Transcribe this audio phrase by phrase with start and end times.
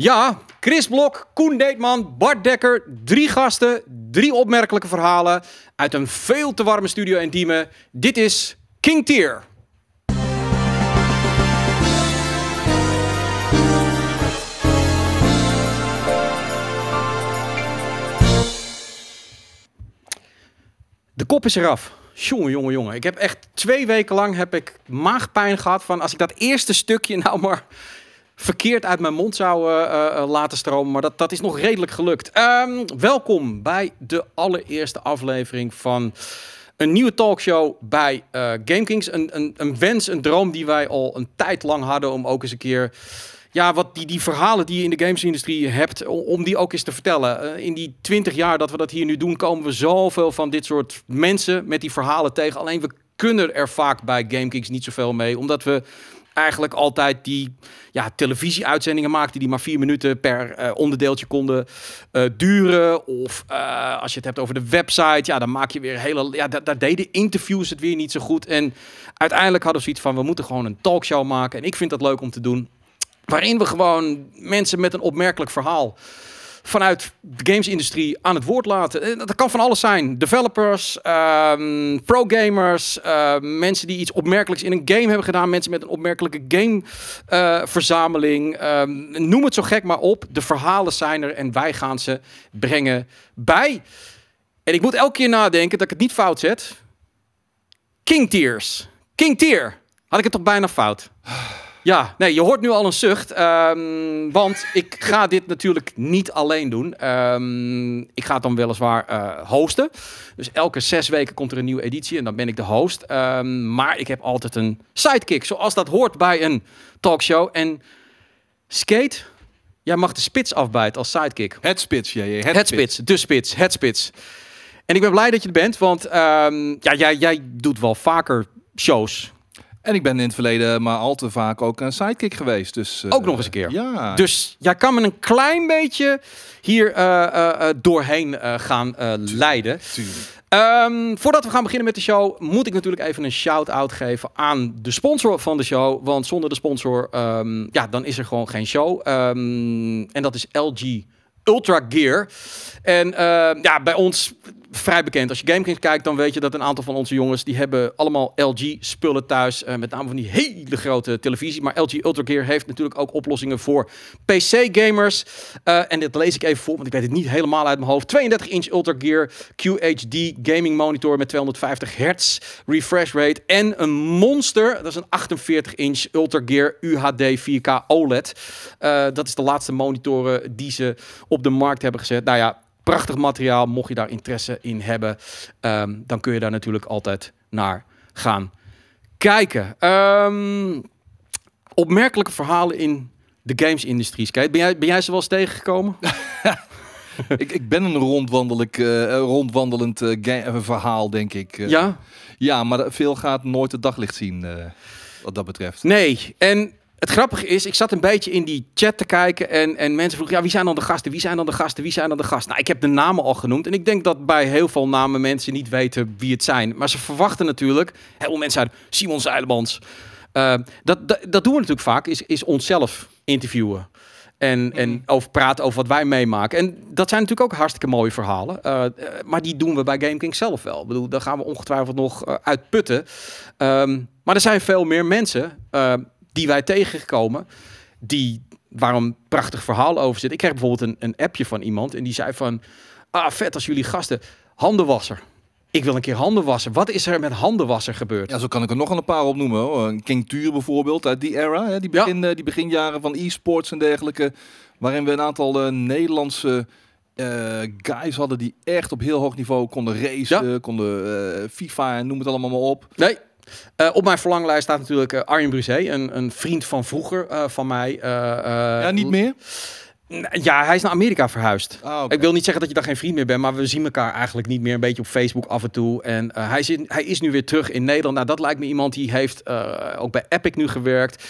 [0.00, 2.82] Ja, Chris Blok, Koen Deetman, Bart Dekker.
[3.04, 5.42] Drie gasten, drie opmerkelijke verhalen
[5.76, 7.68] uit een veel te warme studio in Diemen.
[7.90, 9.42] Dit is King Tier.
[21.14, 21.92] De kop is eraf.
[22.12, 22.94] Jongen, jongen, jongen.
[22.94, 26.72] Ik heb echt twee weken lang heb ik maagpijn gehad van als ik dat eerste
[26.72, 27.64] stukje nou maar
[28.40, 30.92] verkeerd uit mijn mond zou uh, uh, laten stromen.
[30.92, 32.30] Maar dat, dat is nog redelijk gelukt.
[32.38, 36.12] Um, welkom bij de allereerste aflevering van
[36.76, 39.12] een nieuwe talkshow bij uh, GameKings.
[39.12, 42.42] Een, een, een wens, een droom die wij al een tijd lang hadden om ook
[42.42, 42.92] eens een keer
[43.50, 46.82] ja, wat die, die verhalen die je in de gamesindustrie hebt, om die ook eens
[46.82, 47.58] te vertellen.
[47.58, 50.64] In die twintig jaar dat we dat hier nu doen, komen we zoveel van dit
[50.64, 52.60] soort mensen met die verhalen tegen.
[52.60, 55.82] Alleen we kunnen er vaak bij GameKings niet zoveel mee, omdat we
[56.38, 57.54] eigenlijk altijd die
[57.92, 61.66] ja, televisieuitzendingen maakten die maar vier minuten per uh, onderdeeltje konden
[62.12, 63.06] uh, duren.
[63.06, 66.28] Of uh, als je het hebt over de website, ja, dan maak je weer hele.
[66.30, 68.46] Ja, daar deden interviews het weer niet zo goed.
[68.46, 68.74] En
[69.14, 71.58] uiteindelijk hadden we zoiets van: we moeten gewoon een talkshow maken.
[71.58, 72.68] En ik vind dat leuk om te doen.
[73.24, 75.98] Waarin we gewoon mensen met een opmerkelijk verhaal
[76.68, 79.18] vanuit de gamesindustrie aan het woord laten.
[79.18, 80.18] Dat kan van alles zijn.
[80.18, 85.50] Developers, um, pro-gamers, uh, mensen die iets opmerkelijks in een game hebben gedaan.
[85.50, 88.62] Mensen met een opmerkelijke gameverzameling.
[88.62, 90.24] Uh, um, noem het zo gek maar op.
[90.28, 93.82] De verhalen zijn er en wij gaan ze brengen bij.
[94.64, 96.76] En ik moet elke keer nadenken dat ik het niet fout zet.
[98.02, 98.88] King Tears.
[99.14, 99.76] King Tier.
[100.08, 101.10] Had ik het toch bijna fout?
[101.82, 103.38] Ja, nee, je hoort nu al een zucht.
[103.38, 107.08] Um, want ik ga dit natuurlijk niet alleen doen.
[107.08, 109.90] Um, ik ga het dan weliswaar uh, hosten.
[110.36, 113.04] Dus elke zes weken komt er een nieuwe editie en dan ben ik de host.
[113.10, 116.62] Um, maar ik heb altijd een sidekick, zoals dat hoort bij een
[117.00, 117.48] talkshow.
[117.52, 117.82] En
[118.68, 119.16] Skate,
[119.82, 121.58] jij mag de spits afbijten als sidekick.
[121.60, 122.24] Het spits, ja.
[122.24, 124.10] Het, het spits, de spits, het spits.
[124.86, 126.02] En ik ben blij dat je er bent, want
[126.80, 129.32] ja, jij, jij doet wel vaker shows.
[129.82, 132.74] En ik ben in het verleden maar al te vaak ook een sidekick geweest.
[132.74, 133.70] Dus, uh, ook nog eens een keer.
[133.70, 134.14] Ja.
[134.14, 136.20] Dus jij kan me een klein beetje
[136.60, 139.80] hier uh, uh, doorheen gaan leiden.
[140.48, 144.30] Um, voordat we gaan beginnen met de show, moet ik natuurlijk even een shout-out geven
[144.34, 146.06] aan de sponsor van de show.
[146.06, 149.08] Want zonder de sponsor, um, ja, dan is er gewoon geen show.
[149.08, 151.02] Um, en dat is LG
[151.44, 152.28] Ultra Gear.
[152.82, 153.10] En
[153.62, 154.32] ja, bij ons
[154.70, 155.30] vrij bekend.
[155.30, 157.44] Als je GameKings kijkt, dan weet je dat een aantal van onze jongens...
[157.44, 159.64] die hebben allemaal LG-spullen thuis.
[159.64, 161.62] Uh, met name van die hele grote televisie.
[161.62, 163.90] Maar LG Ultra Gear heeft natuurlijk ook oplossingen voor
[164.24, 165.24] PC-gamers.
[165.64, 167.90] Uh, en dit lees ik even voor, want ik weet het niet helemaal uit mijn
[167.90, 168.16] hoofd.
[168.16, 173.42] 32-inch Ultra Gear QHD gaming monitor met 250 hertz refresh rate.
[173.46, 178.32] En een monster, dat is een 48-inch Ultra Gear UHD 4K OLED.
[178.80, 180.94] Uh, dat is de laatste monitoren die ze
[181.28, 182.24] op de markt hebben gezet.
[182.24, 182.58] Nou ja,
[182.90, 183.66] prachtig materiaal.
[183.66, 185.18] Mocht je daar interesse in hebben,
[185.60, 188.52] um, dan kun je daar natuurlijk altijd naar gaan
[189.18, 189.76] kijken.
[189.88, 190.82] Um,
[191.74, 193.10] opmerkelijke verhalen in
[193.42, 194.28] de games-industrie.
[194.32, 195.96] Ben jij, ben jij ze wel eens tegengekomen?
[197.36, 201.56] ik, ik, ben een rondwandelend, uh, rondwandelend uh, verhaal, denk ik.
[201.56, 201.98] Ja?
[202.38, 204.46] Ja, maar veel gaat nooit het daglicht zien,
[205.22, 205.82] wat dat betreft.
[205.82, 209.76] Nee, en het grappige is, ik zat een beetje in die chat te kijken en,
[209.76, 211.10] en mensen vroegen, ja, wie zijn dan de gasten?
[211.10, 211.82] Wie zijn dan de gasten?
[211.82, 212.48] Wie zijn dan de gasten?
[212.48, 215.20] Nou, ik heb de namen al genoemd en ik denk dat bij heel veel namen
[215.20, 216.76] mensen niet weten wie het zijn.
[216.76, 219.80] Maar ze verwachten natuurlijk, heel veel mensen uit Simon Zeilemans.
[220.32, 220.54] Uh,
[220.84, 223.88] dat, dat, dat doen we natuurlijk vaak, is, is onszelf interviewen.
[224.38, 224.70] En, mm.
[224.72, 226.58] en over praten over wat wij meemaken.
[226.58, 228.58] En dat zijn natuurlijk ook hartstikke mooie verhalen.
[228.62, 228.84] Uh,
[229.24, 230.80] maar die doen we bij GameKing zelf wel.
[230.82, 233.06] Ik bedoel, daar gaan we ongetwijfeld nog uh, uit putten.
[233.56, 235.68] Um, maar er zijn veel meer mensen
[236.32, 237.46] die wij tegengekomen,
[237.98, 240.32] die waar een prachtig verhaal over zit.
[240.32, 242.62] Ik kreeg bijvoorbeeld een, een appje van iemand en die zei van,
[243.10, 244.20] ah vet als jullie gasten,
[244.54, 245.22] handenwasser.
[245.70, 246.72] Ik wil een keer handen wassen.
[246.72, 248.30] Wat is er met handenwasser gebeurd?
[248.30, 249.60] Ja, zo kan ik er nog een paar opnoemen.
[249.60, 249.88] Hoor.
[249.88, 251.66] Een King Tuur bijvoorbeeld, uit die era.
[251.66, 252.34] Hè, die, begin, ja.
[252.34, 254.32] die beginjaren van e-sports en dergelijke.
[254.78, 256.66] Waarin we een aantal uh, Nederlandse
[257.16, 257.26] uh,
[257.76, 260.50] guys hadden die echt op heel hoog niveau konden racen.
[260.50, 260.58] Ja.
[260.58, 261.06] Konden
[261.42, 262.88] uh, FIFA en noem het allemaal maar op.
[262.94, 263.18] Nee,
[263.76, 267.48] uh, op mijn verlanglijst staat natuurlijk uh, Arjen Brusé, een, een, vriend van vroeger uh,
[267.48, 267.98] van mij.
[268.02, 269.34] ja, niet meer?
[270.30, 271.78] Ja, hij is naar Amerika verhuisd.
[271.84, 272.16] Oh, okay.
[272.16, 274.12] Ik wil niet zeggen dat je daar geen vriend meer bent, maar we zien elkaar
[274.14, 274.74] eigenlijk niet meer.
[274.74, 276.02] Een beetje op Facebook af en toe.
[276.02, 278.14] En hij, zit, hij is nu weer terug in Nederland.
[278.14, 279.48] Nou, dat lijkt me iemand die heeft
[279.98, 281.24] ook bij Epic nu gewerkt.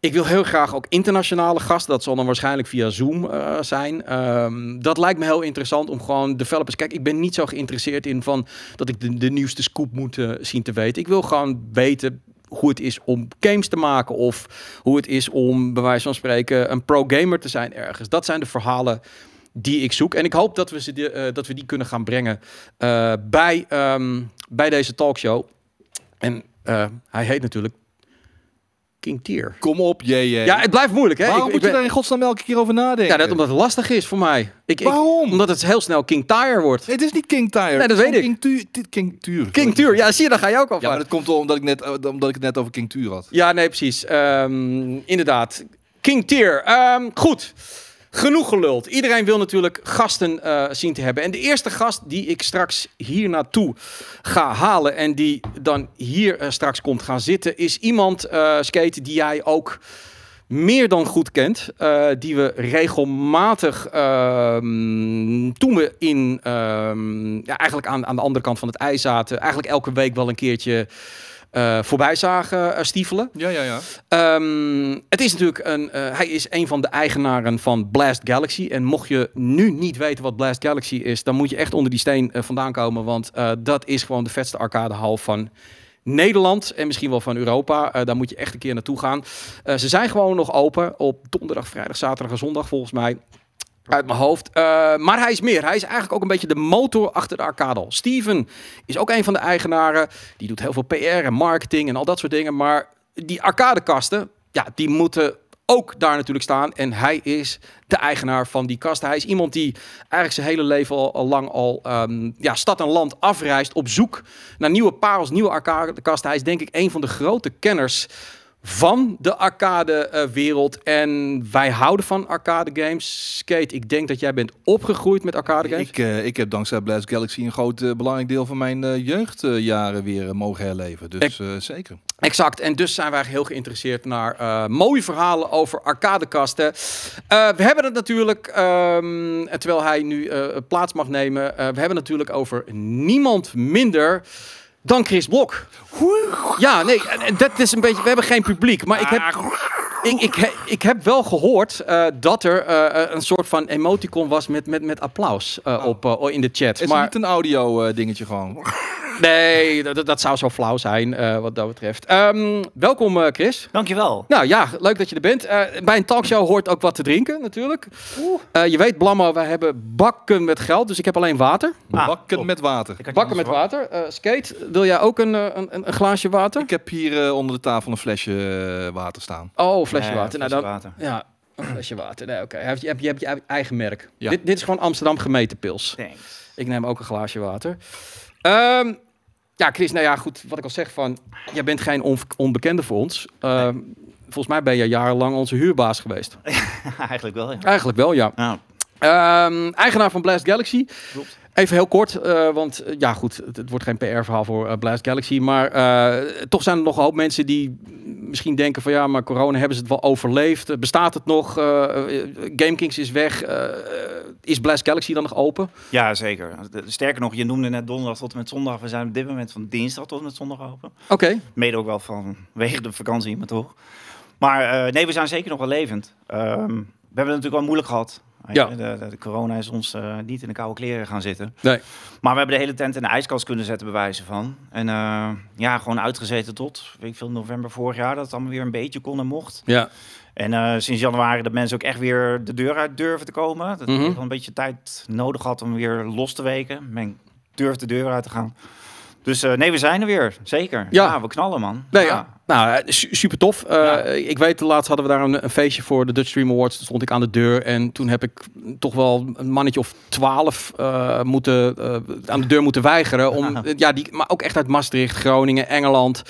[0.00, 1.92] Ik wil heel graag ook internationale gasten.
[1.92, 4.18] Dat zal dan waarschijnlijk via Zoom uh, zijn.
[4.18, 6.76] Um, dat lijkt me heel interessant om gewoon developers.
[6.76, 8.46] Kijk, ik ben niet zo geïnteresseerd in van
[8.76, 11.02] dat ik de, nieuwste scoop moet uh, zien te weten.
[11.02, 14.46] Ik wil gewoon weten hoe het is om games te maken of
[14.82, 18.08] hoe het is om bij wijze van spreken een pro-gamer te zijn ergens.
[18.08, 19.00] Dat zijn de verhalen
[19.52, 20.14] die ik zoek.
[20.14, 22.40] En ik hoop dat we, ze die, eh, dat we die kunnen gaan brengen
[22.76, 25.46] eh, bij, ehm, bij deze talkshow.
[26.18, 27.74] En eh, hij heet natuurlijk
[29.00, 29.56] King Tier.
[29.58, 30.44] Kom op, jee, jee.
[30.44, 31.26] Ja, het blijft moeilijk, hè?
[31.26, 33.06] Waarom Ik- moet ik je daar in godsnaam elke keer over nadenken?
[33.06, 34.52] Ja, dat omdat het lastig is voor mij.
[34.66, 35.30] Ik, ik- Waarom?
[35.32, 36.86] omdat het heel snel King Tire wordt.
[36.86, 37.76] Het is niet King Tire.
[37.76, 38.20] Nee, dat weet ik.
[38.20, 38.64] King Tuur.
[38.90, 39.50] King Tuur.
[39.50, 41.56] King Tuur, ja, zie je, daar ga je ook al Ja, maar dat komt omdat
[41.56, 43.26] ik, net, eh, omdat ik het net over King Tuur had.
[43.30, 44.04] Ja, nee, precies.
[44.04, 45.64] Ehm, inderdaad.
[46.00, 46.62] King Tier.
[46.64, 47.52] Ehm, goed.
[48.10, 48.86] Genoeg geluld.
[48.86, 51.22] Iedereen wil natuurlijk gasten eh, zien te hebben.
[51.22, 53.74] En de eerste gast die ik straks hier naartoe
[54.22, 59.02] ga halen en die dan hier eh, straks komt gaan zitten, is iemand, eh, Skate,
[59.02, 59.78] die jij ook
[60.46, 61.68] meer dan goed kent.
[62.18, 68.58] die we regelmatig, ehm, toen we in, ehm, ja, eigenlijk aan, aan de andere kant
[68.58, 70.86] van het ijs zaten, eigenlijk elke week wel een keertje
[71.50, 73.30] eh, voorbij zagen eh, stiefelen.
[73.32, 73.78] Ja, ja, ja.
[74.08, 75.90] Ehm, het is natuurlijk een.
[75.90, 78.68] eh, hij is een van de eigenaren van Blast Galaxy.
[78.70, 81.90] En mocht je nu niet weten wat Blast Galaxy is, dan moet je echt onder
[81.90, 83.04] die steen vandaan komen.
[83.04, 85.50] Want dat is gewoon de vetste arcadehal van
[86.02, 87.92] Nederland en misschien wel van Europa.
[87.92, 89.22] Eh, daar moet je echt een keer naartoe gaan.
[89.64, 93.18] Ze zijn gewoon nog open op donderdag, vrijdag, zaterdag en zondag volgens mij.
[93.88, 94.50] Uit mijn hoofd.
[94.52, 94.62] Eh,
[94.96, 95.64] maar hij is meer.
[95.64, 97.84] Hij is eigenlijk ook een beetje de motor achter de arcade.
[97.88, 98.48] Steven
[98.86, 100.08] is ook een van de eigenaren.
[100.36, 102.56] Die doet heel veel PR en marketing en al dat soort dingen.
[102.56, 105.36] Maar die arcadekasten, ja, die moeten
[105.70, 106.72] ook daar natuurlijk staan.
[106.72, 109.08] En hij is de eigenaar van die kasten.
[109.08, 112.86] Hij is iemand die eigenlijk zijn hele leven al, lang al ehm, ja, stad en
[112.86, 114.22] land afreist op zoek
[114.58, 116.28] naar nieuwe parels, nieuwe arcadekasten.
[116.28, 118.06] Hij is denk ik een van de grote kenners
[118.62, 120.82] van de arcade-wereld.
[120.82, 123.36] en wij houden van arcade games.
[123.38, 125.88] Skate, ik denk dat jij bent opgegroeid met arcade games.
[125.88, 129.06] Ik, eh, ik heb dankzij Blast Galaxy een groot eh, belangrijk deel van mijn eh,
[129.06, 131.10] jeugdjaren weer mogen herleven.
[131.10, 131.98] Dus zeker.
[132.18, 132.60] Exact.
[132.60, 136.72] En dus zijn wij heel geïnteresseerd naar mooie verhalen over arcadekasten.
[137.28, 140.30] We hebben het natuurlijk, ehm, terwijl hij nu
[140.68, 144.22] plaats mag nemen, we hebben het natuurlijk over niemand minder
[144.82, 145.66] dan Chris Blok.
[146.58, 147.02] Ja, nee,
[147.36, 148.02] dat is een beetje.
[148.02, 149.20] We hebben geen publiek, maar ik heb.
[150.02, 154.28] Ik, ik, he- ik heb wel gehoord eh, dat er eh, een soort van emoticon
[154.28, 156.80] was met, met, met applaus eh, op, eh, in de chat.
[156.80, 158.62] Is maar niet een audio eh, dingetje gewoon?
[159.20, 162.04] Nee, dat, dat zou zo flauw zijn eh, wat dat betreft.
[162.04, 163.68] Ehm, welkom, eh, Chris.
[163.72, 164.24] Dankjewel.
[164.28, 165.44] Nou ja, leuk dat je er bent.
[165.44, 167.86] Eh, bij een talkshow hoort ook wat te drinken, natuurlijk.
[168.52, 171.72] Eh, je weet, Blammo, wij hebben bakken met geld, dus ik heb alleen water.
[171.90, 172.46] Ah, Bakken top.
[172.46, 172.96] met water.
[173.12, 173.88] Bakken met water.
[173.88, 176.62] Eh, Skate, wil jij ook een, een, een, glaasje water?
[176.62, 179.52] Ik heb hier eh, onder de tafel een flesje water staan.
[179.56, 180.38] Oh, flesje water.
[180.38, 180.92] flesje nou, dan, water.
[180.98, 181.22] Ja,
[181.56, 182.26] een flesje water.
[182.26, 182.58] Nee, oké.
[182.58, 184.08] Je, hebt- je, hebt- je hebt je eigen merk.
[184.18, 184.30] Ja.
[184.30, 185.94] Dit, dit is gewoon Amsterdam gemeentepils.
[185.96, 186.50] Thanks.
[186.54, 187.76] Ik neem ook een glaasje water.
[188.40, 188.92] Ehm,
[189.58, 190.42] ja, Chris, nou ja, goed.
[190.48, 191.18] Wat ik al zeg van,
[191.52, 193.26] jij bent geen on- onbekende voor ons.
[193.40, 193.76] Ehm,
[194.30, 196.36] Volgens mij ben je jarenlang onze huurbaas geweest.
[197.08, 197.58] Eigenlijk wel, ja.
[197.62, 198.32] Eigenlijk wel, ja.
[198.36, 198.58] Nou,
[198.98, 200.86] Ehm, eigenaar van Blast Galaxy.
[201.12, 201.38] Klopt.
[201.58, 204.78] Even heel kort, eh, want eh, ja goed, het, het wordt geen PR-verhaal voor eh,
[204.78, 205.38] Blast Galaxy.
[205.38, 205.70] Maar
[206.48, 209.76] toch zijn er nog een hoop mensen die misschien denken van ja, maar corona hebben
[209.76, 210.80] ze het wel overleefd.
[210.80, 211.58] Bestaat het nog?
[211.58, 211.88] Eh,
[212.56, 213.44] GameKings is weg.
[214.42, 215.70] Is Blast Galaxy dan nog open?
[215.90, 216.54] ja, zeker.
[216.86, 218.80] Sterker nog, je noemde net donderdag tot en met zondag.
[218.80, 220.90] We zijn op dit moment van dinsdag tot en met zondag open.
[221.08, 223.74] Oké, Mede ook wel vanwege de vakantie, maar toch.
[224.38, 226.14] Maar nee, we zijn zeker nog wel levend.
[226.26, 228.22] Ehm, we hebben het natuurlijk wel moeilijk gehad.
[228.52, 228.64] Ja.
[228.66, 231.54] De, de, de corona is ons eh, niet in de koude kleren gaan zitten.
[231.60, 231.80] nee.
[232.20, 234.56] Maar we hebben de hele tent in de ijskast kunnen zetten, bij wijze van.
[234.70, 238.14] En eh, ja, gewoon uitgezeten tot, weet ik veel, november vorig jaar.
[238.14, 239.62] Dat het allemaal weer een beetje kon en mocht.
[239.64, 239.88] Ja,
[240.34, 243.78] En eh, sinds januari dat mensen ook echt weer de deur uit durven te komen.
[243.78, 246.88] Dat heeft wel een beetje tijd nodig had om weer los te weken.
[246.92, 247.18] Men
[247.54, 248.56] durft de deur uit te gaan.
[249.22, 250.36] Dus nee, we zijn er weer.
[250.42, 250.86] Zeker.
[250.90, 251.04] Ja.
[251.04, 251.84] Ja, we knallen, man.
[251.90, 252.37] nee, ja.
[252.48, 253.62] Nou, eh, su- super tof.
[253.62, 253.96] Eh, Ja.
[254.02, 256.76] Ik weet, laatst hadden we daar een, een feestje voor de Dutch Stream Awards.
[256.76, 258.40] Toen stond ik aan de deur en toen heb ik
[258.78, 263.32] toch wel een mannetje of twaalf eh, moeten, eh, aan de deur moeten weigeren.
[263.32, 266.22] Om, ja, die, maar ook echt uit Maastricht, Groningen, Engeland.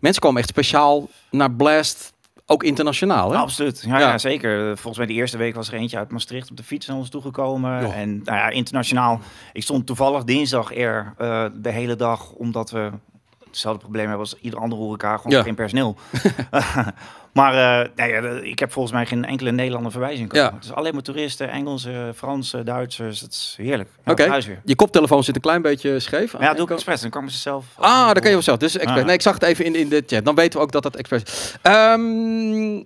[0.00, 2.12] Mensen komen echt speciaal naar Blast,
[2.46, 3.30] ook internationaal.
[3.32, 3.36] Hè?
[3.38, 3.82] Absoluut.
[3.86, 4.08] Ja, Ja.
[4.08, 4.18] ja.
[4.18, 4.66] zeker.
[4.66, 7.08] Volgens mij de eerste week was er eentje uit Maastricht op de fiets naar ons
[7.10, 7.92] toegekomen.
[7.94, 9.20] En nou ja, internationaal.
[9.52, 11.14] Ik stond toevallig dinsdag er
[11.54, 12.90] de hele dag, omdat we
[13.52, 15.42] hetzelfde probleem hebben als ieder andere horeca, gewoon Ja.
[15.42, 15.96] geen personeel.
[17.32, 20.46] maar eh, nou ja, ik heb volgens mij geen enkele Nederlander voorbij zien komen.
[20.46, 20.54] Ja.
[20.54, 23.20] Het is alleen maar toeristen, Engelsen, Fransen, Duitsers.
[23.20, 23.88] Het is heerlijk.
[24.04, 24.40] Oké.
[24.64, 26.34] Je koptelefoon zit een klein beetje scheef.
[26.38, 27.00] Ja, doe ik expres.
[27.00, 27.66] Dan kan ik ze zelf.
[27.76, 28.58] Ah, dat kan je wel zelf.
[28.58, 29.00] Dus expres.
[29.00, 29.06] Ah.
[29.06, 30.24] Nee, ik zag het even in, in de chat.
[30.24, 31.54] Dan weten we ook dat dat expres is.
[31.62, 32.82] Ehm,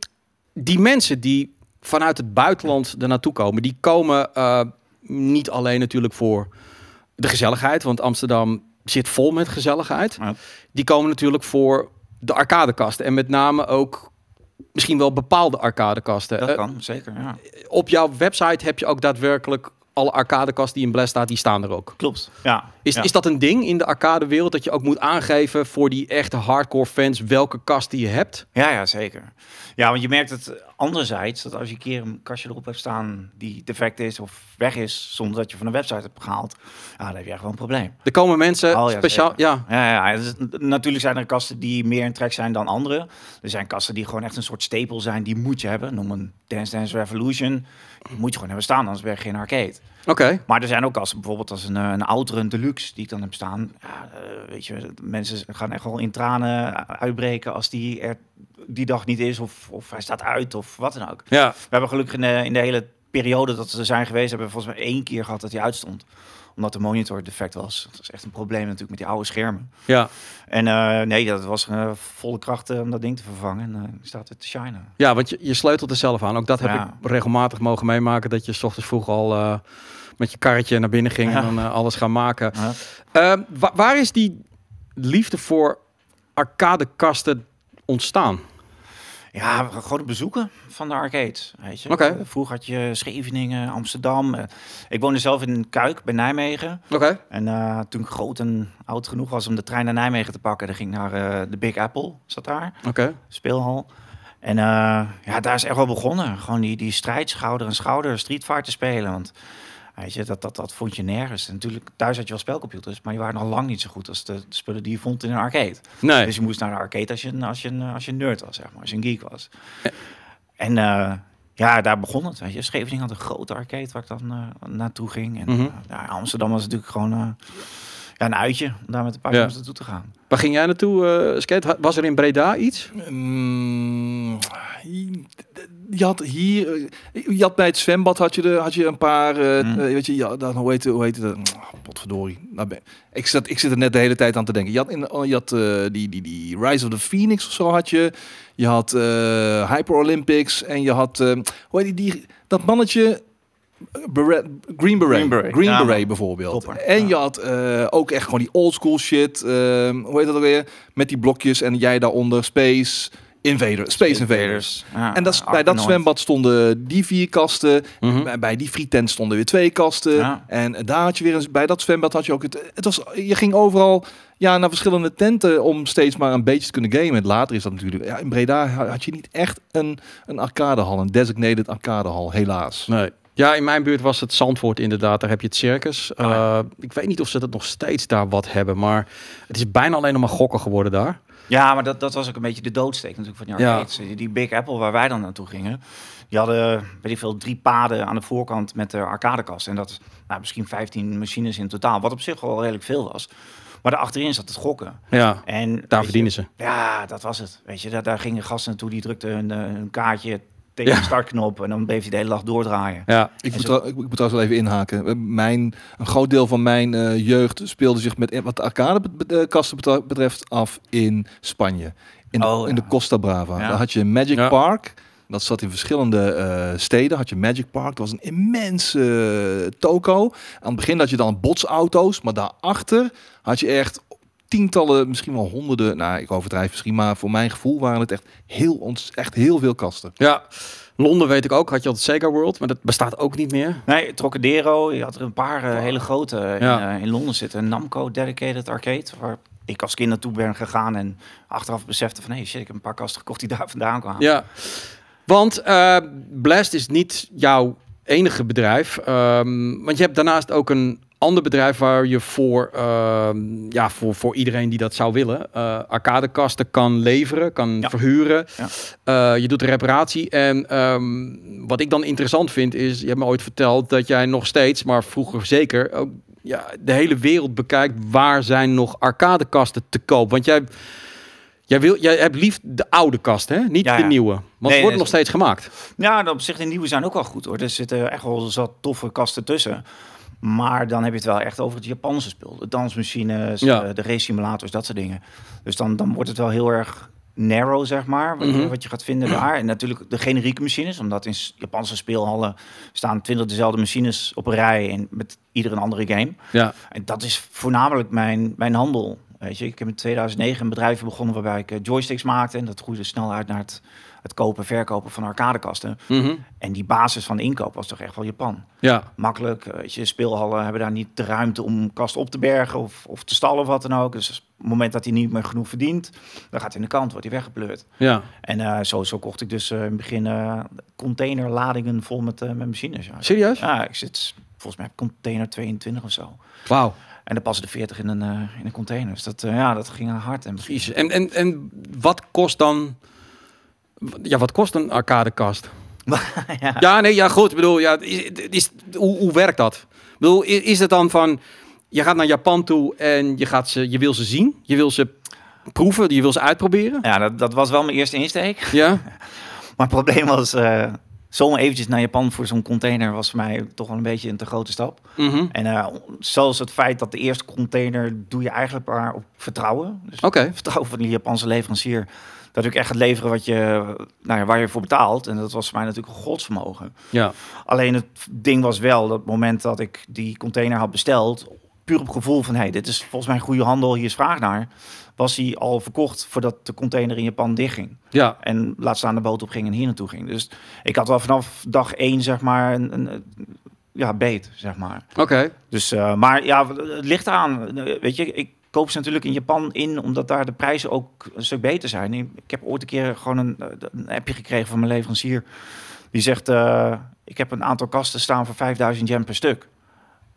[0.55, 4.61] die mensen die vanuit het buitenland er naartoe komen, die komen eh,
[5.01, 6.49] niet alleen natuurlijk voor
[7.15, 10.16] de gezelligheid, want Amsterdam zit vol met gezelligheid.
[10.21, 10.35] Ja.
[10.73, 11.88] Die komen natuurlijk voor
[12.21, 13.05] de arcadekasten.
[13.05, 14.12] En met name ook
[14.73, 16.38] misschien wel bepaalde arcadekasten.
[16.40, 17.12] Dat Eh, kan, zeker.
[17.19, 17.37] Ja.
[17.69, 21.62] op jouw website heb je ook daadwerkelijk alle arcadekasten die in Blast staat, die staan
[21.62, 21.95] er ook.
[21.97, 22.31] Klopt.
[22.43, 22.65] Ja.
[22.83, 23.03] Is, ja.
[23.03, 26.37] is dat een ding in de arcadewereld dat je ook moet aangeven voor die echte
[26.37, 28.47] hardcore fans welke kast die je hebt?
[28.53, 29.33] Ja, ja, zeker.
[29.76, 32.79] Ja, want je merkt het anderzijds, dat als je een keer een kastje erop hebt
[32.79, 36.55] staan die defect is of weg is, zonder dat je van een website hebt gehaald,
[36.99, 37.95] ja, dan heb je echt wel een probleem.
[38.03, 39.33] Er komen mensen Oh, ja, speciaal.
[39.37, 42.67] Ja, Ja, ja het is- natuurlijk zijn er kasten die meer in trek zijn dan
[42.67, 43.09] andere.
[43.43, 45.95] Er zijn kasten die gewoon echt een soort stapel zijn, die moet je hebben.
[45.95, 47.67] Noem een Dance Dance Revolution.
[48.11, 49.75] Moet je gewoon hebben staan, anders ben je geen arcade.
[50.07, 50.41] oké.
[50.47, 53.09] Maar er zijn ook kasten, bijvoorbeeld als een, eh, een oudere een deluxe die ik
[53.11, 53.73] dan heb staan.
[53.83, 58.17] Ja, eh, weet je, mensen gaan echt wel in tranen uitbreken als die er
[58.67, 61.23] die dag niet is of, of hij staat uit of wat dan ook.
[61.29, 64.29] Ja, We hebben gelukkig in de, in de hele periode dat ze er zijn geweest,
[64.29, 66.05] hebben we volgens mij één keer gehad dat hij uitstond.
[66.57, 67.89] Omdat de monitor defect was.
[67.91, 69.71] Dat is echt een probleem natuurlijk met die oude schermen.
[69.85, 70.09] ja.
[70.47, 73.75] En eh, nee, dat was eh, volle kracht eh, om dat ding te vervangen.
[73.75, 74.89] En eh, staat het te shinen.
[74.97, 76.37] ja, want je, je sleutelt er zelf aan.
[76.37, 76.95] Ook dat heb Ja.
[77.03, 78.31] ik regelmatig mogen meemaken.
[78.31, 79.61] Dat je s ochtends vroeg al
[80.17, 81.43] met je karretje naar binnen ging Ja.
[81.45, 82.53] en dan alles gaan maken.
[82.55, 82.73] Ja.
[83.33, 84.45] Eh, wa- waar is die
[84.95, 85.79] liefde voor
[86.35, 87.47] arcadekasten
[87.85, 88.39] ontstaan?
[89.37, 91.55] Ja, het bezoeken van de arcades.
[91.61, 91.97] Weet je.
[91.97, 94.35] Eh, Vroeger had je Scheveningen, Amsterdam.
[94.35, 94.45] Eh,
[94.88, 96.83] ik woonde zelf in Kuik bij Nijmegen.
[96.90, 97.21] Oké.
[97.28, 100.38] En eh, toen ik groot en oud genoeg was om de trein naar Nijmegen te
[100.38, 101.11] pakken, dan ging ik naar
[101.50, 103.14] de Big Apple, zat daar, Oké.
[103.28, 103.87] speelhal.
[104.40, 106.38] En ja, daar is echt wel begonnen.
[106.38, 109.11] Gewoon die, die strijd, schouder aan schouder, Street Fighter spelen.
[109.12, 109.33] Want
[109.97, 111.49] weet je, dat, dat, dat vond je nergens.
[111.49, 114.09] En natuurlijk, thuis had je wel spelcomputers, maar die waren nog lang niet zo goed
[114.09, 115.75] als de, de spullen die je vond in een arcade.
[115.99, 116.25] Nee.
[116.26, 118.17] Dus je moest naar de arcade als je, een- als je, een- als je een
[118.17, 119.49] nerd was, zeg maar, als je een geek was.
[120.57, 121.12] En eh,
[121.55, 122.38] ja, daar begon het.
[122.38, 122.62] Weet je.
[122.62, 125.41] Scheveningen had een grote arcade waar ik dan eh, naartoe ging.
[125.41, 127.29] En eh, ja, Amsterdam was natuurlijk gewoon eh,
[128.17, 129.39] ja, een uitje om daar met een paar Ja.
[129.39, 130.13] jongens naartoe te gaan.
[130.29, 131.77] Waar ging jij naartoe, eh, Skate?
[131.81, 132.91] Was er in Breda iets?
[133.09, 134.39] Mm,
[135.91, 136.73] je had hier,
[137.13, 139.77] eh, je had bij het zwembad had je, de, had je een paar, eh, Mm.
[139.77, 142.39] weet je, ja, dan, hoe heet het, hoe heet het, oh, potverdorie.
[142.53, 142.81] Nou, ben-
[143.13, 144.73] ik, zat, ik zit er net de hele tijd aan te denken.
[144.73, 145.61] Je had, in, oh, je had eh,
[145.93, 148.13] die, die, die Rise of the Phoenix of zo had je.
[148.55, 151.33] Je had eh, Hyper Olympics en je had, eh,
[151.69, 153.23] hoe heet die, die, dat mannetje,
[154.12, 155.52] Beret- Green Beret, Green Beret.
[155.52, 156.06] Green Ja, Beret man.
[156.06, 156.64] bijvoorbeeld.
[156.64, 156.83] Topper.
[156.83, 157.09] En Ja.
[157.09, 159.50] je had eh, ook echt gewoon die old school shit, eh,
[159.90, 164.85] hoe heet dat ook weer, met die blokjes en jij daaronder Space Invader, Space Invaders.
[164.95, 167.85] Ja, En dat, bij dat zwembad stonden die vier kasten.
[168.00, 168.23] Mhm.
[168.25, 170.42] Bij, bij die frietent stonden weer twee kasten.
[170.47, 172.62] En daar had je weer eens, bij dat zwembad had je ook het.
[172.75, 174.04] Het was, je ging overal
[174.37, 177.16] ja, naar verschillende tenten om steeds maar een beetje te kunnen gamen.
[177.16, 178.04] En later is dat natuurlijk.
[178.04, 182.87] Ja, in Breda ha- had je niet echt een, een arcadehal, een designated arcadehal, helaas.
[182.87, 183.11] Nee.
[183.37, 185.21] Ja, in mijn buurt was het Zandvoort inderdaad.
[185.21, 186.14] Daar heb je het circus.
[186.14, 186.59] Oh, ja.
[186.59, 189.09] Eh, ik weet niet of ze dat nog steeds daar wat hebben, maar
[189.47, 191.21] het is bijna alleen nog maar gokken geworden daar.
[191.47, 193.73] Ja, maar dat, dat was ook een beetje de doodsteek natuurlijk van die Ja.
[193.73, 193.97] arcades.
[193.97, 195.81] Die- Die Big Apple waar wij dan naartoe gingen,
[196.28, 199.69] die hadden, weet ik veel, drie paden aan de voorkant met de arcadekast.
[199.69, 203.28] En dat nou, misschien 15 machines in totaal, wat op zich wel redelijk veel was.
[203.83, 205.00] Maar daarachterin zat het gokken.
[205.11, 206.64] Ja, En daar verdienen je, ze.
[206.64, 207.61] Ja, dat was het.
[207.66, 210.40] Weet je, daar, daar gingen gasten naartoe, die drukten hun, eh, hun kaartje
[210.76, 210.99] tegen Ja.
[210.99, 213.02] de startknop en dan bleef hij de hele dag doordraaien.
[213.06, 215.06] Ja, Ik moet, zo- ik moet trouwens wel even inhaken.
[215.06, 219.76] Eh, Mijn, een groot deel van mijn eh, jeugd speelde zich met wat de arcadekasten
[219.76, 221.92] betra- betreft af in Spanje.
[222.30, 222.83] In, de- Oh, in de.
[222.88, 223.59] Costa Brava.
[223.61, 223.68] Ja.
[223.68, 224.49] Daar had je Magic Ja.
[224.49, 224.95] Park.
[225.28, 227.16] Dat zat in verschillende eh, steden.
[227.16, 227.88] Had je Magic Park.
[227.97, 229.00] Dat was een immense
[229.64, 230.23] eh, toko.
[230.61, 232.21] Aan het begin had je dan botsauto's.
[232.21, 233.11] Maar daarachter
[233.42, 234.00] had je echt
[234.49, 235.97] tientallen, misschien wel honderden.
[235.97, 236.95] Nou, ik overdrijf misschien.
[236.95, 240.11] Maar voor mijn gevoel waren het echt heel, ons, echt heel veel kasten.
[240.15, 240.43] ja.
[240.99, 243.83] Londen weet ik ook, had je altijd Sega World, maar dat bestaat ook niet meer.
[243.87, 246.91] Nee, Trocadero, je had er een paar eh, hele grote Ja.
[246.91, 247.69] in, eh, in Londen zitten.
[247.69, 252.45] Namco Dedicated Arcade, waar ik als kind naartoe ben gegaan en achteraf besefte van, hé
[252.45, 254.21] shit, ik heb een paar kasten gekocht die daar vandaan kwamen.
[254.23, 254.45] Ja,
[255.25, 255.97] want eh,
[256.31, 258.97] Blast is niet jouw enige bedrijf.
[258.97, 264.15] ehm, want je hebt daarnaast ook een ander bedrijf waar je voor, ehm, ja, voor,
[264.15, 267.91] voor iedereen die dat zou willen, eh arcadekasten kan leveren, kan Ja.
[267.91, 268.47] verhuren.
[268.57, 268.67] Ja.
[269.35, 270.31] Eh, je doet de reparatie.
[270.31, 271.27] En ehm,
[271.67, 274.83] wat ik dan interessant vind is, je hebt me ooit verteld dat jij nog steeds,
[274.85, 276.09] maar vroeger zeker, ook
[276.43, 277.95] ja, de hele wereld bekijkt.
[278.11, 280.31] Waar zijn nog arcadekasten te koop?
[280.31, 280.63] Want jij,
[281.65, 283.59] jij, wil, jij hebt lief de oude kast, hè?
[283.69, 284.31] Niet Ja, de nieuwe.
[284.33, 285.71] Want Nee, worden nee, nog steeds gemaakt.
[285.97, 287.57] Ja, op zich de nieuwe zijn ook wel goed hoor.
[287.59, 289.85] Er zitten echt wel zat toffe kasten tussen.
[290.40, 292.57] Maar dan heb je het wel echt over het Japanse spul.
[292.59, 293.83] De dansmachines, Ja.
[293.83, 295.23] eh, de race simulators, dat soort dingen.
[295.64, 298.69] Dus dan, dan wordt het wel heel erg narrow, zeg maar, wat, je- Mhm.
[298.69, 299.55] wat je gaat vinden daar.
[299.55, 302.55] En natuurlijk de generieke machines, omdat in Japanse speelhallen
[302.93, 306.33] staan twintig dezelfde machines op een rij en met ieder een andere game.
[306.52, 309.19] Ja, En dat is voornamelijk mijn, mijn handel.
[309.38, 312.59] Weet je, ik heb in 2009 een bedrijf begonnen waarbij ik eh, joysticks maakte.
[312.59, 313.83] En dat groeide snel uit naar het,
[314.23, 315.99] het kopen en verkopen van arcadekasten.
[316.07, 316.35] Mhm.
[316.59, 318.64] En die basis van de inkoop was toch echt wel Japan.
[318.81, 319.02] Ja.
[319.16, 322.78] Makkelijk, eh, weet je, speelhallen hebben daar niet de ruimte om kast op te bergen
[322.78, 324.12] of, of te stallen of wat dan ook.
[324.12, 326.11] Dus op het moment dat hij niet meer genoeg verdient,
[326.50, 327.85] dan gaat hij in de kant, wordt hij weggepleurd.
[327.97, 328.23] Ja.
[328.40, 330.28] En eh, zo, zo kocht ik dus in het begin
[330.97, 333.07] containerladingen vol met, met machines.
[333.07, 333.14] Ja.
[333.19, 333.59] Serieus?
[333.59, 336.37] ja, ik zit volgens mij container 22 of zo.
[336.66, 336.95] Wauw.
[337.26, 338.28] En dan passen de 40 in een, eh,
[338.59, 339.14] in een container.
[339.14, 340.47] Dus dat, eh, ja, dat ging hard.
[340.47, 340.59] En.
[340.95, 342.97] En, en, en wat kost dan...
[344.23, 345.71] Ja, wat kost een arcadekast?
[346.61, 346.76] ja.
[346.80, 347.50] Ja, nee, ja, goed.
[347.50, 349.87] Ik bedoel, ja, is, is, hoe, hoe werkt dat?
[349.90, 351.40] Ik bedoel, is, is het dan van...
[351.88, 354.56] Je gaat naar Japan toe en je, gaat ze, je wil ze zien.
[354.62, 355.09] Je wil ze
[355.73, 356.99] proeven, je wil ze uitproberen.
[357.02, 358.68] ja, dat, dat was wel mijn eerste insteek.
[358.73, 358.88] Ja?
[359.76, 360.92] Maar het probleem was, eh
[361.28, 364.37] zomaar eventjes naar Japan voor zo'n container was voor mij toch wel een beetje een
[364.37, 365.00] te grote stap.
[365.16, 365.47] Mhm.
[365.52, 365.87] En eh,
[366.18, 370.00] zelfs het feit dat de eerste container doe je eigenlijk maar op vertrouwen.
[370.04, 370.50] Dus Oké.
[370.52, 372.09] vertrouwen van die Japanse leverancier.
[372.52, 373.54] Dat ik echt gaat leveren wat je,
[374.23, 375.26] nou ja, waar je voor betaalt.
[375.26, 376.95] En dat was voor mij natuurlijk een godsvermogen.
[377.11, 377.33] Ja.
[377.64, 381.47] Alleen het ding was wel dat het moment dat ik die container had besteld,
[381.87, 384.69] puur op gevoel van hey, dit is volgens mij goede handel, hier is vraag naar,
[385.16, 387.97] was hij al verkocht voordat de container in Japan dichtging.
[388.11, 388.37] Ja.
[388.40, 390.28] En laat staan de boot op ging en hier naartoe ging.
[390.28, 390.50] Dus
[390.83, 393.25] ik had wel vanaf dag één zeg maar een, een,
[393.93, 395.07] ja, beet, zeg maar.
[395.16, 395.52] Oké.
[395.69, 397.78] Dus, eh, maar ja, het ligt aan.
[397.78, 401.26] Eh, Weet je, ik koop ze natuurlijk in Japan in, omdat daar de prijzen ook
[401.35, 402.14] een stuk beter zijn.
[402.14, 403.57] Ik heb ooit een keer gewoon een,
[403.93, 405.45] een appje gekregen van mijn leverancier.
[406.11, 409.69] Die zegt, eh, ik heb een aantal kasten staan voor 5000 yen per stuk.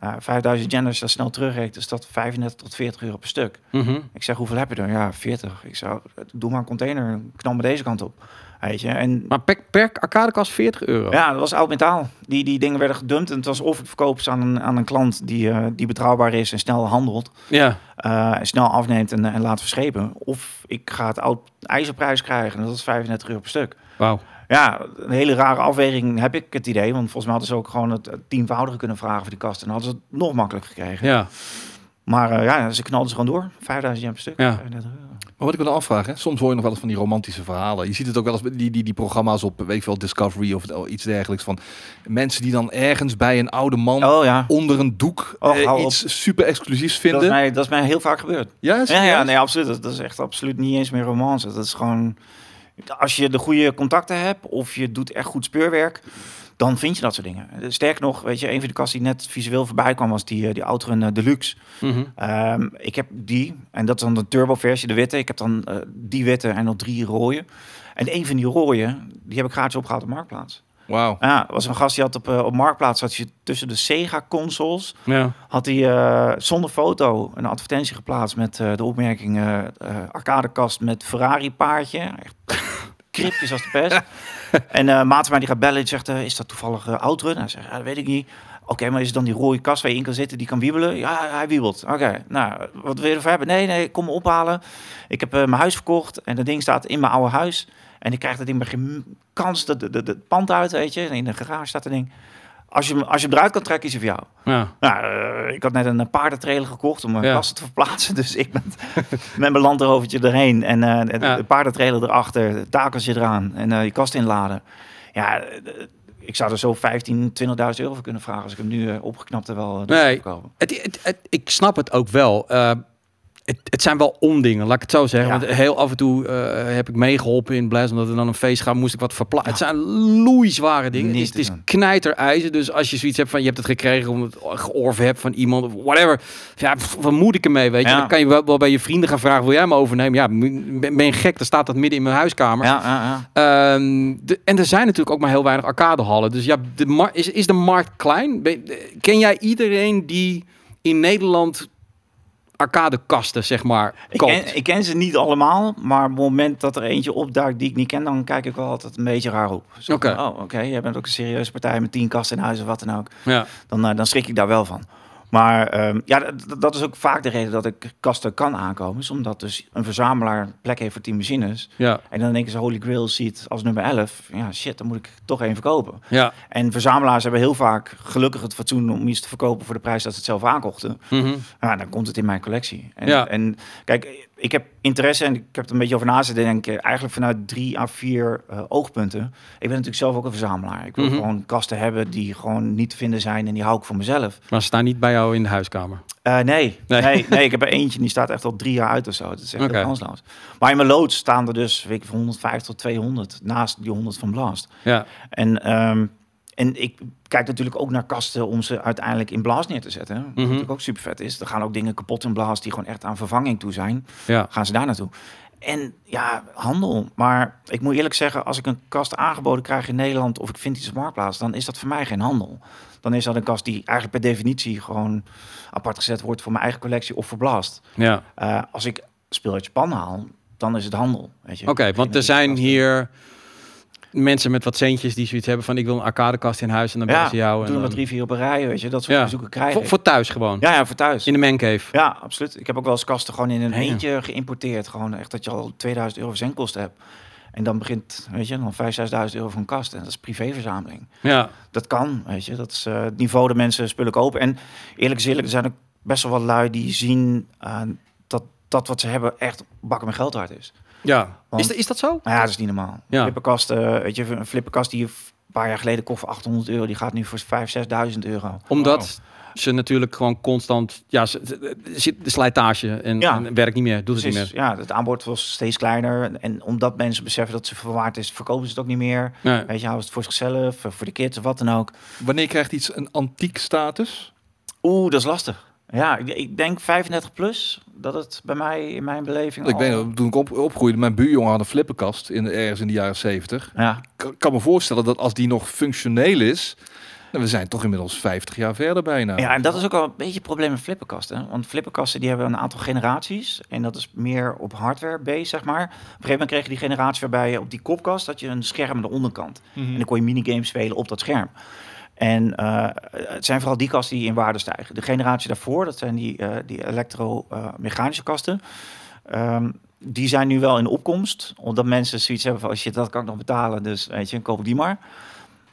[0.04, 3.28] Uh, 5000 yen, als je dat snel terugrekent, is dat 35 tot 40 euro per
[3.28, 3.58] stuk.
[3.72, 3.98] Mhm.
[4.12, 4.90] Ik zeg, hoeveel heb je er?
[4.90, 5.64] Ja, 40.
[5.64, 6.00] Ik zou,
[6.32, 8.24] doe maar een container, knal me deze kant op.
[8.60, 11.10] Weet je, en Maar per, per arcadekast 40 euro?
[11.10, 12.08] ja, dat was oud metaal.
[12.26, 13.30] Die, die dingen werden gedumpt.
[13.30, 15.86] En het was of ik verkoop ze aan een, aan een klant die, eh, die
[15.86, 17.30] betrouwbaar is en snel handelt.
[17.48, 17.76] Ja.
[17.96, 20.12] eh, en snel afneemt en, en laat verschepen.
[20.14, 22.58] Of ik ga het oud ijzerprijs krijgen.
[22.60, 23.76] En dat is 35 euro per stuk.
[23.96, 24.20] Wauw.
[24.50, 26.92] Ja, een hele rare afweging heb ik het idee.
[26.92, 29.62] Want volgens mij hadden ze ook gewoon het tienvoudige kunnen vragen voor die kast.
[29.62, 31.06] En dan hadden ze het nog makkelijk gekregen.
[31.06, 31.26] Ja.
[32.04, 33.50] Maar eh, ja, ze knalden ze gewoon door.
[33.60, 34.34] 5000 yen per stuk.
[34.40, 34.52] Ja.
[34.54, 35.08] 35 euro.
[35.10, 37.42] Maar wat ik wil afvragen, hè, soms hoor je nog wel eens van die romantische
[37.42, 37.86] verhalen.
[37.86, 39.98] Je ziet het ook wel eens bij die, die, die programma's op, weet ik veel,
[39.98, 41.44] Discovery of iets dergelijks.
[41.44, 41.58] Van
[42.06, 45.72] mensen die dan ergens bij een oude man Oh ja, onder een doek Oh, eh,
[45.72, 45.78] op.
[45.78, 47.22] iets super exclusiefs dat vinden.
[47.22, 48.50] is, mij, dat is mij heel vaak gebeurd.
[48.60, 49.66] Ja, Ja, ja, nee, absoluut.
[49.66, 51.46] Dat, dat is echt absoluut niet eens meer romance.
[51.52, 52.16] Dat is gewoon...
[52.98, 56.02] Als je de goede contacten hebt of je doet echt goed speurwerk,
[56.56, 57.72] dan vind je dat soort dingen.
[57.72, 60.48] Sterker nog, weet je, een van de kasten die net visueel voorbij kwam was die,
[60.48, 61.56] eh, die Outrun eh, Deluxe.
[61.80, 62.04] Mhm.
[62.14, 65.18] Ehm, ik heb die, en dat is dan de turbo versie, de witte.
[65.18, 67.44] Ik heb dan eh, die witte en nog drie rode.
[67.94, 70.62] En een van die rode, die heb ik gratis opgehaald op Marktplaats.
[70.86, 71.16] Wauw.
[71.20, 73.74] Ja, er was een gast die had op, eh, op Marktplaats, had je tussen de
[73.74, 75.32] Sega-consoles, Ja.
[75.48, 79.64] had hij eh, zonder foto een advertentie geplaatst met eh, de opmerking eh, eh,
[80.10, 81.98] arcadekast met Ferrari paardje.
[81.98, 82.34] Echt
[83.10, 84.02] cryptisch als de pest.
[84.68, 86.98] en eh maat van mij die gaat bellen en zegt, eh, is dat toevallig uh,
[86.98, 87.36] Outrun?
[87.36, 88.28] Hij zegt, ja, dat weet ik niet.
[88.66, 90.58] Oké, maar is het dan die rode kast waar je in kan zitten, die kan
[90.58, 90.96] wiebelen?
[90.96, 91.84] Ja, hij wiebelt.
[91.88, 93.48] Oké, nou, wat wil je ervoor hebben?
[93.48, 94.62] Nee, nee, kom me ophalen.
[95.08, 97.68] Ik heb eh, mijn huis verkocht en dat ding staat in mijn oude huis.
[97.98, 101.00] En ik krijg dat ding met geen kans de, de pand uit, weet je.
[101.00, 102.12] In de garage staat dat ding.
[102.72, 104.56] Als je, als je hem eruit kan trekken, is hij voor jou.
[104.56, 104.68] Ja.
[104.80, 105.04] Nou,
[105.48, 107.34] eh, ik had net een paardentrailer gekocht om mijn Ja.
[107.34, 108.14] kasten te verplaatsen.
[108.20, 108.62] Dus ik ben
[109.36, 111.42] met mijn landrovertje erheen en eh de, Ja.
[111.42, 114.62] paardentrailer erachter, het takeltje eraan en eh je kast inladen.
[115.12, 115.42] Ja,
[116.18, 119.46] ik zou er zo 15, 20.000 euro voor kunnen vragen als ik hem nu opgeknapt
[119.46, 120.20] heb wel Nee.
[120.58, 122.46] het- ik snap het ook wel.
[123.50, 125.32] Eh, het, het zijn wel ondingen, laat ik het zo zeggen.
[125.32, 125.38] Ja.
[125.38, 128.34] Want heel af en toe eh, heb ik meegeholpen in Blaas, omdat er dan een
[128.34, 129.50] feest gaat, moest ik wat verplaatsen.
[129.50, 129.76] Het zijn
[130.22, 131.16] loeizware dingen.
[131.16, 132.52] Het is, het knijterijzer.
[132.52, 135.32] Dus als je zoiets hebt van, je hebt het gekregen omdat het georven hebt van
[135.32, 136.20] iemand, of whatever.
[136.56, 137.88] Ja, pff, wat moet ik ermee, weet je?
[137.88, 137.98] Ja.
[137.98, 140.14] Dan kan je wel, wel bij je vrienden gaan vragen, wil jij me overnemen?
[140.14, 140.28] Ja,
[140.80, 141.36] ben ben je gek?
[141.36, 142.66] Dan staat dat midden in mijn huiskamer.
[142.66, 143.74] Ja, ja, ja.
[143.74, 146.30] Ehm, de, en er zijn natuurlijk ook maar heel weinig arcadehallen.
[146.30, 148.42] Dus ja, de is, is de markt klein?
[148.42, 148.64] Ben-
[149.00, 150.44] ken jij iedereen die
[150.82, 151.68] in Nederland
[152.60, 156.76] arcadekasten, zeg maar, Ik ken, ik ken ze niet allemaal, maar op het moment dat
[156.76, 159.50] er eentje opduikt die ik niet ken, dan kijk ik wel altijd een beetje raar
[159.50, 159.64] op.
[159.86, 160.10] Oké.
[160.18, 162.80] Oh, oké, jij bent ook een serieuze partij met tien kasten in huis of wat
[162.84, 163.08] dan ook.
[163.22, 163.46] Ja.
[163.66, 164.82] dan, eh, dan schrik ik daar wel van.
[165.30, 166.22] Maar ehm, ja,
[166.58, 169.00] dat, is ook vaak de reden dat ik kasten kan aankomen.
[169.00, 171.70] Is omdat dus een verzamelaar plek heeft voor 10 machines.
[171.76, 174.28] Ja, En dan denken ze Holy Grail ziet als nummer 11.
[174.32, 176.00] Ja, shit, dan moet ik toch één verkopen.
[176.08, 176.32] ja.
[176.48, 180.02] En verzamelaars hebben heel vaak gelukkig het fatsoen om iets te verkopen voor de prijs
[180.02, 181.00] dat ze het zelf aankochten.
[181.08, 181.34] Mhm.
[181.60, 182.92] Ja, dan komt het in mijn collectie.
[182.94, 183.26] En, Ja.
[183.28, 186.80] en kijk, ik heb interesse en ik heb er een beetje over na zitten denken.
[186.80, 189.20] Eigenlijk vanuit drie à vier uh, oogpunten.
[189.52, 190.86] Ik ben natuurlijk zelf ook een verzamelaar.
[190.86, 191.14] Ik wil Mhm.
[191.14, 194.38] gewoon kasten hebben die gewoon niet te vinden zijn en die hou ik voor mezelf.
[194.50, 196.02] Maar ze staan niet bij jou in de huiskamer.
[196.22, 197.00] Eh, nee, Nee.
[197.02, 197.26] nee.
[197.30, 199.28] Nee, ik heb er eentje en die staat echt al drie jaar uit of zo.
[199.28, 200.22] Dat is echt heel kansloos.
[200.58, 203.90] Maar in mijn loods staan er dus weet ik, van 150 tot 200 naast die
[203.90, 204.68] 100 van Blast.
[204.84, 206.06] Ja, En, ehm,
[206.60, 210.14] en ik kijk natuurlijk ook naar kasten om ze uiteindelijk in Blast neer te zetten.
[210.16, 210.40] Wat Mhm.
[210.42, 211.40] natuurlijk ook super vet is.
[211.40, 214.06] Er gaan ook dingen kapot in Blast die gewoon echt aan vervanging toe zijn.
[214.26, 214.46] ja.
[214.50, 215.08] Gaan ze daar naartoe.
[215.58, 217.08] En ja, handel.
[217.14, 220.58] Maar ik moet eerlijk zeggen, als ik een kast aangeboden krijg in Nederland of ik
[220.58, 222.58] vind iets op Marktplaats, dan is dat voor mij geen handel.
[223.00, 225.22] Dan is dat een kast die eigenlijk per definitie gewoon
[225.70, 227.80] apart gezet wordt voor mijn eigen collectie of voor Blast.
[227.94, 228.22] ja.
[228.34, 231.30] Eh, als ik speel uit Japan haal, dan is het handel.
[231.66, 233.10] Oké, want er zijn hier
[234.12, 236.98] mensen met wat centjes die zoiets hebben van ik wil een arcadekast in huis en
[236.98, 237.66] dan Ja, ze jou.
[237.66, 238.88] doen En dan, drie, vier op een rij, weet je.
[238.88, 239.20] Dat soort Ja.
[239.20, 240.56] verzoeken krijg voor, thuis gewoon.
[240.60, 241.26] Ja, ja, voor thuis.
[241.26, 241.88] In de mancave.
[241.92, 242.60] Ja, absoluut.
[242.60, 243.76] Ik heb ook wel eens kasten gewoon in een Ja.
[243.76, 244.88] eentje geïmporteerd.
[244.88, 246.98] Gewoon echt dat je al 2000 euro verzendkosten hebt.
[247.52, 249.92] En dan begint, weet je, dan 5.000, 6.000 euro voor een kast.
[249.92, 251.06] En dat is privéverzameling.
[251.22, 252.54] Ja, Dat kan, weet je.
[252.54, 254.40] Dat is eh, het niveau dat mensen spullen kopen.
[254.40, 254.58] En
[254.96, 257.80] eerlijk eerlijk, er zijn ook best wel wat lui die zien eh,
[258.26, 260.72] dat dat wat ze hebben echt bakken met geld waard is.
[261.02, 261.38] Ja.
[261.48, 262.06] Want- Is, dat- is dat zo?
[262.06, 263.00] Nou ja, dat is niet normaal.
[263.08, 263.20] Ja.
[263.22, 266.68] Flipperkast, eh, weet je, een flipperkast die je een paar jaar geleden kocht voor 800
[266.68, 268.56] euro, die gaat nu voor 5.000, 6.000 euro.
[268.68, 269.20] Omdat
[269.54, 273.36] ze natuurlijk gewoon constant, ja, ze- ze- zit de slijtage en, Ja.
[273.36, 274.50] en werkt niet meer, doet het niet meer.
[274.54, 276.34] ja, het aanbod was steeds kleiner.
[276.40, 279.32] En omdat mensen beseffen dat ze verwaard is, verkopen ze het ook niet meer.
[279.40, 279.64] Nee.
[279.64, 281.90] Weet je, houden ze het voor zichzelf, voor de kids of wat dan ook.
[282.18, 284.32] Wanneer krijgt iets een antiek status?
[284.82, 285.68] Oeh, dat is lastig.
[285.88, 289.78] Ja, ik, ik denk 35 plus, dat het bij mij in mijn beleving Ik al-
[289.78, 292.86] weet nog, toen ik op, opgroeide, mijn buurjongen had een flipperkast in de, ergens in
[292.86, 293.72] de jaren 70.
[293.76, 296.76] Ja, Ik kan me voorstellen dat als die nog functioneel is,
[297.32, 299.36] nou, we zijn toch inmiddels 50 jaar verder bijna.
[299.36, 301.46] ja, en dat is ook al een beetje het probleem met flipperkasten.
[301.50, 303.60] Want flipperkasten die hebben een aantal generaties.
[303.68, 305.82] En dat is meer op hardware based, zeg maar.
[305.82, 308.48] Op een gegeven moment kreeg je die generatie waarbij je op die kopkast had je
[308.48, 309.60] een scherm aan de onderkant.
[309.72, 309.86] Mhm.
[309.86, 311.48] En dan kon je minigames spelen op dat scherm.
[312.20, 314.94] En eh, het zijn vooral die kasten die in waarde stijgen.
[314.94, 318.62] De generatie daarvoor, dat zijn die, eh, die elektro-mechanische kasten.
[319.24, 321.54] Ehm, die zijn nu wel in opkomst.
[321.56, 323.82] Omdat mensen zoiets hebben van, shit, dat kan ik nog betalen.
[323.82, 324.98] Dus weet je, koop die maar.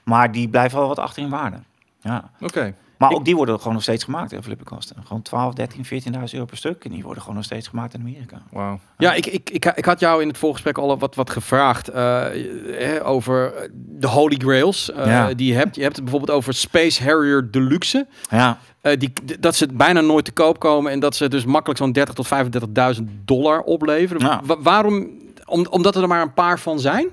[0.04, 1.58] Maar die blijven wel wat achter in waarde.
[2.02, 2.30] Ja.
[2.40, 2.74] Oké.
[2.98, 4.96] Maar Ik- ook die worden gewoon nog steeds gemaakt, hè, flipperkasten.
[5.06, 6.86] Gewoon 12, 13, 14.000 euro per stuk.
[6.86, 8.42] En die worden gewoon nog steeds gemaakt in Amerika.
[8.52, 8.80] Wauw.
[8.98, 12.96] Ja, ik, ik, ik, ik had jou in het voorgesprek al wat, wat gevraagd eh,
[12.98, 14.92] eh, over de Holy Grails.
[14.92, 15.34] eh, Ja.
[15.34, 15.76] Die je hebt.
[15.76, 18.08] Je hebt het bijvoorbeeld over Space Harrier Deluxe.
[18.30, 21.80] Ja, Eh, die, dat ze bijna nooit te koop komen en dat ze dus makkelijk
[21.80, 24.22] zo'n 30 tot 35.000 dollar opleveren.
[24.28, 24.42] Ja.
[24.44, 25.08] Wa- waarom?
[25.46, 27.08] Om, omdat er maar een paar van zijn?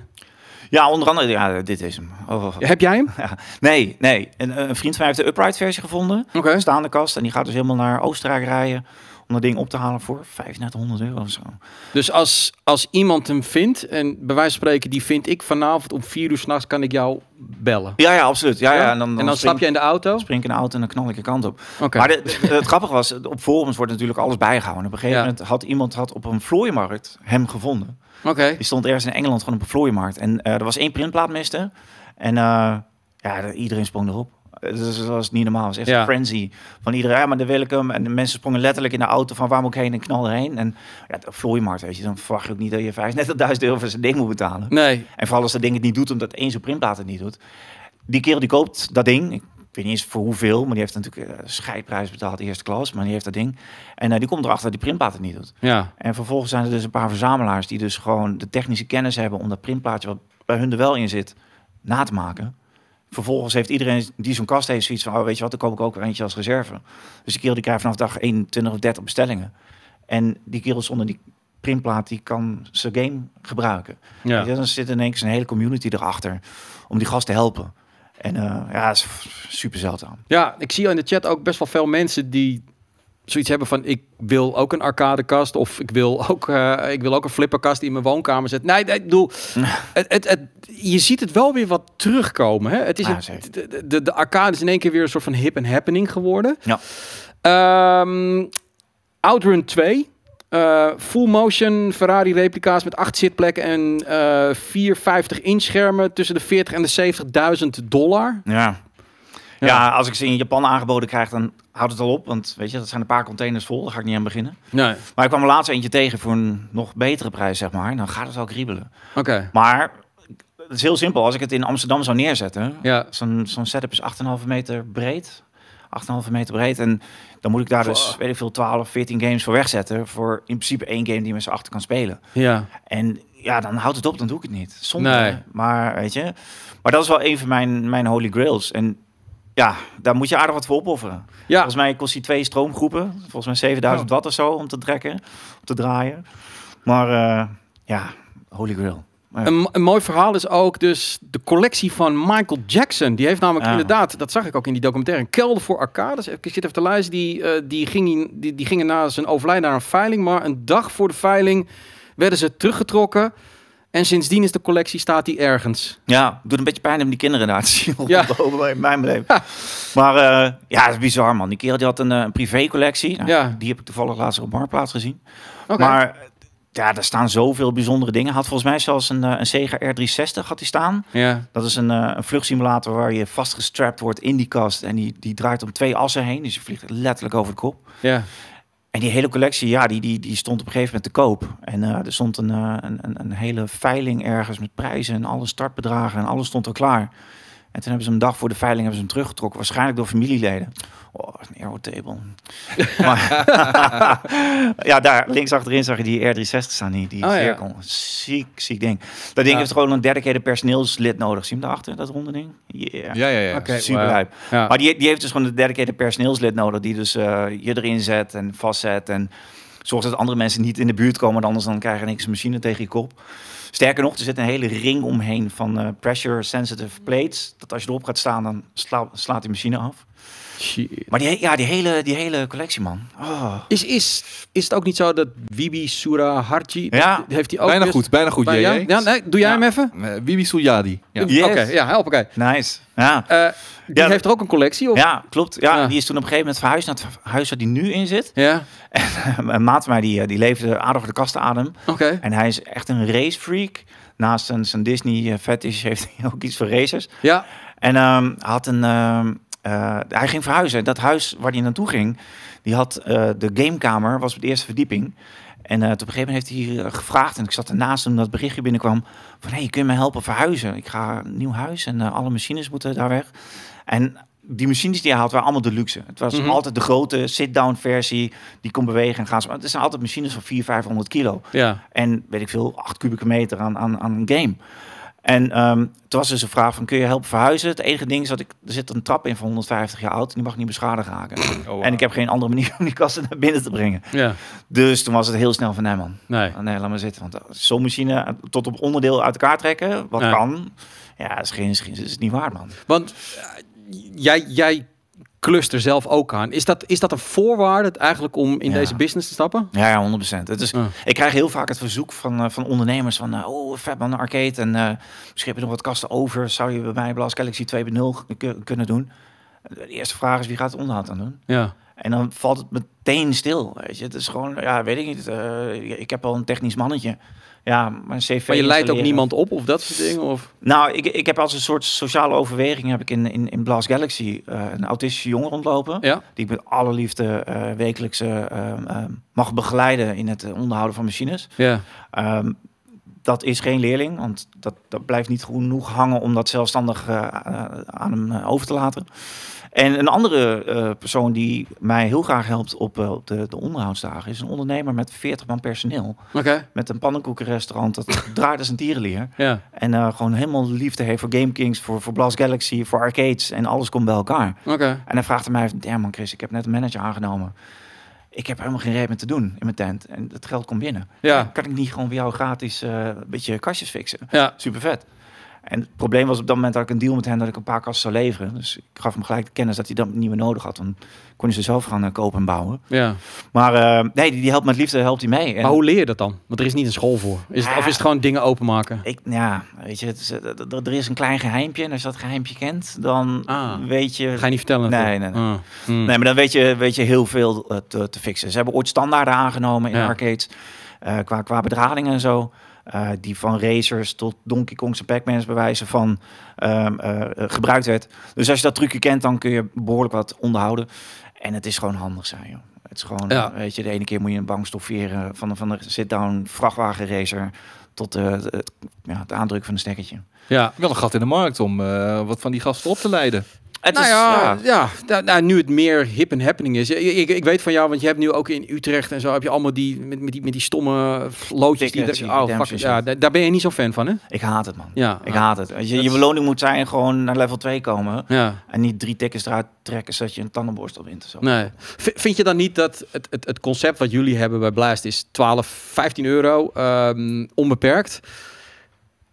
[0.75, 2.11] Ja onder andere, ja, dit is hem.
[2.29, 2.55] Oh, oh, oh.
[2.59, 3.09] Heb jij hem?
[3.17, 3.39] Ja.
[3.61, 4.29] Nee, nee.
[4.37, 6.27] Een, een vriend van mij heeft de upright versie gevonden.
[6.35, 6.53] Oké.
[6.53, 7.17] Een staande kast.
[7.17, 8.87] En die gaat dus helemaal naar Oostenrijk rijden.
[9.29, 11.41] Om dat ding op te halen voor 3500 euro of zo.
[11.93, 15.93] Dus als, als iemand hem vindt, en bij wijze van spreken, die vind ik vanavond
[15.93, 17.93] om vier uur s'nachts, kan ik jou bellen.
[17.97, 18.59] Ja, ja, absoluut.
[18.59, 18.91] Ja, ja.
[18.91, 20.19] en dan, spring- stap je in de auto?
[20.19, 21.61] spring ik in de auto en dan knal ik de kant op.
[21.91, 24.87] Maar de, de- het grappige was, op forums wordt natuurlijk alles bijgehouden.
[24.87, 25.29] Op een gegeven Ja.
[25.29, 27.99] moment had iemand had op een vlooimarkt hem gevonden.
[28.25, 28.55] Oké.
[28.57, 30.19] Die stond ergens in Engeland gewoon op een vlooimarkt.
[30.19, 31.71] En eh, er was één printplaatmiste.
[32.17, 32.77] En eh,
[33.17, 34.31] ja, de- iedereen sprong erop.
[34.61, 35.67] Dus dat was niet normaal.
[35.67, 35.99] Het was echt Ja.
[35.99, 36.51] een frenzy
[36.83, 37.17] van iedereen.
[37.17, 37.91] Ja, maar dan wil ik hem.
[37.91, 40.27] En de mensen sprongen letterlijk in de auto van waar moet ik heen en knal
[40.27, 40.59] erheen.
[40.59, 40.75] En
[41.09, 43.89] ja, de vlooimarkt, weet je, dan verwacht je ook niet dat je 35.000 euro voor
[43.89, 44.67] zijn ding moet betalen.
[44.69, 45.07] Nee.
[45.17, 47.39] En vooral als dat ding het niet doet, omdat één zo'n printplaat het niet doet.
[48.07, 49.33] Die kerel die koopt dat ding.
[49.33, 49.43] Ik
[49.75, 52.93] weet niet eens voor hoeveel, maar die heeft natuurlijk eh, scheidprijs betaald, eerste klas.
[52.93, 53.57] Maar die heeft dat ding.
[53.95, 55.53] En eh, die komt erachter dat die printplaat het niet doet.
[55.59, 55.93] Ja.
[55.97, 59.39] En vervolgens zijn er dus een paar verzamelaars die dus gewoon de technische kennis hebben
[59.39, 61.35] om dat printplaatje wat bij hun er wel in zit,
[61.81, 62.55] na te maken.
[63.11, 65.73] Vervolgens heeft iedereen die zo'n kast heeft zoiets van, oh, weet je wat, dan koop
[65.73, 66.81] ik ook eentje als reserve.
[67.25, 69.53] Dus die kerel die krijgt vanaf dag 21 of 30 bestellingen.
[70.07, 71.21] En die kerel zonder die
[71.61, 73.99] printplaat, die kan zijn game gebruiken.
[74.23, 74.45] Ja.
[74.45, 76.41] Je, Dan zit in één keer een hele community erachter
[76.89, 77.73] om die gast te helpen.
[78.25, 79.07] En eh, ja, is
[79.49, 80.19] super zeldzaam.
[80.27, 82.65] Ja, ik zie in de chat ook best wel veel mensen die
[83.25, 87.15] zoiets hebben van ik wil ook een arcadekast of ik wil ook, eh, ik wil
[87.15, 88.63] ook een flipperkast die in mijn woonkamer zet.
[88.63, 89.31] Nee, nee ik bedoel,
[89.93, 92.73] het, het, het, je ziet het wel weer wat terugkomen.
[92.73, 92.79] Hè?
[92.79, 93.19] Het is Ah,
[93.51, 96.13] de, de, de arcade is in één keer weer een soort van hip en happening
[96.13, 96.57] geworden.
[96.63, 96.81] Ja.
[97.41, 98.47] Ehm,
[99.21, 100.11] Outrun 2.
[100.55, 106.41] Eh, full motion Ferrari replica's met acht zitplekken en eh 450 inch schermen tussen de
[106.41, 107.15] 40 en de
[107.83, 108.41] 70.000 dollar.
[108.45, 108.81] Ja.
[109.61, 109.67] Ja.
[109.67, 109.89] ja.
[109.89, 112.27] als ik ze in Japan aangeboden krijg, dan houdt het al op.
[112.27, 113.83] Want weet je, dat zijn een paar containers vol.
[113.83, 114.57] Daar ga ik niet aan beginnen.
[114.71, 117.97] Nee, Maar ik kwam er laatst eentje tegen voor een nog betere prijs, zeg maar.
[117.97, 118.91] Dan gaat het wel kriebelen.
[119.15, 119.51] oké.
[119.53, 119.91] Maar
[120.57, 121.25] het is heel simpel.
[121.25, 122.77] Als ik het in Amsterdam zou neerzetten.
[122.83, 124.01] Ja, Zo'n zo'n setup is
[124.41, 125.43] 8,5 meter breed.
[126.25, 126.79] 8,5 meter breed.
[126.79, 127.01] En
[127.45, 130.07] dan moet ik daar dus, weet ik veel, 12, 14 games voor wegzetten.
[130.07, 132.21] Voor in principe één game die z'n achter kan spelen.
[132.33, 132.65] Ja.
[132.87, 134.73] En ja, dan houdt het op, dan doe ik het niet.
[134.81, 135.37] Zonde, Nee.
[135.53, 136.23] maar weet je.
[136.83, 138.71] Maar dat is wel een van mijn, mijn holy grails.
[138.71, 138.97] En
[139.55, 141.25] ja, daar moet je aardig wat voor opofferen.
[141.47, 141.55] Ja.
[141.55, 143.13] Volgens mij kost die twee stroomgroepen.
[143.21, 144.15] Volgens mij 7000 Ja.
[144.15, 146.27] watt of zo om te trekken, om te draaien.
[146.85, 147.47] Maar eh,
[147.85, 148.03] ja,
[148.49, 149.05] holy grail.
[149.35, 153.15] Een, een mooi verhaal is ook dus de collectie van Michael Jackson.
[153.15, 153.71] Die heeft namelijk Ja.
[153.71, 156.29] inderdaad, dat zag ik ook in die documentaire, een kelder voor arcades.
[156.29, 159.65] Ik zit even te luisteren, die, eh, die, ging, die, die gingen na zijn overlijden
[159.65, 160.25] naar een veiling.
[160.25, 161.69] Maar een dag voor de veiling
[162.17, 163.33] werden ze teruggetrokken.
[163.91, 165.99] En sindsdien is de collectie, staat die ergens.
[166.05, 168.27] Ja, doet een beetje pijn om die kinderen daar te zien Ja.
[168.59, 169.27] bij mijn beleving.
[169.95, 171.49] Maar eh, ja, het is bizar man.
[171.49, 173.17] Die kerel die had een, eh, een privécollectie.
[173.17, 173.55] Nou, Ja.
[173.59, 175.21] Die heb ik toevallig laatst op Marktplaats gezien.
[175.69, 175.83] Oké.
[175.83, 176.17] Maar
[176.77, 178.33] ja, daar staan zoveel bijzondere dingen.
[178.33, 181.05] Had volgens mij zelfs een, eh, een Sega R360 had die staan.
[181.11, 181.47] Ja.
[181.53, 184.83] Dat is een, eh, een vluchtsimulator waar je vastgestrapt wordt in die kast.
[184.83, 186.43] En die, die draait om twee assen heen.
[186.43, 187.91] Dus je vliegt letterlijk over de kop.
[188.01, 188.23] Ja.
[188.91, 191.57] En die hele collectie, ja, die, die, die stond op een gegeven moment te koop.
[191.61, 195.47] En eh, er stond een, een, een, een hele veiling ergens met prijzen en alle
[195.47, 197.11] startbedragen en alles stond al klaar.
[197.75, 199.97] En toen hebben ze hem een dag voor de veiling hebben ze hem teruggetrokken, waarschijnlijk
[199.97, 200.73] door familieleden.
[201.13, 202.17] Oh, een aerotable.
[203.05, 203.29] maar,
[204.91, 207.37] ja, daar links achterin zag je die R360 staan, die, die Oh, ja.
[207.39, 207.77] cirkel.
[207.81, 209.01] Ziek, ziek ding.
[209.33, 209.57] Dat ding Ja.
[209.59, 211.45] heeft gewoon een dedicated personeelslid nodig.
[211.45, 212.51] Zie je hem daarachter, dat ronde ding?
[212.67, 213.15] Yeah.
[213.15, 213.57] Ja, ja, ja.
[213.57, 213.79] Oké.
[213.79, 214.29] Super.
[214.51, 214.69] Ja.
[214.69, 216.81] Maar die, die heeft dus gewoon een dedicated personeelslid nodig.
[216.81, 219.09] Die dus eh, je erin zet en vastzet.
[219.09, 219.31] En
[219.83, 221.35] zorgt dat andere mensen niet in de buurt komen.
[221.35, 223.13] want Anders dan krijg je niks een machine tegen je kop.
[223.75, 227.55] Sterker nog, er zit een hele ring omheen van eh, pressure sensitive plates.
[227.59, 230.07] Dat als je erop gaat staan, dan sla- slaat die machine af.
[230.59, 230.91] Shit.
[231.09, 233.01] Maar die, ja, die, hele, die hele collectie, man.
[233.21, 233.55] Oh.
[233.69, 237.17] Is, is, is het ook niet zo dat Wibi Suraharji, Ja.
[237.17, 238.73] dat- heeft hij ook Bijna goed, bijna goed, Bij- ja?
[238.87, 239.59] ja, nee, doe jij Ja.
[239.59, 239.93] hem even?
[240.03, 241.01] Eh, Wibi Suryadi.
[241.13, 241.25] Ja.
[241.27, 241.43] Yes.
[241.45, 242.29] Oké, ja, help, oké.
[242.35, 242.77] Nice.
[242.97, 243.25] Ja.
[243.29, 243.49] Eh,
[243.87, 244.97] die Ja, heeft er ook een collectie, of?
[244.99, 245.57] ja, klopt.
[245.61, 245.87] Ja, Ja.
[245.87, 248.07] Die is toen op een gegeven moment verhuisd naar het huis waar die nu in
[248.07, 248.31] zit.
[248.35, 248.63] Ja,
[249.47, 251.73] een maat van mij, die, eh, die leefde aardig voor de kastenadem.
[251.87, 252.19] oké.
[252.21, 253.85] En hij is echt een racefreak.
[254.17, 257.09] Naast zijn, zijn Disney eh, fetish heeft hij ook iets voor racers.
[257.23, 257.45] Ja,
[257.79, 259.35] En ehm, hij had een, ehm,
[259.65, 260.85] eh, hij ging verhuizen.
[260.85, 262.19] Dat huis waar hij naartoe ging,
[262.63, 265.15] die had eh, de gamekamer, was op de eerste verdieping.
[265.63, 268.31] En eh, op een gegeven moment heeft hij gevraagd, en ik zat ernaast toen dat
[268.31, 269.05] berichtje binnenkwam,
[269.39, 270.77] van hey, kun je me helpen verhuizen?
[270.77, 273.31] Ik ga een nieuw huis en alle machines moeten daar weg.
[273.85, 276.03] En die machines die hij had, waren allemaal de luxe.
[276.07, 276.49] Het was Mhm.
[276.49, 279.43] altijd de grote sit-down versie, die kon bewegen en gaan.
[279.49, 281.41] Maar het zijn altijd machines van 400, 500 kilo.
[281.53, 281.83] ja.
[281.93, 284.55] En weet ik veel, 8 kubieke meter aan, aan, aan een game.
[285.25, 285.77] En ehm,
[286.09, 287.69] toen was dus een vraag van, kun je helpen verhuizen?
[287.69, 290.29] Het enige ding is dat ik, er zit een trap in van 150 jaar oud
[290.29, 291.39] en die mag niet beschadigd raken.
[291.39, 291.85] Oh, wow.
[291.85, 294.03] En ik heb geen andere manier om die kasten naar binnen te brengen.
[294.13, 294.35] ja.
[294.69, 296.51] Dus toen was het heel snel van, nee man, Nee.
[296.51, 297.23] Oh, nee, laat maar zitten.
[297.23, 300.73] Want zo'n machine eh, tot op onderdeel uit elkaar trekken, wat kan,
[301.19, 302.71] ja, is, geen, is, geen- is niet waar man.
[302.87, 304.87] Want eh, jij, jij
[305.45, 306.53] klust er zelf ook aan.
[306.53, 308.77] Is dat, is dat een voorwaarde eigenlijk om in Ja.
[308.77, 309.69] deze business te stappen?
[309.73, 310.49] Ja, ja 100%.
[310.49, 310.87] Het is, Ja.
[311.05, 314.13] Ik krijg heel vaak het verzoek van, eh, van ondernemers van, eh, oh, vet man,
[314.13, 316.51] een arcade en eh misschien heb je nog wat kasten over.
[316.51, 319.11] Zou je bij mij Blast Galaxy 2.0 ku- kunnen doen?
[319.63, 321.39] De eerste vraag is, wie gaat het onderhoud aan doen?
[321.47, 321.75] Ja.
[321.95, 324.05] En dan valt het meteen stil, weet je.
[324.05, 325.29] Het is gewoon, ja, weet ik niet.
[325.99, 327.17] ik heb al een technisch mannetje.
[327.65, 330.23] Ja, maar een CV Maar je leidt ook niemand op of dat soort dingen?
[330.23, 330.55] Of?
[330.59, 333.89] Nou, ik, ik heb als een soort sociale overweging heb ik in, in, in Blast
[333.89, 335.99] Galaxy eh, een autistische jongen rondlopen.
[336.01, 336.23] Ja.
[336.35, 341.49] Die ik met alle liefde eh, wekelijks eh, mag begeleiden in het onderhouden van machines.
[341.57, 341.81] Ja.
[342.11, 342.53] Ehm,
[343.23, 347.09] dat is geen leerling, want dat, dat blijft niet genoeg hangen om dat zelfstandig
[347.87, 349.07] aan hem over te laten.
[349.75, 353.61] En een andere eh, persoon die mij heel graag helpt op, eh, op de, de
[353.61, 356.17] onderhoudsdagen is een ondernemer met 40 man personeel.
[356.73, 359.29] Met een pannenkoekenrestaurant dat draait als een tierenlier.
[359.37, 359.61] Ja.
[359.71, 363.51] En eh, gewoon helemaal liefde heeft voor Game Kings, voor, voor Blast Galaxy, voor arcades
[363.51, 364.57] en alles komt bij elkaar.
[365.07, 367.55] En hij vraagt aan mij, ja man Chris, ik heb net een manager aangenomen.
[368.31, 370.07] Ik heb helemaal geen reet meer te doen in mijn tent.
[370.07, 371.09] En het geld komt binnen.
[371.21, 371.51] Ja.
[371.53, 374.19] Kan ik niet gewoon voor jou gratis een beetje kastjes fixen?
[374.31, 374.55] Ja.
[374.57, 375.05] Super vet.
[375.65, 377.57] En het probleem was op dat moment dat ik een deal met hen dat ik
[377.57, 378.55] een paar kasten zou leveren.
[378.55, 380.77] Dus ik gaf hem gelijk de kennis dat hij dat niet meer nodig had.
[380.77, 380.97] Dan
[381.37, 382.81] kon hij ze zelf gaan eh, kopen en bouwen.
[382.87, 383.15] Ja.
[383.53, 385.55] Maar eh, nee, die, die helpt met liefde, helpt hij mee.
[385.55, 386.39] En Maar hoe leer je dat dan?
[386.47, 387.39] Want er is niet een school voor.
[387.51, 387.79] Is het, Ja.
[387.79, 389.01] of is het gewoon dingen openmaken?
[389.03, 391.85] ik, ja, weet je, het is, eh, er is een klein geheimpje.
[391.85, 393.75] En als je dat geheimpje kent, dan Ah.
[393.87, 394.39] weet je...
[394.39, 394.91] Ga je niet vertellen?
[394.91, 395.43] Nee, nee, nee.
[395.43, 395.55] Ah.
[395.85, 395.97] Hmm.
[396.05, 398.51] Nee, maar dan weet je, weet je heel veel te, te fixen.
[398.51, 400.07] Ze hebben ooit standaarden aangenomen in Ja.
[400.07, 400.49] arcades.
[401.25, 402.53] qua, qua bedrading en zo.
[402.85, 406.19] Eh, die van racers tot Donkey Kong's en Pac-Man's bewijzen van
[406.57, 408.09] ehm, eh, eh, gebruikt werd.
[408.35, 410.89] Dus als je dat trucje kent, dan kun je behoorlijk wat onderhouden.
[411.41, 412.59] En het is gewoon handig zijn, joh.
[412.89, 413.51] Het is gewoon, Ja.
[413.51, 415.77] eh, weet je, de ene keer moet je een bank stofferen van, de- van de
[415.81, 417.51] sit-down vrachtwagenracer
[417.95, 420.21] tot eh, het, het, ja, het aandrukken van een stekkertje.
[420.47, 420.73] Ja.
[420.77, 423.45] Wel een gat in de markt om eh, wat van die gasten op te leiden.
[423.81, 424.59] Het nou is, ja, ja.
[424.65, 424.89] ja.
[425.07, 426.91] da- nou, nu het meer hip en happening is.
[426.91, 429.33] Ik, ik, ik weet van jou, want je hebt nu ook in Utrecht en zo
[429.33, 432.35] heb je allemaal die met, met die met die stomme loodjes die Tickets, er- die
[432.57, 434.15] oh, fuck, ja, daar ben je niet zo fan van, hè?
[434.29, 434.87] Ik haat het, man.
[434.95, 435.73] Ja, Ik ah, haat het.
[435.91, 438.25] Je, beloning moet zijn gewoon naar level 2 komen.
[438.29, 438.63] ja.
[438.71, 441.25] En niet drie tickets eruit trekken zodat je een tandenborstel wint.
[441.25, 441.39] of Zo.
[441.41, 441.69] Nee.
[441.77, 445.05] V- vind je dan niet dat het, het, het concept wat jullie hebben bij Blast
[445.05, 448.21] is 12, 15 euro, ehm, onbeperkt?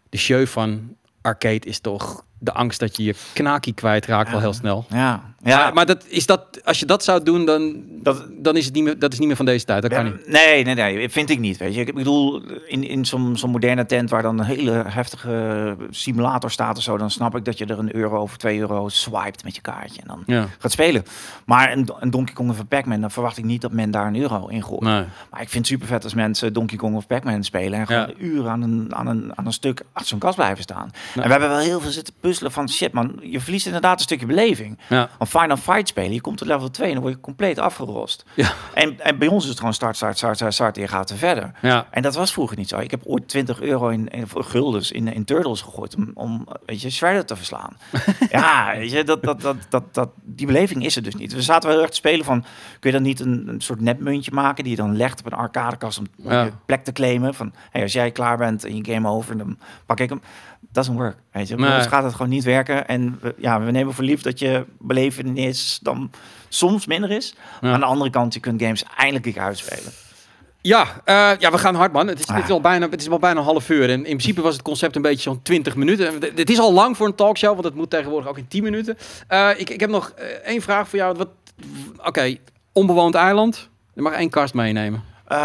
[0.09, 4.43] De show van arcade is toch de angst dat je je knakie kwijtraakt wel Ja.
[4.45, 4.85] heel snel.
[4.89, 5.57] Ja, ja.
[5.57, 8.73] Maar, maar dat, is dat, als je dat zou doen, dan, Dat- dan is het
[8.73, 9.81] niet meer, dat is niet meer van deze tijd.
[9.81, 10.27] Dat kan niet.
[10.27, 11.57] Nee, nee, nee, vind ik niet.
[11.57, 11.81] Weet je.
[11.85, 16.77] Ik bedoel, in, in zo'n zo'n moderne tent waar dan een hele heftige simulator staat
[16.77, 19.55] of zo, dan snap ik dat je er een euro of twee euro swipet met
[19.55, 20.47] je kaartje en dan Ja.
[20.59, 21.05] gaat spelen.
[21.45, 24.07] Maar een, een Donkey Kong of een Pac-Man, dan verwacht ik niet dat men daar
[24.07, 24.81] een euro in gooit.
[24.81, 25.03] Nee.
[25.31, 28.13] Maar ik vind het super vet als mensen Donkey Kong of Pac-Man spelen en gewoon
[28.17, 30.91] uren aan een, aan, een, aan een stuk achter zo'n kast blijven staan.
[31.15, 34.03] En we hebben wel heel veel zitten puzzelen van shit man, je verliest inderdaad een
[34.03, 34.77] stukje beleving.
[34.89, 35.09] Ja.
[35.19, 38.25] Een Final Fight spelen, je komt tot level 2 en dan word je compleet afgerost.
[38.33, 38.51] Ja.
[38.73, 41.09] En, en bij ons is het gewoon start, start, start, start, start en je gaat
[41.09, 41.51] er verder.
[41.61, 41.87] Ja.
[41.91, 42.77] En dat was vroeger niet zo.
[42.77, 46.81] Ik heb ooit 20 euro in, in guldens in, in Turtles gegooid om, om weet
[46.81, 47.77] je, Shredder te verslaan.
[48.31, 51.33] ja, weet je, dat, dat, dat, dat, dat, die beleving is er dus niet.
[51.33, 52.41] We zaten wel heel erg te spelen van,
[52.79, 55.37] kun je dan niet een, een soort nepmuntje maken die je dan legt op een
[55.37, 56.43] arcadekast om om Ja.
[56.43, 57.33] je plek te claimen.
[57.33, 60.21] Van, hey, als jij klaar bent en je game over, dan pak ik hem.
[60.71, 61.55] Doesn't work, weet je.
[61.55, 61.75] Nee.
[61.77, 62.87] ons gaat het gewoon niet werken.
[62.87, 66.11] En we, ja, we nemen voor lief dat je belevenis dan
[66.49, 67.35] soms minder is.
[67.61, 69.91] Maar aan de andere kant, je kunt games eindelijk keer uitspelen.
[70.61, 72.07] Ja, eh, ja, we gaan hard, man.
[72.07, 72.35] Het is, Ah.
[72.35, 73.83] het, is al bijna, het is al bijna een half uur.
[73.83, 76.07] En in principe was het concept een beetje zo'n 20 minuten.
[76.07, 78.63] En Het is al lang voor een talkshow, want het moet tegenwoordig ook in 10
[78.63, 78.97] minuten.
[79.27, 81.17] Eh, ik, ik heb nog eh, één vraag voor jou.
[81.17, 81.29] Wat-
[82.05, 82.35] Oké,
[82.71, 83.69] onbewoond eiland.
[83.93, 85.03] Je mag één kast meenemen.
[85.27, 85.37] Eh,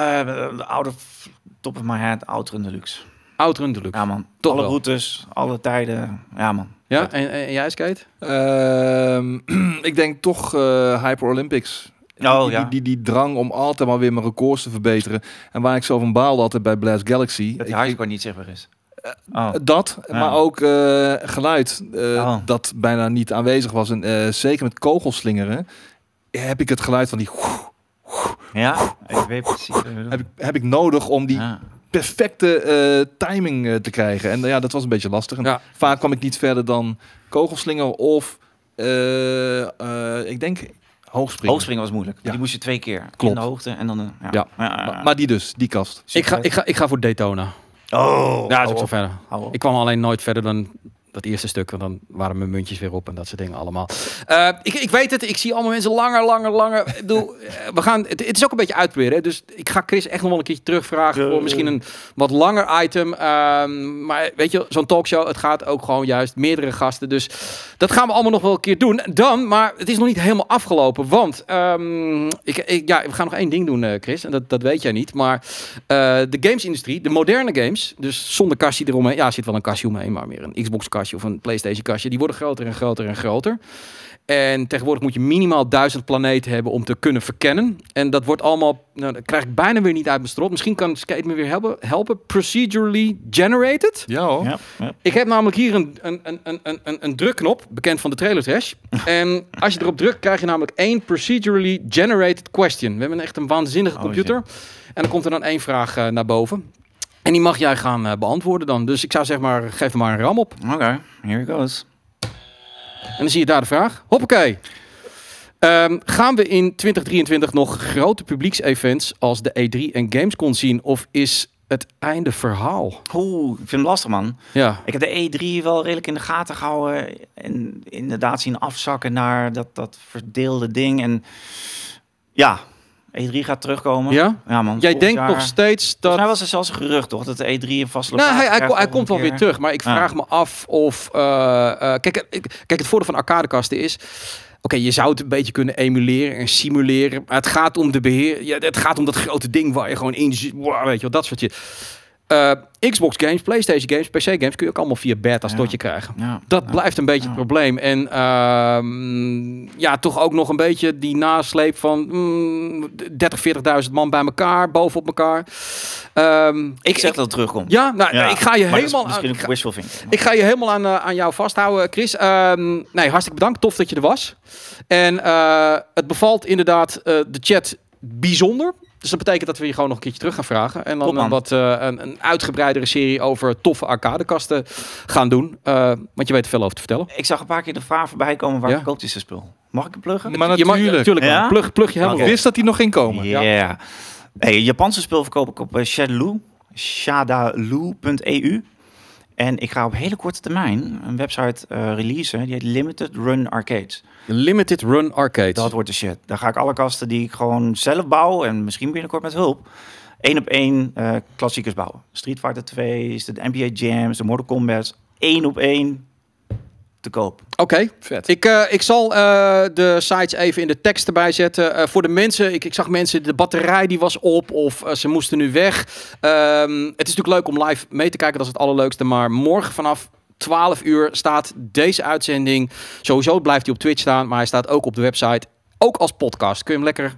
[0.56, 1.28] de oude f-
[1.60, 3.00] top of my head, Outrun Deluxe.
[3.36, 3.98] Outrun Deluxe.
[3.98, 4.70] Ja man, Toch alle wel.
[4.70, 6.22] routes, alle tijden.
[6.36, 6.68] Ja man.
[6.88, 8.00] Ja, en, en jij, Skate?
[8.18, 9.34] Ehm,
[9.90, 11.92] ik denk toch eh, Hyper Olympics.
[12.18, 12.60] Oh, die, ja.
[12.60, 15.20] die, die, die drang om altijd maar weer mijn records te verbeteren.
[15.52, 17.56] En waar ik zo van baalde altijd bij Blast Galaxy.
[17.56, 18.68] Dat die highscore niet zichtbaar is.
[19.32, 19.50] Oh.
[19.62, 20.18] Dat, Ja.
[20.18, 22.36] maar ook eh, geluid eh, Oh.
[22.44, 23.90] dat bijna niet aanwezig was.
[23.90, 25.68] En eh, zeker met kogelslingeren
[26.30, 27.28] heb ik het geluid van die...
[28.52, 28.76] Ja,
[29.08, 29.68] ik weet precies.
[29.68, 30.10] wat je bedoelt.
[30.10, 31.60] Heb ik, heb ik nodig om die Ja.
[31.98, 34.30] Perfecte eh, timing eh, te krijgen.
[34.30, 35.38] En eh, ja, dat was een beetje lastig.
[35.38, 35.60] En Ja.
[35.72, 38.38] Vaak kwam ik niet verder dan kogelslinger of
[38.74, 40.58] eh, eh, ik denk
[41.04, 41.50] hoogspringen.
[41.52, 42.18] Hoogspringen was moeilijk.
[42.22, 42.30] Ja.
[42.30, 44.12] Die moest je twee keer in de hoogte en dan...
[44.22, 44.28] ja.
[44.30, 44.46] Ja.
[44.56, 46.02] Maar, maar die dus, die kast.
[46.12, 47.52] Ik ga, ik, ga, ik ga voor Daytona.
[47.90, 49.10] Oh, Ja, dat is ook zo verder.
[49.50, 50.68] Ik kwam alleen nooit verder dan
[51.22, 53.88] dat eerste stuk, want dan waren mijn muntjes weer op en dat soort dingen allemaal.
[54.26, 56.86] Eh, ik, ik weet het, ik zie allemaal mensen langer, langer, langer.
[56.86, 59.68] Ik bedoel, eh, we gaan, het, het is ook een beetje uitproberen, hè, dus ik
[59.68, 61.82] ga Chris echt nog wel een keertje terugvragen Ja, voor misschien een
[62.14, 63.14] wat langer item.
[63.14, 67.28] Ehm, maar weet je, zo'n talkshow, het gaat ook gewoon juist meerdere gasten, dus
[67.76, 69.00] dat gaan we allemaal nog wel een keer doen.
[69.12, 73.26] Dan, maar het is nog niet helemaal afgelopen, want ehm, ik, ik, ja, we gaan
[73.26, 75.44] nog één ding doen, eh, Chris, en dat, dat weet jij niet, maar
[75.86, 75.96] eh,
[76.28, 79.16] de gamesindustrie, de moderne games, dus zonder kastje eromheen.
[79.16, 81.82] Ja, er zit wel een kastje omheen, maar meer een Xbox kastje of een PlayStation
[81.82, 82.08] kastje.
[82.08, 83.58] Die worden groter en groter en groter.
[84.24, 87.78] En tegenwoordig moet je minimaal duizend planeten hebben om te kunnen verkennen.
[87.92, 90.50] En dat wordt allemaal, nou, dat krijg ik bijna weer niet uit mijn strot.
[90.50, 91.76] Misschien kan Skate me weer helpen.
[91.80, 92.26] helpen.
[92.26, 94.02] Procedurally generated.
[94.06, 94.44] Ja hoor.
[94.44, 94.92] Ja, ja.
[95.02, 98.16] Ik heb namelijk hier een, een, een, een, een- een, een drukknop, bekend van de
[98.16, 98.72] trailer trash.
[99.04, 102.94] en als je erop drukt, krijg je namelijk één procedurally generated question.
[102.94, 104.34] We hebben echt een waanzinnige Oh, computer.
[104.94, 106.70] En dan komt er dan één vraag eh, naar boven.
[107.26, 108.84] En die mag jij gaan eh, beantwoorden dan.
[108.84, 110.54] Dus ik zou zeg maar, geef maar een ram op.
[110.72, 111.86] Oké, here it goes.
[113.00, 114.04] En dan zie je daar de vraag.
[114.06, 114.58] Hoppakee.
[115.58, 120.82] Ehm, gaan we in 2023 nog grote publieksevents als de E3 en Gamescom zien?
[120.82, 123.00] Of is het einde verhaal?
[123.14, 124.36] Oeh, ik vind hem lastig, man.
[124.52, 124.82] Ja.
[124.84, 127.18] Ik heb de E3 wel redelijk in de gaten gehouden.
[127.34, 131.02] En inderdaad zien afzakken naar dat, dat verdeelde ding.
[131.02, 131.24] En
[132.32, 132.60] ja,
[133.20, 134.12] E3 gaat terugkomen.
[134.12, 134.36] Ja?
[134.48, 134.78] ja man.
[134.80, 136.16] Jij denkt jaar- nog steeds Volgens dat...
[136.16, 137.24] mij was er zelfs een gerucht, toch?
[137.24, 139.58] Dat de E3 een vaste Nou, hij, hij, komt wel weer terug.
[139.58, 139.94] Maar ik Ja.
[139.96, 141.08] vraag me af of...
[141.12, 141.20] eh,
[141.70, 143.98] eh, kijk, ik- kijk, het voordeel van arcadekasten is...
[144.60, 147.22] Oké, je zou het een beetje kunnen emuleren en simuleren.
[147.26, 148.42] Maar het gaat om de beheer.
[148.44, 150.52] Ja, het gaat om dat grote ding waar je gewoon in zit.
[150.54, 151.50] Wow, weet je wel, dat soort je.
[152.26, 152.50] Eh,
[152.90, 155.56] Xbox games, PlayStation games, PC games kun je ook allemaal via beta's Ja.
[155.56, 156.14] tot je krijgen.
[156.16, 156.70] Ja, Dat ja.
[156.70, 157.26] blijft een beetje Ja.
[157.28, 157.78] het probleem.
[157.78, 163.40] En ehm, ja, toch ook nog een beetje die nasleep van mm, 30,
[163.86, 165.46] 40.000 man bij elkaar, bovenop elkaar.
[166.12, 167.70] Ehm, Ik zeg dat het terugkomt.
[167.70, 170.12] Ja, nou, Ja, ik ga je maar dat is helemaal aan, Misschien een wishful thinking.
[170.12, 172.16] ik ga je helemaal aan, eh, aan jou vasthouden, Chris.
[172.16, 173.60] Ehm, nee, hartstikke bedankt.
[173.60, 174.34] Tof dat je er was.
[174.86, 178.72] En eh, het bevalt inderdaad eh, de chat bijzonder.
[179.06, 180.84] Dus dat betekent dat we je gewoon nog een keertje terug gaan vragen.
[180.84, 184.64] En dan een wat eh, een, een uitgebreidere serie over toffe arcadekasten
[185.06, 185.58] gaan doen.
[185.62, 187.06] Eh, want je weet er veel over te vertellen.
[187.16, 188.76] Ik zag een paar keer de vraag voorbij komen, waar Ja?
[188.76, 189.52] verkoopt hij zijn spul?
[189.70, 190.30] Mag ik hem pluggen?
[190.38, 190.96] Maar Je mag- natuurlijk.
[190.96, 191.40] natuurlijk Ja?
[191.40, 191.48] man.
[191.48, 192.26] Plug, plug je helemaal.
[192.26, 193.24] Wist dat die nog ging komen?
[193.24, 193.78] Ja.
[194.38, 196.40] Hey, Japanse spul verkoop ik op uh, Shadaloo.
[196.74, 198.64] Shadaloo.eu.
[199.34, 202.42] En ik ga op hele korte termijn een website eh releasen.
[202.44, 204.04] Die heet Limited Run Arcades.
[204.26, 205.52] Limited Run Arcade.
[205.52, 206.18] Dat wordt de shit.
[206.26, 208.44] Daar ga ik alle kasten die ik gewoon zelf bouw.
[208.44, 209.68] En misschien binnenkort met hulp.
[210.20, 212.02] één op één eh, klassiekers bouwen.
[212.12, 214.96] Street Fighter 2, de NBA Jams, de Mortal Kombat.
[215.18, 216.06] één op één
[217.06, 217.40] te koop.
[217.56, 218.28] Oké, Vet.
[218.28, 221.74] Ik, eh, ik zal eh, de sites even in de tekst erbij zetten.
[221.74, 225.08] Eh, voor de mensen, ik, ik zag mensen, de batterij die was op of ze
[225.08, 225.86] moesten nu weg.
[226.20, 229.04] Ehm, het is natuurlijk leuk om live mee te kijken, dat is het allerleukste.
[229.04, 232.70] Maar morgen vanaf 12 uur staat deze uitzending.
[233.00, 235.46] Sowieso blijft hij op Twitch staan, maar hij staat ook op de website.
[235.78, 236.62] Ook als podcast.
[236.62, 237.16] Kun je hem lekker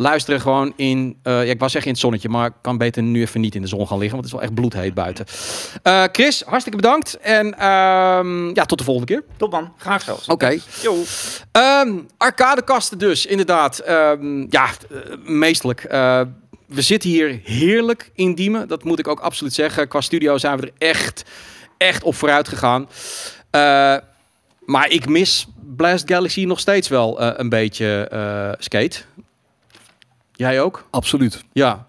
[0.00, 3.02] luisteren gewoon in, eh, ja, ik wou zeggen in het zonnetje, maar ik kan beter
[3.02, 5.26] nu even niet in de zon gaan liggen, want het is wel echt bloedheet buiten.
[5.82, 9.24] Eh, Chris, hartstikke bedankt en ehm, ja, tot de volgende keer.
[9.36, 10.28] Top man, graag zelfs.
[10.28, 10.58] Oké.
[11.52, 13.78] Ehm, arcadekasten dus, inderdaad.
[13.78, 15.86] Ehm, ja, eh, meestelijk.
[16.66, 18.68] We zitten hier heerlijk in Diemen.
[18.68, 19.88] Dat moet ik ook absoluut zeggen.
[19.88, 21.24] Qua studio zijn we er echt,
[21.80, 22.88] echt op vooruit gegaan.
[23.50, 23.96] Eh,
[24.60, 28.98] maar ik mis Blast Galaxy nog steeds wel eh, een beetje eh, skate.
[30.32, 30.86] Jij ook?
[30.90, 31.44] Absoluut.
[31.52, 31.84] Ja.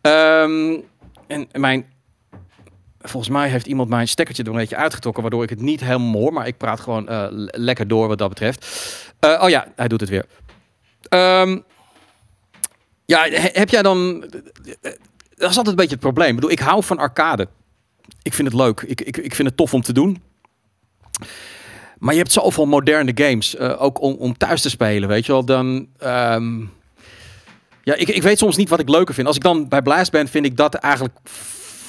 [0.00, 0.76] Ehm,
[1.26, 1.92] en mijn...
[3.00, 6.20] Volgens mij heeft iemand mijn stekkertje er een beetje uitgetrokken, waardoor ik het niet helemaal
[6.20, 6.32] hoor.
[6.32, 8.66] Maar ik praat gewoon le- lekker door wat dat betreft.
[9.20, 10.24] Oh ja, hij doet het weer.
[11.08, 11.58] Ehm,
[13.04, 14.20] ja, he- heb jij dan...
[15.36, 16.28] Dat is altijd een beetje het probleem.
[16.28, 17.48] Ik bedoel, ik hou van arcade.
[18.22, 18.80] Ik vind het leuk.
[18.80, 20.22] Ik, ik, ik vind het tof om te doen.
[21.98, 25.32] Maar je hebt zoveel moderne games, eh, ook om, om thuis te spelen, weet je
[25.32, 25.44] wel.
[25.44, 25.86] Dan...
[25.98, 26.60] ehm,
[27.82, 29.26] ja, ik, ik weet soms niet wat ik leuker vind.
[29.26, 31.18] Als ik dan bij Blast ben, vind ik dat eigenlijk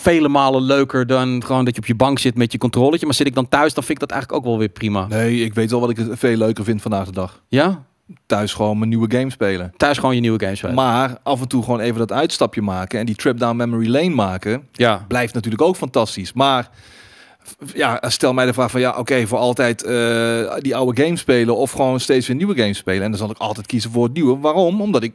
[0.06, 3.06] vele malen leuker dan gewoon dat je op je bank zit met je controletje.
[3.06, 5.08] Maar zit ik dan thuis, dan vind ik dat eigenlijk ook wel weer prima.
[5.08, 7.42] Nee, ik weet wel wat ik veel leuker vind vandaag de dag.
[7.48, 7.86] Ja?
[8.26, 9.74] Thuis gewoon mijn nieuwe game spelen.
[9.78, 10.76] Thuis gewoon je nieuwe games spelen.
[10.76, 14.10] Maar af en toe gewoon even dat uitstapje maken en die trip down memory lane
[14.10, 15.06] maken, ja.
[15.08, 16.34] blijft natuurlijk ook fantastisch.
[16.34, 16.70] Maar
[17.74, 21.56] ja, stel mij de vraag van ja, oké, voor altijd eh, die oude games spelen
[21.56, 23.04] of gewoon steeds weer nieuwe games spelen.
[23.04, 24.38] En dan zal ik altijd kiezen voor het nieuwe.
[24.38, 24.82] Waarom?
[24.82, 25.14] Omdat ik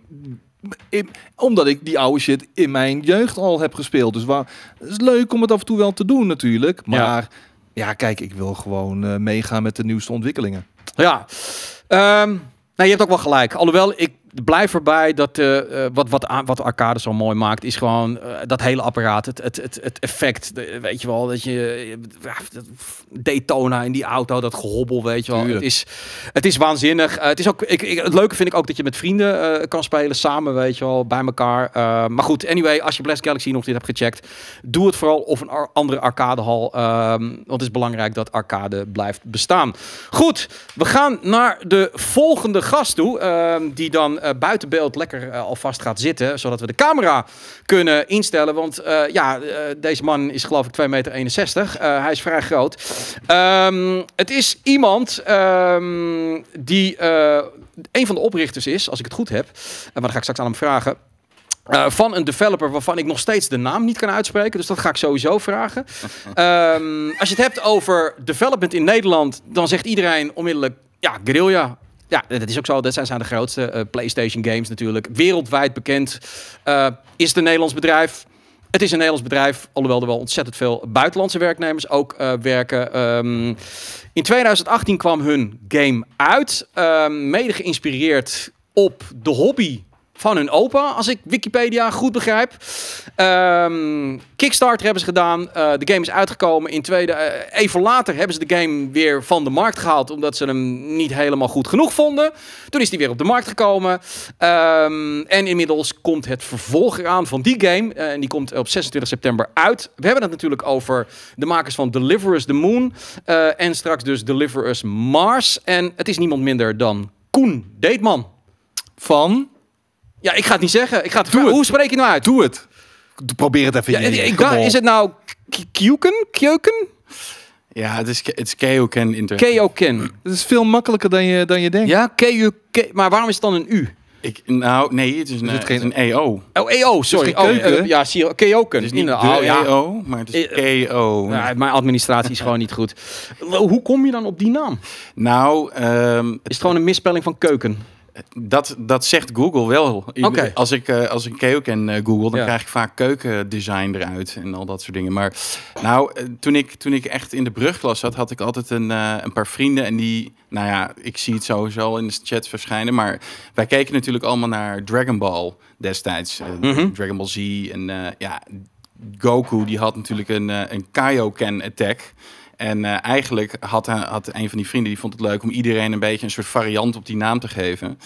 [0.88, 4.12] in- omdat ik die oude shit in mijn jeugd al heb gespeeld.
[4.14, 6.86] Dus waar, het is leuk om het af en toe wel te doen natuurlijk.
[6.86, 7.28] Maar
[7.72, 10.66] ja, kijk, ik wil gewoon eh, meegaan met de nieuwste ontwikkelingen.
[10.97, 11.26] Ja.
[11.86, 12.36] Ehm,
[12.85, 13.55] je hebt ook wel gelijk.
[13.55, 14.12] Alhoewel, ik
[14.45, 18.37] blijf erbij dat eh, eh, wat, wat, wat arcade zo mooi maakt, is gewoon eh,
[18.47, 19.26] dat hele apparaat.
[19.26, 20.55] Het, het, het, het effect.
[20.55, 21.99] De- weet je wel, dat je
[23.11, 25.47] Daytona in die auto, dat gehobbel, weet je wel.
[25.47, 25.87] Het is,
[26.33, 27.18] het is waanzinnig.
[27.20, 29.83] Het, is ook, ik, ik, het leuke vind ik ook dat je met vrienden kan
[29.83, 31.70] spelen, samen, weet je wel, bij elkaar.
[32.11, 34.26] Maar goed, anyway, als je Blast Galaxy nog niet hebt gecheckt,
[34.62, 36.72] doe het vooral of een ar- andere arcadehal.
[36.74, 39.74] ehm want het is belangrijk dat arcade blijft bestaan.
[40.11, 43.18] Goed, we gaan naar de volgende gast toe.
[43.18, 46.39] ehm, die dan eh, buiten beeld lekker eh, alvast gaat zitten.
[46.39, 47.27] Zodat we de camera
[47.66, 48.55] kunnen instellen.
[48.55, 49.41] Want eh, ja,
[49.77, 51.12] deze man is geloof ik 2,61 meter.
[51.12, 52.83] Eh, hij is vrij groot.
[53.27, 57.03] Ehm, het is iemand ehm, die
[57.93, 59.47] een van de oprichters is, als ik het goed heb.
[59.47, 60.97] En maar dan ga ik straks aan hem vragen.
[61.89, 64.59] Van een developer waarvan ik nog steeds de naam niet kan uitspreken.
[64.59, 65.85] Dus dat ga ik sowieso vragen.
[66.35, 71.79] Ehm, als je het hebt over development in Nederland, dan zegt iedereen onmiddellijk, ja, Guerrilla.
[72.11, 72.81] Ja, dat is ook zo.
[72.81, 75.09] Dat zijn, de grootste eh, PlayStation games natuurlijk.
[75.13, 76.19] Wereldwijd bekend.
[76.63, 76.87] Eh,
[77.17, 78.27] is het een Nederlands bedrijf?
[78.71, 82.93] Het is een Nederlands bedrijf, alhoewel er wel ontzettend veel buitenlandse werknemers ook eh, werken.
[82.93, 83.55] Ehm,
[84.13, 89.83] in 2018 kwam hun game uit, ehm, mede geïnspireerd op de hobby
[90.21, 92.53] van hun opa, als ik Wikipedia goed begrijp.
[93.16, 95.53] Ehm, Kickstarter hebben ze gedaan.
[95.53, 97.12] Eh, de game is uitgekomen in tweede.
[97.12, 100.97] eh, even later hebben ze de game weer van de markt gehaald, omdat ze hem
[100.97, 102.33] niet helemaal goed genoeg vonden.
[102.68, 104.01] Toen is die weer op de markt gekomen.
[104.39, 107.95] Ehm, en inmiddels komt het vervolg eraan van die game.
[107.95, 109.91] Eh, en die komt op 26 september uit.
[109.97, 111.07] We hebben het natuurlijk over
[111.37, 112.93] de makers van Deliver Us the Moon.
[113.57, 115.61] en straks dus Deliver Us Mars.
[115.64, 118.27] En het is niemand minder dan Koen Deetman.
[118.97, 119.49] Van,
[120.21, 121.05] Ja, ik ga het niet zeggen.
[121.05, 121.51] Ik ga het Doe het.
[121.53, 122.25] Hoe spreek je nou uit?
[122.25, 122.66] doe het.
[123.37, 123.93] Probeer het even.
[123.93, 124.25] Ja, hier.
[124.25, 125.11] ik, is het nou
[125.49, 126.27] K- Kjuken?
[126.31, 126.87] Kjuken?
[127.73, 129.27] Ja, het is, het is Keoken.
[129.37, 130.01] Keoken.
[130.23, 131.89] Het is veel makkelijker dan je, dan je denkt.
[131.89, 132.51] Ja, KU.
[132.93, 133.89] Maar waarom is het dan een U?
[134.23, 136.43] Ik, nou, nee, het is een, het het geen- is een EO.
[136.53, 137.27] Oh, EO, sorry.
[137.33, 137.79] geen Oh, keuken?
[137.83, 138.35] eh, ja, zie je.
[138.35, 138.77] Keoken.
[138.79, 139.33] Het is niet Inderdaad.
[139.33, 139.64] de Oh, ja.
[139.64, 141.27] EO, maar het is Eh, KO.
[141.31, 142.95] Ja, mijn administratie is gewoon niet goed.
[143.51, 144.79] Hoe kom je dan op die naam?
[145.14, 147.79] Nou, ehm, Is het gewoon een misspelling van keuken?
[148.37, 150.05] Dat, dat zegt Google wel.
[150.55, 152.45] Als ik eh, als ik Keoken eh google, dan Ja.
[152.45, 155.13] krijg ik vaak keukendesign eruit en al dat soort dingen.
[155.13, 155.33] Maar
[155.83, 158.91] nou, eh, toen ik, toen ik echt in de brugklas zat, had ik altijd een,
[158.91, 159.85] een paar vrienden.
[159.85, 162.95] En die, nou ja, ik zie het sowieso al in de chat verschijnen.
[162.95, 163.21] Maar
[163.55, 166.41] wij keken natuurlijk allemaal naar Dragon Ball destijds.
[166.61, 166.93] Mhm.
[166.93, 167.37] Dragon Ball Z.
[167.73, 168.43] En ja,
[169.19, 172.13] Goku die had natuurlijk een, een Kaioken attack.
[172.61, 175.51] En eh, eigenlijk had, hij- had een van die vrienden, die vond het leuk om
[175.51, 177.99] iedereen een beetje een soort variant op die naam te geven.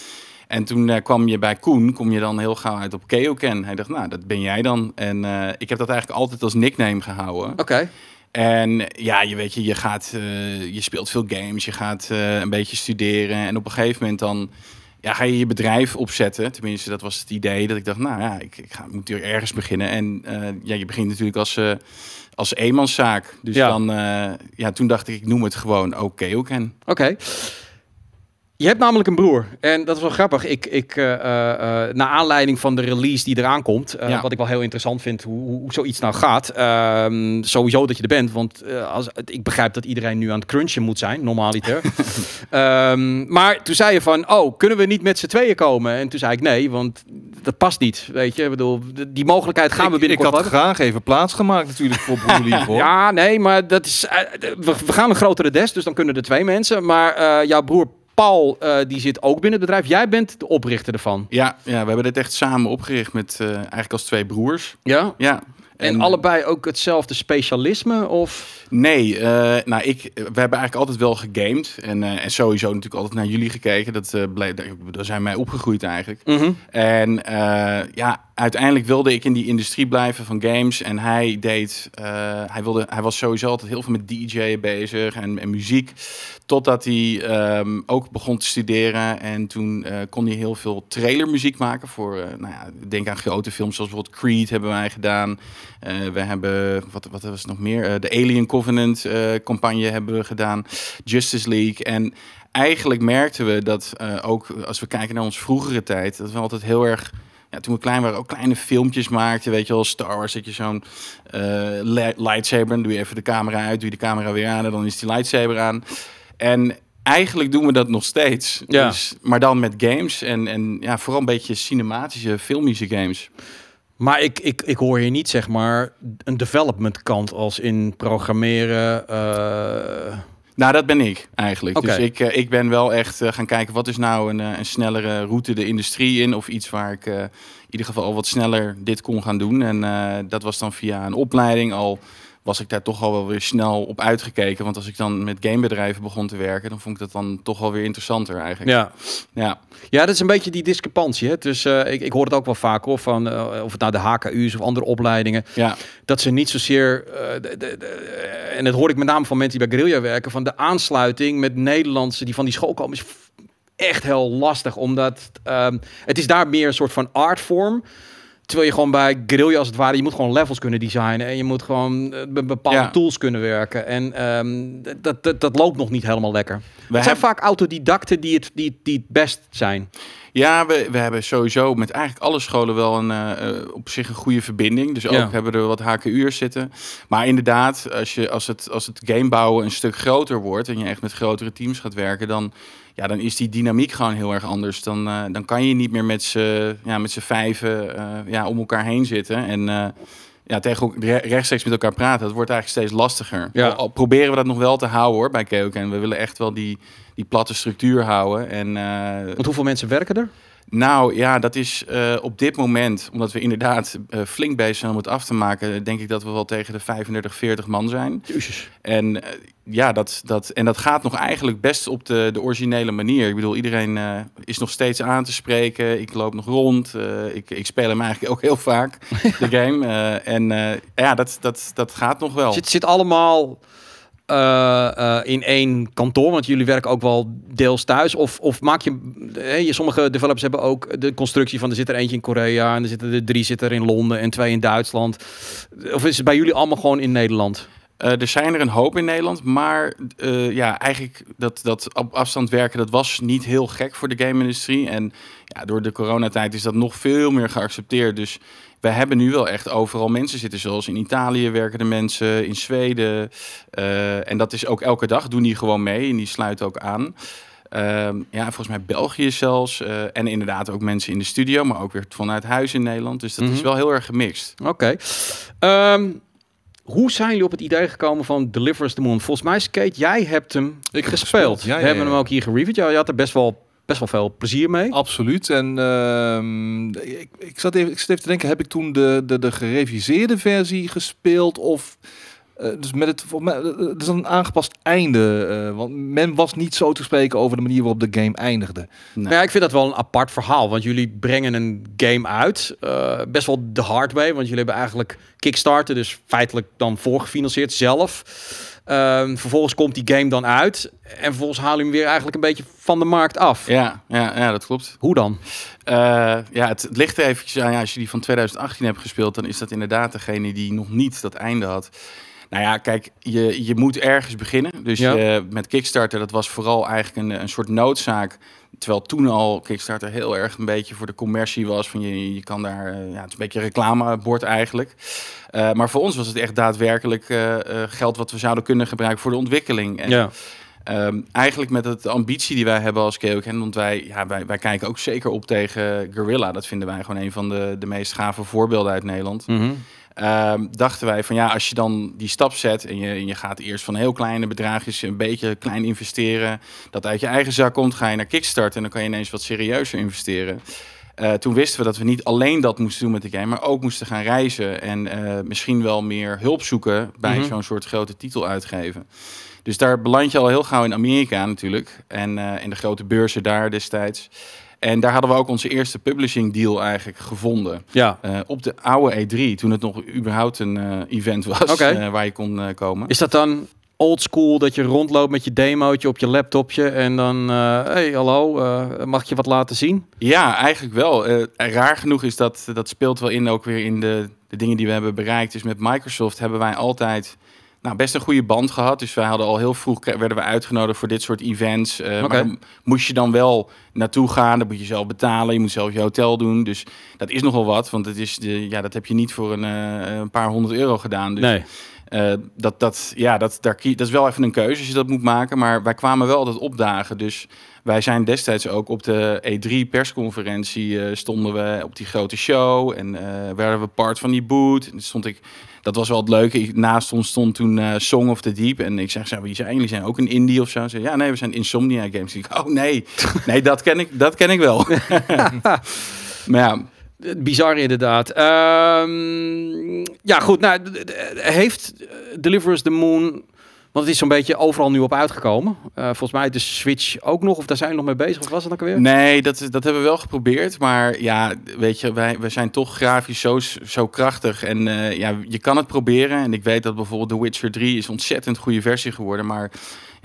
[0.47, 3.63] En toen eh, kwam je bij Koen, kom je dan heel gauw uit op Keoken.
[3.65, 4.91] Hij dacht, nou, dat ben jij dan.
[4.95, 7.59] En eh, ik heb dat eigenlijk altijd als nickname gehouden.
[7.59, 7.89] Oké.
[8.31, 12.39] En ja, je weet je, je gaat, eh, je speelt veel games, je gaat eh,
[12.39, 13.37] een beetje studeren.
[13.37, 14.49] En op een gegeven moment dan
[15.01, 16.51] ja, ga je je bedrijf opzetten.
[16.51, 19.23] Tenminste, dat was het idee dat ik dacht, nou ja, ik, ik, ga, moet hier
[19.23, 19.89] ergens beginnen.
[19.89, 21.71] En eh, ja, je begint natuurlijk als, eh
[22.35, 23.37] als eenmanszaak.
[23.41, 23.67] Dus Ja.
[23.67, 26.25] dan, eh, ja, toen dacht ik, ik noem het gewoon oké.
[26.49, 27.15] En Oké.
[28.57, 29.45] Je hebt namelijk een broer.
[29.59, 30.45] En dat is wel grappig.
[30.45, 33.95] Ik, ik, eh, eh, eh, naar aanleiding van de release die eraan komt.
[33.99, 34.21] Ja.
[34.21, 35.23] Wat ik wel heel interessant vind.
[35.23, 36.49] Hoe, hoe, hoe zoiets nou gaat.
[36.49, 38.31] Ehm, sowieso dat je er bent.
[38.31, 41.23] Want als, ik begrijp dat iedereen nu aan het crunchen moet zijn.
[41.23, 41.81] Normaliter.
[42.49, 44.29] Ehm, maar toen zei je van.
[44.29, 45.93] Oh, kunnen we niet met z'n tweeën komen?
[45.93, 46.69] En toen zei ik nee.
[46.69, 47.03] Want
[47.41, 48.09] dat past niet.
[48.13, 48.43] Weet je.
[48.43, 52.01] Ik bedoel, die mogelijkheid gaan we ik, ik binnenkort had graag even plaats gemaakt natuurlijk
[52.01, 52.77] voor Broer Lief, hoor.
[52.77, 54.05] Ja, nee, maar dat is.
[54.39, 56.85] we, we gaan een grotere des, dus dan kunnen er twee mensen.
[56.85, 59.87] Maar jouw broer Paul, eh, die zit ook binnen het bedrijf.
[59.87, 61.25] Jij bent de oprichter ervan.
[61.29, 64.75] ja, ja, we hebben dit echt samen opgericht met eh, eigenlijk als twee broers.
[64.83, 65.13] Ja.
[65.17, 65.43] Ja.
[65.77, 68.07] En, allebei ook hetzelfde specialisme?
[68.07, 68.63] Of?
[68.69, 71.77] Nee, eh, nou ik, we hebben eigenlijk altijd wel gegamed.
[71.81, 73.93] En, en sowieso natuurlijk altijd naar jullie gekeken.
[73.93, 76.21] Dat, bleef, daar, daar zijn wij opgegroeid eigenlijk.
[76.25, 76.51] Mhm.
[76.69, 80.81] En eh, ja, uiteindelijk wilde ik in die industrie blijven van games.
[80.81, 82.03] En hij deed, eh,
[82.47, 85.91] hij, wilde, hij was sowieso altijd heel veel met DJ'en bezig en, en muziek.
[86.45, 89.19] Totdat hij ehm, ook begon te studeren.
[89.19, 93.17] En toen eh, kon hij heel veel trailermuziek maken voor, eh, nou ja, denk aan
[93.17, 95.39] grote films zoals bijvoorbeeld Creed hebben wij gedaan.
[96.13, 97.99] We hebben, wat, wat was het nog meer?
[97.99, 99.05] De Alien Covenant
[99.43, 100.65] campagne hebben we gedaan.
[101.03, 101.85] Justice League.
[101.85, 102.13] En
[102.51, 106.63] eigenlijk merkten we dat ook als we kijken naar ons vroegere tijd, dat we altijd
[106.63, 107.11] heel erg.
[107.55, 109.51] Ja, toen we klein waren, ook kleine filmpjes maakten.
[109.51, 110.83] Weet je wel, Star Wars, dat je zo'n
[111.81, 112.83] li- lightsaber.
[112.83, 114.99] Doe je even de camera uit, doe je de camera weer aan en dan is
[114.99, 115.83] die lightsaber aan.
[116.37, 118.63] En eigenlijk doen we dat nog steeds.
[118.67, 118.87] Ja.
[118.87, 123.29] Dus, maar dan met games en, en ja, vooral een beetje cinematische, filmische games.
[123.95, 125.91] Maar ik, ik, ik hoor hier niet, zeg maar,
[126.23, 129.07] een development kant als in programmeren.
[129.07, 130.17] eh,
[130.55, 131.81] Nou, dat ben ik eigenlijk.
[131.81, 134.57] Dus ik, eh, ik ben wel echt eh, gaan kijken wat is nou een, eh,
[134.57, 136.35] een snellere route de industrie in.
[136.35, 137.29] Of iets waar ik in
[137.69, 139.61] ieder geval al wat sneller dit kon gaan doen.
[139.61, 141.99] En dat was dan via een opleiding al.
[142.45, 144.63] Was ik daar toch al wel weer snel op uitgekeken.
[144.63, 147.59] Want als ik dan met gamebedrijven begon te werken, dan vond ik dat dan toch
[147.59, 148.71] wel weer interessanter eigenlijk.
[148.71, 148.91] ja.
[149.33, 149.59] Ja.
[149.89, 151.29] ja, dat is een beetje die discrepantie.
[151.29, 151.37] Hè?
[151.37, 153.91] Dus eh, ik, ik hoor het ook wel vaak hoor, van eh, of het nou
[153.91, 155.45] de HKU's of andere opleidingen.
[155.53, 155.75] ja.
[156.05, 157.85] dat ze niet zozeer, eh, de, de, de-
[158.57, 161.39] en dat hoor ik met name van mensen die bij Guerrilla werken, van de aansluiting
[161.39, 163.03] met Nederlandse die van die school komen is
[163.75, 167.83] echt heel lastig, omdat ehm, het is daar meer een soort van artvorm.
[168.45, 171.37] Terwijl je gewoon bij Guerrilla als het ware, je moet gewoon levels kunnen designen en
[171.37, 172.89] je moet gewoon eh, met bepaalde Ja.
[172.91, 173.85] tools kunnen werken.
[173.87, 176.55] En ehm, dat, dat, dat loopt nog niet helemaal lekker.
[176.55, 179.89] We Het zijn hebben- vaak autodidacten die het, die, die het best zijn.
[180.37, 184.09] Ja, we, we hebben sowieso met eigenlijk alle scholen wel een, eh, eh, op zich
[184.09, 184.93] een goede verbinding.
[184.93, 185.29] Dus ook Ja.
[185.31, 186.71] hebben er wat HKU'ers zitten.
[187.07, 190.67] Maar inderdaad, als, je, als, het, als het gamebouwen een stuk groter wordt...
[190.67, 192.27] en je echt met grotere teams gaat werken...
[192.27, 192.51] dan,
[192.93, 194.81] ja, dan is die dynamiek gewoon heel erg anders.
[194.81, 197.95] Dan, eh, dan kan je niet meer met z'n ja, met vijven
[198.27, 199.45] ja, om elkaar heen zitten...
[199.45, 199.93] en
[200.45, 200.93] ja, tegen
[201.23, 202.25] rechtstreeks met elkaar praten.
[202.25, 203.49] Dat wordt eigenlijk steeds lastiger.
[203.53, 203.67] Ja.
[203.67, 205.89] Al, al proberen we dat nog wel te houden hoor, bij Keoken.
[205.89, 206.77] We willen echt wel die,
[207.15, 208.49] die platte structuur houden.
[208.49, 210.29] En, eh, Want hoeveel mensen werken er?
[210.69, 214.91] Nou ja, dat is eh, op dit moment, omdat we inderdaad eh, flink bezig zijn
[214.91, 217.89] om het af te maken, denk ik dat we wel tegen de 35, 40 man
[217.89, 218.23] zijn.
[218.25, 218.69] Jezus.
[218.81, 219.29] En eh,
[219.63, 223.27] ja, dat, dat, en dat gaat nog eigenlijk best op de, de originele manier.
[223.27, 223.99] Ik bedoel, iedereen
[224.43, 226.01] is nog steeds aan te spreken.
[226.01, 226.93] Ik loop nog rond.
[227.33, 228.97] ik, ik speel hem eigenlijk ook heel vaak,
[229.39, 229.87] de game.
[230.23, 230.47] En
[230.95, 232.53] ja, dat, dat, dat gaat nog wel.
[232.53, 233.57] Zit, zit allemaal
[234.25, 236.31] eh, eh, in één kantoor?
[236.31, 238.15] Want jullie werken ook wel deels thuis.
[238.15, 239.73] Of, of maak je, eh, je...
[239.73, 241.69] Sommige developers hebben ook de constructie van...
[241.69, 244.19] er zit er eentje in Korea en er zitten er drie zitten er in Londen...
[244.19, 245.17] en twee in Duitsland.
[245.93, 247.67] Of is het bij jullie allemaal gewoon in Nederland?
[247.97, 249.93] Er zijn er een hoop in Nederland, maar
[250.51, 254.89] ja, eigenlijk dat, dat op afstand werken, dat was niet heel gek voor de game-industrie.
[254.89, 255.13] En
[255.45, 258.15] ja, door de coronatijd is dat nog veel meer geaccepteerd.
[258.15, 258.39] Dus
[258.85, 262.55] we hebben nu wel echt overal mensen zitten, zoals in Italië werken de mensen, in
[262.55, 263.29] Zweden.
[263.69, 266.77] eh, en dat is ook elke dag, doen die gewoon mee en die sluiten ook
[266.77, 267.15] aan.
[267.69, 269.81] Ehm, ja, volgens mij België zelfs.
[269.81, 273.19] eh, en inderdaad ook mensen in de studio, maar ook weer vanuit huis in Nederland.
[273.19, 273.53] Dus dat Mhm.
[273.53, 274.53] is wel heel erg gemixt.
[274.63, 274.95] Oké.
[275.59, 276.09] Ehm,
[276.83, 279.21] hoe zijn jullie op het idee gekomen van Deliver Us the Moon?
[279.21, 281.19] Volgens mij, Skate, jij hebt hem Ik gespeeld.
[281.19, 282.09] gespeeld, ja, We ja, hebben ja.
[282.09, 282.75] hem ook hier gereviewd.
[282.75, 284.93] Ja, je had er best wel, best wel veel plezier mee.
[284.93, 285.49] Absoluut.
[285.49, 289.21] En ehm, ik, ik, zat even, ik zat even te denken, heb ik toen de,
[289.25, 291.57] de, de gereviseerde versie gespeeld?
[291.57, 291.97] Of
[292.55, 295.45] eh, dus met het, voor mij, eh, het is een aangepast einde.
[295.69, 298.79] eh, want men was niet zo te spreken over de manier waarop de game eindigde.
[298.79, 299.23] Nee.
[299.23, 300.69] Nou ja, ik vind dat wel een apart verhaal.
[300.69, 302.75] Want jullie brengen een game uit.
[302.79, 304.27] eh, best wel de hard way.
[304.33, 305.95] Want jullie hebben eigenlijk Kickstarter.
[305.95, 308.23] Dus feitelijk dan voorgefinancierd zelf.
[308.85, 310.91] Ehm, vervolgens komt die game dan uit.
[311.01, 313.67] En vervolgens halen jullie hem weer eigenlijk een beetje van de markt af.
[313.67, 314.95] Ja, ja, ja, dat klopt.
[314.99, 315.37] Hoe dan?
[315.83, 315.95] Eh,
[316.51, 317.71] ja, het, het ligt er eventjes aan.
[317.71, 320.89] Ja, als je die van 2018 hebt gespeeld, dan is dat inderdaad degene die nog
[320.89, 321.89] niet dat einde had.
[322.49, 324.83] Nou ja, kijk, je, je moet ergens beginnen.
[324.83, 325.13] Dus Ja.
[325.13, 328.37] je- met Kickstarter, dat was vooral eigenlijk een, een soort noodzaak.
[328.79, 331.89] Terwijl toen al Kickstarter heel erg een beetje voor de commercie was.
[331.89, 334.95] Van je, je kan daar, eh, ja, het is een beetje een reclamebord eigenlijk.
[335.49, 337.55] Eh, maar voor ons was het echt daadwerkelijk eh,
[337.87, 339.99] geld wat we zouden kunnen gebruiken voor de ontwikkeling.
[340.01, 340.29] En Ja.
[340.83, 344.45] Ehm, eigenlijk met het- de ambitie die wij hebben als KOKN, want wij, ja, wij,
[344.45, 346.51] wij kijken ook zeker op tegen Gorilla.
[346.51, 349.47] Dat vinden wij gewoon een van de, de meest gave voorbeelden uit Nederland.
[349.47, 349.71] Mhm.
[350.15, 353.35] Ehm, dachten wij van ja, als je dan die stap zet en je, en je
[353.35, 357.73] gaat eerst van heel kleine bedragjes een beetje klein investeren, dat uit je eigen zak
[357.73, 360.59] komt, ga je naar Kickstarter en dan kan je ineens wat serieuzer investeren.
[361.15, 363.61] Eh, toen wisten we dat we niet alleen dat moesten doen met de game, maar
[363.61, 367.47] ook moesten gaan reizen en eh, misschien wel meer hulp zoeken bij Mhm.
[367.47, 369.07] zo'n soort grote titel uitgeven.
[369.63, 372.03] Dus daar beland je al heel gauw in Amerika natuurlijk.
[372.07, 374.29] En eh, in de grote beurzen daar destijds.
[374.79, 377.85] En daar hadden we ook onze eerste publishing deal eigenlijk gevonden.
[377.91, 378.17] Ja.
[378.21, 382.25] Eh, op de oude E3, toen het nog überhaupt een eh, event was eh, waar
[382.25, 383.07] je kon komen.
[383.07, 383.67] Is dat dan
[383.97, 388.53] old school dat je rondloopt met je demootje op je laptopje en dan, hey, hallo,
[389.05, 390.05] mag je wat laten zien?
[390.17, 391.25] Ja, eigenlijk wel.
[391.25, 394.77] Eh, raar genoeg is dat, dat speelt wel in ook weer in de, de dingen
[394.77, 395.51] die we hebben bereikt.
[395.51, 397.37] Dus met Microsoft hebben wij altijd
[397.85, 398.99] nou, best een goede band gehad.
[398.99, 401.99] Dus wij hadden al heel vroeg kre- werden we uitgenodigd voor dit soort events.
[402.01, 402.43] Eh, Oké.
[402.43, 404.59] Maar moest je dan wel naartoe gaan.
[404.59, 405.53] Dan moet je zelf betalen.
[405.53, 406.63] Je moet zelf je hotel doen.
[406.63, 406.83] Dus
[407.17, 407.89] dat is nogal wat.
[407.89, 410.79] Want het is de, ja, dat heb je niet voor een, eh, een paar honderd
[410.79, 411.35] euro gedaan.
[411.35, 411.63] Dus Nee.
[412.05, 415.07] eh, dat, dat, ja, dat, daar, dat is wel even een keuze als je dat
[415.07, 415.57] moet maken.
[415.57, 417.17] Maar wij kwamen wel altijd opdagen.
[417.17, 417.47] Dus
[417.83, 419.39] wij zijn destijds ook op de
[420.09, 422.93] E3-persconferentie eh, stonden we op die grote show.
[422.97, 424.85] En eh, werden we part van die boot.
[424.93, 425.39] En stond ik,
[425.85, 426.59] dat was wel het leuke.
[426.59, 428.79] Ik- Naast ons stond toen eh, Song of the Deep.
[428.79, 429.87] En ik zeg, zo, wie zijn jullie?
[429.89, 430.81] zijn ook een indie of zo?
[430.81, 432.35] Ze zei, ja, nee, we zijn Insomnia Games.
[432.35, 433.05] Ik, oh nee,
[433.47, 434.85] nee, dat ken ik, dat ken ik wel.
[436.45, 436.81] maar ja,
[437.37, 438.29] Bizar inderdaad.
[438.29, 440.59] Ehm, ja, goed.
[440.59, 440.79] Nou,
[441.35, 441.93] heeft
[442.39, 443.43] Deliver Us the Moon...
[443.95, 445.77] Want het is zo'n beetje overal nu op uitgekomen.
[445.93, 447.57] Eh, volgens mij de Switch ook nog.
[447.57, 448.41] Of daar zijn we nog mee bezig.
[448.41, 449.01] Of was het ook alweer?
[449.01, 450.79] Nee, dat, dat hebben we wel geprobeerd.
[450.79, 454.63] Maar ja, weet je, wij, wij zijn toch grafisch zo, zo krachtig.
[454.63, 456.43] En eh, ja, je kan het proberen.
[456.43, 459.45] En ik weet dat bijvoorbeeld The Witcher 3 is een ontzettend goede versie geworden.
[459.45, 459.71] Maar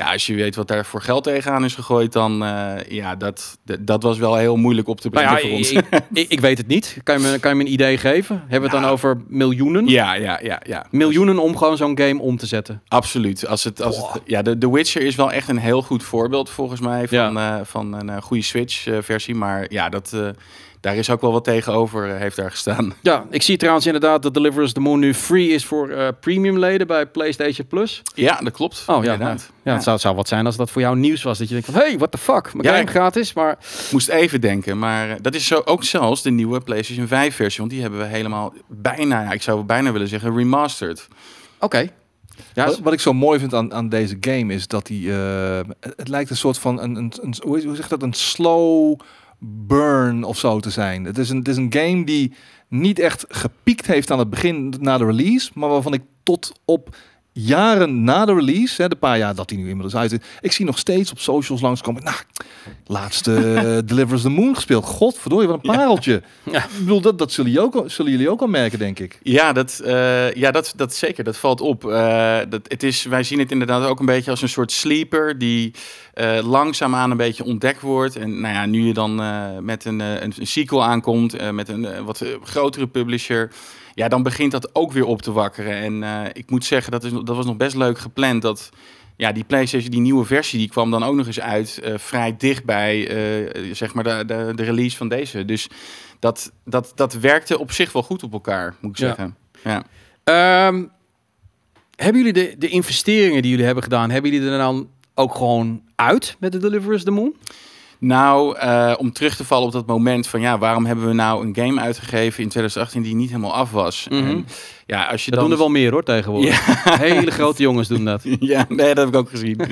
[0.00, 3.58] ja, als je weet wat daar voor geld tegenaan is gegooid, dan eh, ja, dat,
[3.80, 5.70] dat, was wel heel moeilijk op te Nou brengen ja, voor ons.
[5.70, 6.96] ik, ik, ik weet het niet.
[7.02, 8.36] Kan je, me, kan je me een idee geven?
[8.40, 9.86] Hebben we het dan over miljoenen?
[9.86, 10.86] Ja, ja, ja, ja.
[10.90, 12.82] Miljoenen om gewoon zo'n game om te zetten.
[12.88, 13.46] Absoluut.
[13.46, 16.50] Als het, als het, ja, de, The Witcher is wel echt een heel goed voorbeeld
[16.50, 19.34] volgens mij van, eh, van een eh, goede Switch-versie.
[19.34, 20.16] maar ja, dat,
[20.80, 22.92] daar is ook wel wat tegenover, eh, heeft daar gestaan.
[23.02, 26.08] Ja, ik zie trouwens inderdaad dat Deliver Us the Moon nu free is voor eh,
[26.20, 28.02] premium leden bij PlayStation Plus.
[28.14, 28.82] Ja, dat klopt.
[28.86, 29.50] Oh ja, nou, inderdaad.
[29.62, 31.38] ja, het zou, het zou wat zijn als dat voor jou nieuws was.
[31.38, 32.54] Dat je denkt van, hey, what the fuck?
[32.54, 33.58] Mijn Ja, game ik- gratis, maar...
[33.90, 37.58] Moest even denken, maar eh, dat is zo ook zelfs de nieuwe PlayStation 5 versie,
[37.60, 41.08] want die hebben we helemaal bijna, ja, ik zou bijna willen zeggen remastered.
[41.58, 41.88] Oké.
[42.54, 45.60] Ja, Wat, wat ik zo mooi vind aan, aan deze game is dat die, eh,
[45.80, 48.12] het, het lijkt een soort van een, een, een hoe, hoe zeg je dat, een
[48.12, 48.98] slow
[49.40, 51.04] burn of zo te zijn.
[51.04, 52.32] Het is een, het is een game die
[52.68, 56.96] niet echt gepiekt heeft aan het begin na de release, maar waarvan ik tot op
[57.42, 60.52] jaren na de release, hè, de paar jaar dat hij nu inmiddels uit is, ik
[60.52, 62.02] zie nog steeds op socials langskomen.
[62.02, 62.16] Nou,
[62.86, 64.84] laatste uh, Delivers the Moon gespeeld.
[64.84, 66.22] Godverdorie, wat een pareltje.
[66.42, 66.64] Ja.
[66.64, 69.18] Ik bedoel, dat, dat zullen, jullie ook, al- zullen jullie ook al merken, denk ik.
[69.22, 71.24] Ja, dat, eh, ja dat, dat zeker.
[71.24, 71.84] Dat valt op.
[71.90, 75.38] Eh, dat, het is, wij zien het inderdaad ook een beetje als een soort sleeper
[75.38, 75.74] die
[76.14, 78.16] eh, langzaamaan een beetje ontdekt wordt.
[78.16, 79.14] En nou ja, nu je dan
[79.64, 83.50] met een, een, een sequel aankomt, met een wat grotere publisher,
[84.00, 85.74] ja, dan begint dat ook weer op te wakkeren.
[85.74, 88.42] En eh, ik moet zeggen, dat, is, dat was nog best leuk gepland.
[88.42, 88.70] Dat
[89.16, 92.36] ja, die PlayStation, die nieuwe versie, die kwam dan ook nog eens uit eh, vrij
[92.36, 95.44] dicht bij eh, zeg maar de, de, de release van deze.
[95.44, 95.68] Dus
[96.18, 99.36] dat, dat, dat werkte op zich wel goed op elkaar, moet ik zeggen.
[99.64, 99.82] Ja.
[100.24, 100.84] Ehm,
[101.96, 105.82] hebben jullie de, de investeringen die jullie hebben gedaan, hebben jullie er dan ook gewoon
[105.94, 107.34] uit met de Deliver Us the Moon?
[108.00, 111.46] Nou, eh, om terug te vallen op dat moment van ja, waarom hebben we nou
[111.46, 114.06] een game uitgegeven in 2018 die niet helemaal af was?
[114.10, 114.24] Mhm.
[114.24, 114.46] En,
[114.86, 116.84] ja, als je Dat dan doen er wel meer hoor tegenwoordig.
[117.00, 118.22] Hele grote jongens doen dat.
[118.40, 119.60] ja, nee, dat heb ik ook gezien.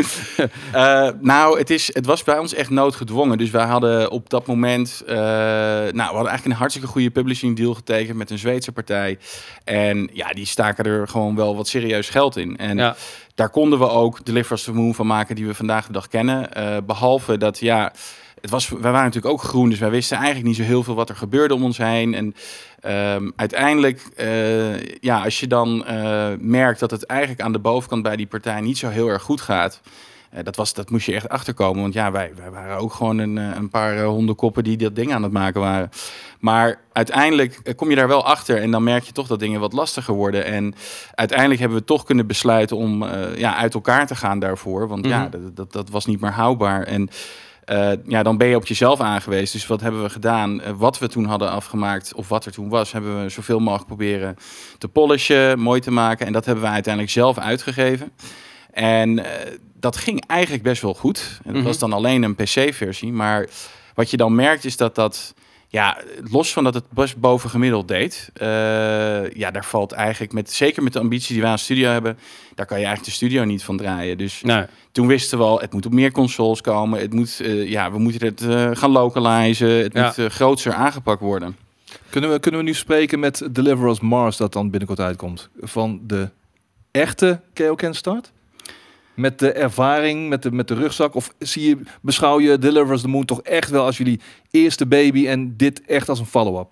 [0.73, 3.39] Eh, nou, het, is, het was bij ons echt noodgedwongen.
[3.39, 5.03] Dus wij hadden op dat moment...
[5.07, 9.19] eh, nou, we hadden eigenlijk een hartstikke goede publishing deal getekend met een Zweedse partij.
[9.65, 12.57] En ja, die staken er gewoon wel wat serieus geld in.
[12.57, 12.97] En Ja.
[13.39, 16.55] Daar konden we ook the Moon van maken die we vandaag de dag kennen.
[16.55, 17.93] Eh, behalve dat, ja...
[18.41, 20.95] Het was, wij waren natuurlijk ook groen, dus wij wisten eigenlijk niet zo heel veel
[20.95, 22.15] wat er gebeurde om ons heen.
[22.15, 22.35] En
[22.81, 28.03] ehm, uiteindelijk, eh, ja, als je dan eh, merkt dat het eigenlijk aan de bovenkant
[28.03, 29.81] bij die partij niet zo heel erg goed gaat.
[30.31, 31.83] Eh, dat, was, dat moest je echt achterkomen.
[31.83, 34.95] Want ja, wij, wij waren ook gewoon een, eh, een paar eh, hondenkoppen die dat
[34.95, 35.91] ding aan het maken waren.
[36.41, 38.63] Maar uiteindelijk kom je daar wel achter.
[38.63, 40.45] En dan merk je toch dat dingen wat lastiger worden.
[40.45, 40.75] En
[41.15, 43.05] uiteindelijk hebben we toch kunnen besluiten om
[43.37, 44.89] ja, uit elkaar te gaan daarvoor.
[44.89, 45.31] Want ja, Mhm.
[45.31, 46.83] dat, dat, dat was niet meer houdbaar.
[46.83, 47.09] En
[48.07, 49.59] ja, dan ben je op jezelf aangewezen.
[49.59, 50.77] Dus wat hebben we gedaan?
[50.77, 54.37] Wat we toen hadden afgemaakt, of wat er toen was, hebben we zoveel mogelijk proberen
[54.79, 56.27] te polishen, mooi te maken.
[56.27, 58.13] En dat hebben we uiteindelijk zelf uitgegeven.
[58.71, 59.23] En
[59.81, 61.39] dat ging eigenlijk best wel goed.
[61.39, 61.65] En dat Mhm.
[61.65, 63.13] was dan alleen een PC-versie.
[63.13, 63.47] Maar
[63.95, 65.35] wat je dan merkt is dat dat,
[65.69, 65.99] ja,
[66.31, 70.83] los van dat het best boven gemiddeld deed, eh, ja, daar valt eigenlijk met, zeker
[70.83, 72.19] met de ambitie die wij aan studio hebben,
[72.55, 74.19] daar kan je eigenlijk de studio niet van draaien.
[74.19, 74.65] Dus Nee.
[74.93, 77.01] toen wisten we al, het moet op meer consoles komen.
[77.01, 79.69] Het moet, eh, ja, we moeten het eh, gaan localizen.
[79.71, 80.05] Het Ja.
[80.07, 81.57] moet uh, grootser aangepakt worden.
[82.11, 85.49] Kunnen we, kunnen we nu spreken met Deliver Us Mars dat dan binnenkort uitkomt?
[85.61, 86.29] Van de
[86.91, 88.33] echte KO Start?
[89.19, 91.15] Met de ervaring, met de, met de rugzak?
[91.15, 94.87] Of zie je, beschouw je Deliver Us the Moon toch echt wel als jullie eerste
[94.87, 96.69] baby en dit echt als een follow-up?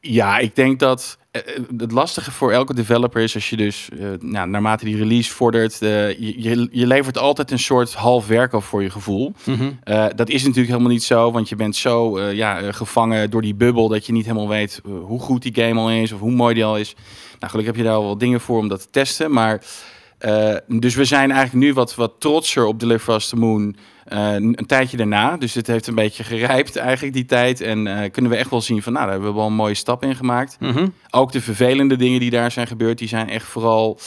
[0.00, 3.88] Ja, ik denk dat eh, eh, het lastige voor elke developer is als je dus,
[3.98, 8.26] eh, nou, naarmate die release vordert, eh, je, je, je levert altijd een soort half
[8.26, 9.32] werk af voor je gevoel.
[9.44, 9.70] Mhm.
[10.14, 13.88] Dat is natuurlijk helemaal niet zo, want je bent zo ja, gevangen door die bubbel
[13.88, 16.64] dat je niet helemaal weet hoe goed die game al is of hoe mooi die
[16.64, 16.94] al is.
[17.38, 19.64] Nou, gelukkig heb je daar al wel dingen voor om dat te testen, maar
[20.22, 24.34] eh, dus we zijn eigenlijk nu wat, wat trotser op Deliver Us the Moon eh,
[24.34, 25.36] een tijdje daarna.
[25.36, 28.60] Dus het heeft een beetje gerijpt eigenlijk die tijd en eh, kunnen we echt wel
[28.60, 30.56] zien van nou, daar hebben we wel een mooie stap in gemaakt.
[30.60, 30.88] Mhm.
[31.10, 33.98] Ook de vervelende dingen die daar zijn gebeurd, die zijn echt vooral...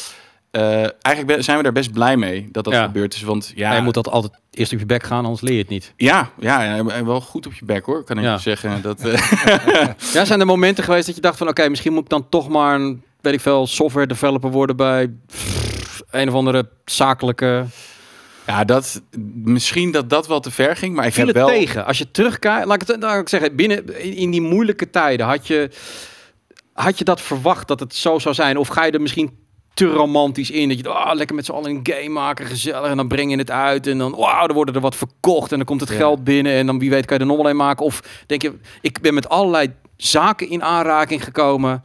[1.01, 2.84] eigenlijk zijn we daar best blij mee dat dat Ja.
[2.86, 3.70] gebeurd is, want ja...
[3.72, 5.93] Ja, je moet dat altijd eerst op je bek gaan, anders leer je het niet.
[5.97, 8.38] Ja, ja, ja, wel goed op je bek hoor, kan ik Ja.
[8.38, 8.82] zeggen.
[8.82, 9.01] Dat,
[10.13, 11.47] Ja, zijn er momenten geweest dat je dacht van...
[11.47, 15.07] oké, misschien moet ik dan toch maar een, weet ik veel, software developer worden bij
[15.28, 15.84] pff,
[16.16, 17.66] een of andere zakelijke...
[18.47, 19.01] ja, dat,
[19.43, 21.55] misschien dat dat wel te ver ging, maar ik Viel heb het wel...
[21.55, 21.86] tegen?
[21.86, 25.70] Als je terugkijkt, laat ik het ik zeggen, binnen in, die moeilijke tijden had je,
[26.74, 28.57] had je dat verwacht dat het zo zou zijn?
[28.57, 29.43] Of ga je er misschien
[29.76, 32.97] te romantisch in dat je ah, lekker met z'n allen een game maken, gezellig en
[32.97, 35.66] dan breng je het uit en dan wauw, er worden er wat verkocht en dan
[35.66, 35.95] komt het Ja.
[35.95, 37.86] geld binnen en dan wie weet kan je er nog wel een maken?
[37.86, 41.84] Of denk je, ik ben met allerlei zaken in aanraking gekomen.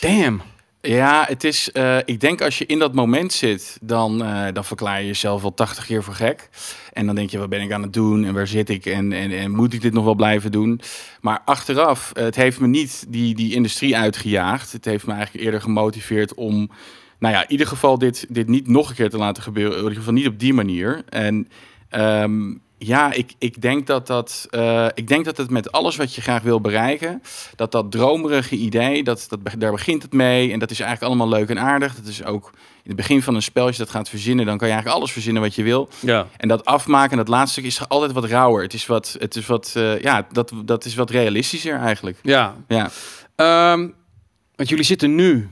[0.00, 0.42] Damn.
[0.80, 1.72] Ja, het is.
[1.72, 5.42] eh, ik denk als je in dat moment zit, dan, eh, dan verklaar je jezelf
[5.42, 6.48] wel 80 keer voor gek.
[6.92, 9.12] En dan denk je, wat ben ik aan het doen en waar zit ik en,
[9.12, 10.80] en, en moet ik dit nog wel blijven doen?
[11.20, 14.72] Maar achteraf, eh, het heeft me niet die, die industrie uitgejaagd.
[14.72, 16.70] Het heeft me eigenlijk eerder gemotiveerd om,
[17.18, 19.72] nou ja, in ieder geval dit, dit niet nog een keer te laten gebeuren.
[19.76, 21.02] In ieder geval niet op die manier.
[21.08, 21.48] En
[21.88, 26.14] ehm, ja, ik, ik, denk dat dat, eh, ik denk dat het met alles wat
[26.14, 27.22] je graag wil bereiken,
[27.56, 30.52] dat dat dromerige idee, dat, dat, daar begint het mee.
[30.52, 31.94] En dat is eigenlijk allemaal leuk en aardig.
[31.94, 34.58] Dat is ook in het begin van een spel, als je dat gaat verzinnen, dan
[34.58, 35.88] kan je eigenlijk alles verzinnen wat je wil.
[36.00, 36.26] Ja.
[36.36, 38.62] En dat afmaken, dat laatste stuk, is altijd wat rauwer.
[38.62, 42.18] Het is wat, het is wat, eh, ja, dat, dat is wat realistischer eigenlijk.
[42.22, 42.56] Ja.
[42.68, 42.90] Ja.
[43.36, 43.88] Ehm,
[44.54, 45.48] want jullie zitten nu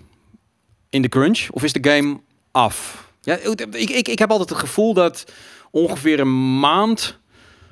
[0.91, 2.21] in de crunch, of is de game
[2.51, 3.05] af?
[3.21, 5.25] Ja, ik, ik, ik heb altijd het gevoel dat
[5.71, 7.19] ongeveer een maand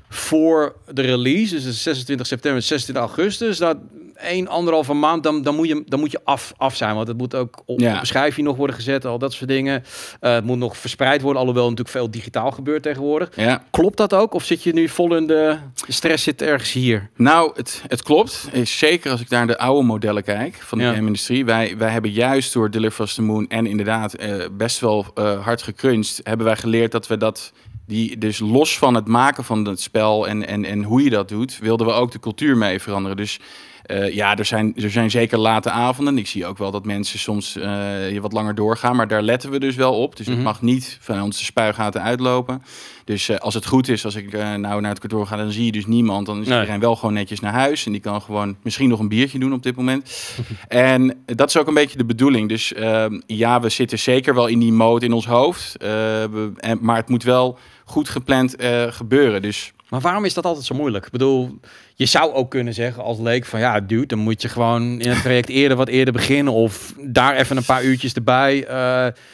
[0.09, 3.77] voor de release, dus de 26 september, 26 augustus, dat
[4.15, 6.95] één, anderhalve maand, dan, dan, moet je, dan moet je af, af zijn.
[6.95, 8.01] Want het moet ook op, Ja.
[8.01, 9.85] een schijfje nog worden gezet, al dat soort dingen.
[10.21, 13.29] Eh, het moet nog verspreid worden, alhoewel natuurlijk veel digitaal gebeurt tegenwoordig.
[13.37, 13.65] ja.
[13.71, 14.35] Klopt dat ook?
[14.35, 15.57] Of zit je nu vol in de,
[15.89, 17.11] stress zit ergens hier?
[17.17, 18.49] Nou, het, het klopt.
[18.53, 20.93] Is zeker als ik naar de oude modellen kijk van de Ja.
[20.93, 21.45] game-industrie.
[21.45, 25.45] Wij, wij hebben juist door Deliver Us the Moon en inderdaad eh, best wel eh,
[25.45, 27.53] hard gecrunched, hebben wij geleerd dat we dat,
[27.87, 31.29] die, dus los van het maken van het spel en, en, en hoe je dat
[31.29, 33.17] doet, wilden we ook de cultuur mee veranderen.
[33.17, 33.41] Dus
[33.85, 36.19] Eh, ja, er zijn, er zijn zeker late avonden.
[36.19, 38.97] Ik zie ook wel dat mensen soms eh, je wat langer doorgaan.
[38.97, 40.17] Maar daar letten we dus wel op.
[40.17, 40.35] Dus Mhm.
[40.35, 42.63] het mag niet van onze spuigaten uitlopen.
[43.05, 45.51] Dus eh, als het goed is, als ik eh, nou naar het kantoor ga, dan
[45.51, 46.27] zie je dus niemand.
[46.27, 46.59] Dan is Nee.
[46.59, 47.87] iedereen wel gewoon netjes naar huis.
[47.87, 50.33] En die kan gewoon misschien nog een biertje doen op dit moment.
[50.69, 52.49] en dat is ook een beetje de bedoeling.
[52.49, 55.77] Dus ehm, ja, we zitten zeker wel in die mode in ons hoofd.
[55.77, 59.43] Eh, we, en, maar het moet wel goed gepland eh, gebeuren.
[59.43, 61.05] Dus Maar waarom is dat altijd zo moeilijk?
[61.07, 61.59] Ik bedoel,
[61.95, 65.09] je zou ook kunnen zeggen als leek van ja, dude, dan moet je gewoon in
[65.11, 68.67] het traject eerder wat eerder beginnen of daar even een paar uurtjes erbij.
[68.67, 68.75] Eh,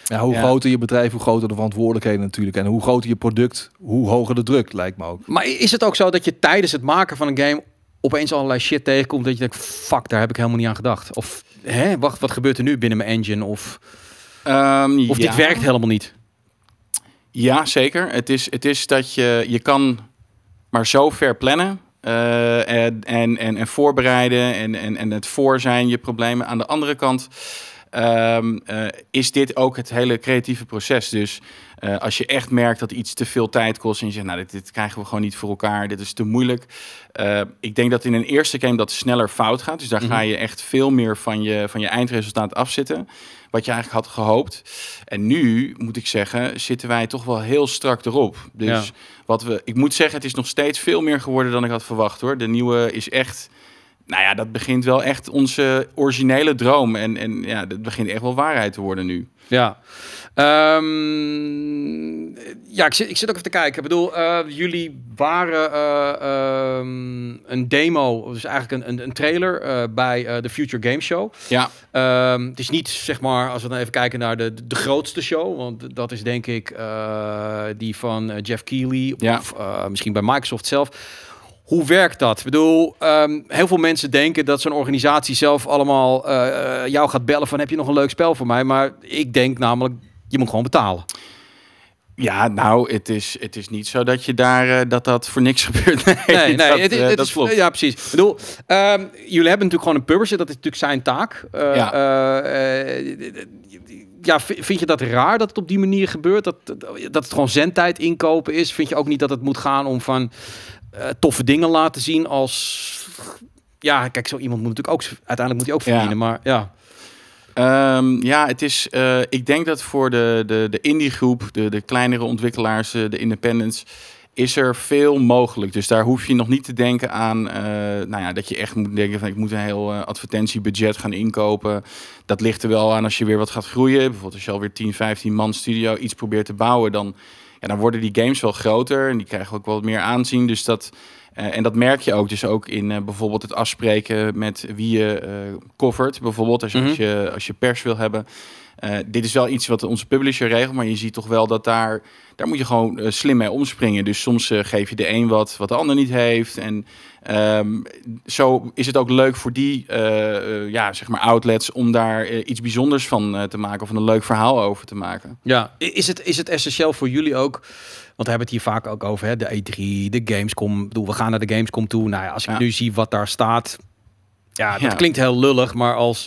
[0.04, 0.40] Ja, hoe Ja.
[0.40, 2.56] groter je bedrijf, hoe groter de verantwoordelijkheden natuurlijk.
[2.56, 5.26] En hoe groter je product, hoe hoger de druk, lijkt me ook.
[5.26, 7.62] maar is het ook zo dat je tijdens het maken van een game
[8.00, 11.16] opeens allerlei shit tegenkomt dat je denkt, fuck, daar heb ik helemaal niet aan gedacht.
[11.16, 13.44] Of hè, wacht, wat gebeurt er nu binnen mijn engine?
[13.44, 13.78] Of,
[14.44, 15.26] ehm, of ja.
[15.26, 16.14] dit werkt helemaal niet.
[17.30, 18.08] Ja, zeker.
[18.12, 19.98] Het is, het is dat je, je kan
[20.70, 25.60] maar zo ver plannen eh, en, en, en, en voorbereiden en, en, en het voor
[25.60, 26.46] zijn je problemen.
[26.46, 27.28] Aan de andere kant
[27.90, 31.08] ehm, eh, is dit ook het hele creatieve proces.
[31.08, 31.40] Dus
[31.78, 34.38] eh, als je echt merkt dat iets te veel tijd kost en je zegt, nou,
[34.38, 36.64] dit, dit krijgen we gewoon niet voor elkaar, dit is te moeilijk.
[37.12, 39.78] Eh, ik denk dat in een eerste game dat sneller fout gaat.
[39.78, 43.08] Dus daar ga je echt veel meer van je, van je eindresultaat afzitten.
[43.50, 44.62] Wat je eigenlijk had gehoopt.
[45.04, 48.36] En nu, moet ik zeggen, zitten wij toch wel heel strak erop.
[48.52, 48.92] Dus Ja.
[49.26, 51.84] wat we, ik moet zeggen, het is nog steeds veel meer geworden dan ik had
[51.84, 52.38] verwacht hoor.
[52.38, 53.48] De nieuwe is echt.
[54.10, 56.96] Nou ja, dat begint wel echt onze originele droom.
[56.96, 59.28] En, en ja, dat begint echt wel waarheid te worden nu.
[59.46, 59.78] Ja.
[60.34, 62.20] Ehm,
[62.68, 63.76] ja, ik zit, ik zit ook even te kijken.
[63.76, 69.60] Ik bedoel, eh, jullie waren eh, ehm, een demo, dus eigenlijk een, een, een trailer
[69.60, 71.32] eh, bij de Future Game Show.
[71.48, 74.74] Ja, Ehm, het is niet, zeg maar, als we dan even kijken naar de, de
[74.74, 75.56] grootste show.
[75.56, 76.74] Want dat is denk ik
[77.76, 79.14] die van Jeff Keighley.
[79.16, 79.38] Ja.
[79.38, 79.54] Of
[79.88, 80.88] misschien bij Microsoft zelf.
[81.70, 82.38] Hoe werkt dat?
[82.38, 87.08] Ik bedoel, ehm, heel veel mensen denken dat zo'n organisatie zelf allemaal eh, eh, jou
[87.08, 88.64] gaat bellen van heb je nog een leuk spel voor mij?
[88.64, 89.94] Maar ik denk namelijk,
[90.28, 91.04] je moet gewoon betalen.
[92.14, 95.42] ja nou, het is, het is niet zo dat je daar, eh, dat dat voor
[95.42, 96.04] niks gebeurt.
[96.04, 97.54] Nee, Nee, nee, dat, het, is- het dat is, klopt.
[97.54, 97.94] Ja, precies.
[97.94, 100.38] Ik bedoel, ehm, jullie hebben natuurlijk gewoon een publisher.
[100.38, 101.44] Dat is natuurlijk zijn taak.
[101.52, 101.92] Ja.
[104.22, 106.44] ja, vind je dat raar dat het op die manier gebeurt?
[106.44, 106.56] Dat,
[107.10, 108.72] dat het gewoon zendtijd inkopen is?
[108.72, 110.30] Vind je ook niet dat het moet gaan om van
[110.90, 113.08] eh, toffe dingen laten zien als...
[113.78, 115.18] Ja, kijk, zo iemand moet natuurlijk ook...
[115.24, 115.90] Uiteindelijk moet hij ook Ja.
[115.92, 116.72] verdienen, maar ja.
[117.54, 118.88] Ehm, ja, het is.
[118.90, 123.10] eh, ik denk dat voor de, de, de indie groep, de, de kleinere ontwikkelaars, eh,
[123.10, 123.84] de independents,
[124.34, 125.72] is er veel mogelijk.
[125.72, 127.42] Dus daar hoef je nog niet te denken aan.
[128.08, 131.84] nou ja, dat je echt moet denken van ik moet een heel advertentiebudget gaan inkopen.
[132.26, 133.98] Dat ligt er wel aan als je weer wat gaat groeien.
[133.98, 137.14] Bijvoorbeeld als je alweer 10, 15 man studio iets probeert te bouwen, dan,
[137.60, 140.46] ja, dan worden die games wel groter en die krijgen ook wat meer aanzien.
[140.46, 140.90] Dus dat.
[141.32, 144.98] eh, en dat merk je ook dus ook in eh, bijvoorbeeld het afspreken met wie
[144.98, 145.32] je eh
[145.76, 146.20] covert.
[146.20, 147.02] Bijvoorbeeld als je, als Mhm.
[147.02, 148.26] je, als je pers wil hebben.
[148.80, 151.64] Eh, dit is wel iets wat onze publisher regelt, maar je ziet toch wel dat
[151.64, 152.02] daar,
[152.36, 154.04] daar moet je gewoon eh, slim mee omspringen.
[154.04, 156.58] Dus soms eh, geef je de een wat wat de ander niet heeft.
[156.58, 156.86] En
[157.22, 157.82] ehm,
[158.26, 159.84] zo is het ook leuk voor die
[160.70, 164.62] ja, zeg maar outlets om daar iets bijzonders van te maken of een leuk verhaal
[164.62, 165.38] over te maken.
[165.42, 167.60] Ja, is het, is het essentieel voor jullie ook?
[168.16, 169.36] Want we hebben het hier vaak ook over, hè?
[169.36, 170.82] de E3, de Gamescom.
[170.82, 172.08] Ik bedoel, we gaan naar de Gamescom toe.
[172.08, 172.58] Nou ja, als ik Ja.
[172.58, 173.78] nu zie wat daar staat.
[174.52, 174.88] Ja, dat Ja.
[174.88, 176.26] klinkt heel lullig, maar als,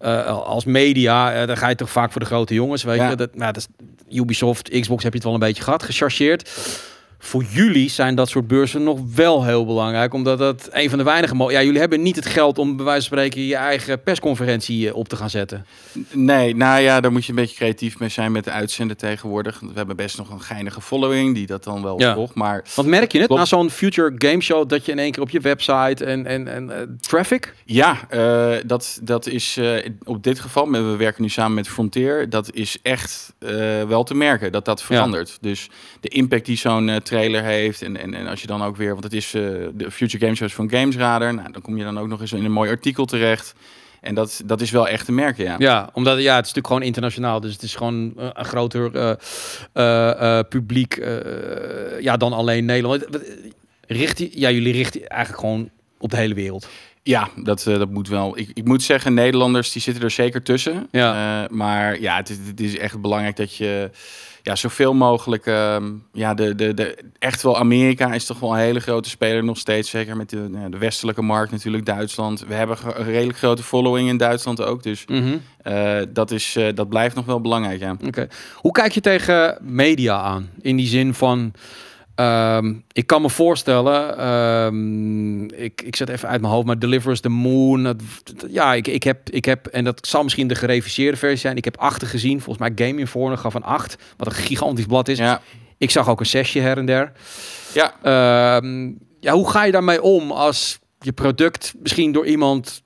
[0.00, 2.82] eh, als media, eh, dan ga je toch vaak voor de grote jongens.
[2.82, 3.10] Weet Ja.
[3.10, 3.66] je, dat, nou, dat
[4.08, 6.50] is, Ubisoft, Xbox heb je het wel een beetje gehad, gechargeerd.
[7.22, 11.04] Voor jullie zijn dat soort beurzen nog wel heel belangrijk, omdat dat een van de
[11.04, 11.50] weinige...
[11.52, 14.94] Ja, jullie hebben niet het geld om bij wijze van spreken je eigen persconferentie eh,
[14.94, 15.66] op te gaan zetten.
[16.12, 19.60] Nee, nou ja, daar moet je een beetje creatief mee zijn met de uitzenden tegenwoordig.
[19.60, 22.14] We hebben best nog een geinige following die dat dan wel Ja.
[22.14, 22.34] volgt.
[22.34, 25.22] Maar Want merk je het na zo'n Future Game Show dat je in één keer
[25.22, 27.54] op je website en, en, en eh, traffic?
[27.64, 29.58] Ja, eh, dat, dat is
[30.04, 33.32] op dit geval, we werken nu samen met Frontier, dat is echt
[33.88, 35.38] wel te merken dat dat verandert.
[35.40, 35.68] Dus
[36.00, 39.04] de impact die zo'n trailer heeft en, en, en als je dan ook weer, want
[39.04, 39.42] het is eh,
[39.72, 42.44] de Future Game Shows van Gamesradar, nou, dan kom je dan ook nog eens in
[42.44, 43.54] een mooi artikel terecht.
[44.00, 45.54] En dat, dat is wel echt te merken, ja.
[45.58, 49.16] Ja, omdat ja, het is natuurlijk gewoon internationaal, dus het is gewoon eh, een groter
[49.72, 50.96] eh, publiek
[52.00, 53.06] ja, dan alleen Nederland.
[53.86, 56.68] Richt je, ja, jullie richten eigenlijk gewoon op de hele wereld.
[57.02, 58.38] Ja, dat, dat moet wel.
[58.38, 60.88] Ik, ik moet zeggen, Nederlanders die zitten er zeker tussen.
[60.90, 61.46] Ja.
[61.50, 63.90] Maar ja, het is, het is echt belangrijk dat je
[64.42, 65.46] ja, zoveel mogelijk.
[65.46, 69.44] ehm, ja, de, de, de, echt wel Amerika is toch wel een hele grote speler
[69.44, 69.90] nog steeds.
[69.90, 72.44] Zeker met de, ja, de westelijke markt natuurlijk, Duitsland.
[72.46, 74.82] We hebben een redelijk grote following in Duitsland ook.
[74.82, 75.04] Dus
[75.62, 77.96] eh, dat, is, eh, dat blijft nog wel belangrijk, ja.
[78.06, 78.28] Oké.
[78.54, 80.50] Hoe kijk je tegen media aan?
[80.60, 81.52] In die zin van,
[82.14, 87.10] Ehm, ik kan me voorstellen, ehm, ik, ik zet even uit mijn hoofd, maar Deliver
[87.10, 87.82] Us the Moon.
[87.82, 91.38] dat- dat- ja, ik, ik, heb, ik heb, en dat zal misschien de gereviseerde versie
[91.38, 91.56] zijn.
[91.56, 92.40] Ik heb achter gezien.
[92.40, 95.18] Volgens mij Game Informer gaf een 8, wat een gigantisch blad is.
[95.18, 95.40] Ja,
[95.78, 97.12] Ik zag ook een zesje her en der.
[97.74, 97.94] ja.
[98.02, 98.90] Ehm,
[99.20, 102.82] ja, hoe ga je daarmee om als je product misschien door iemand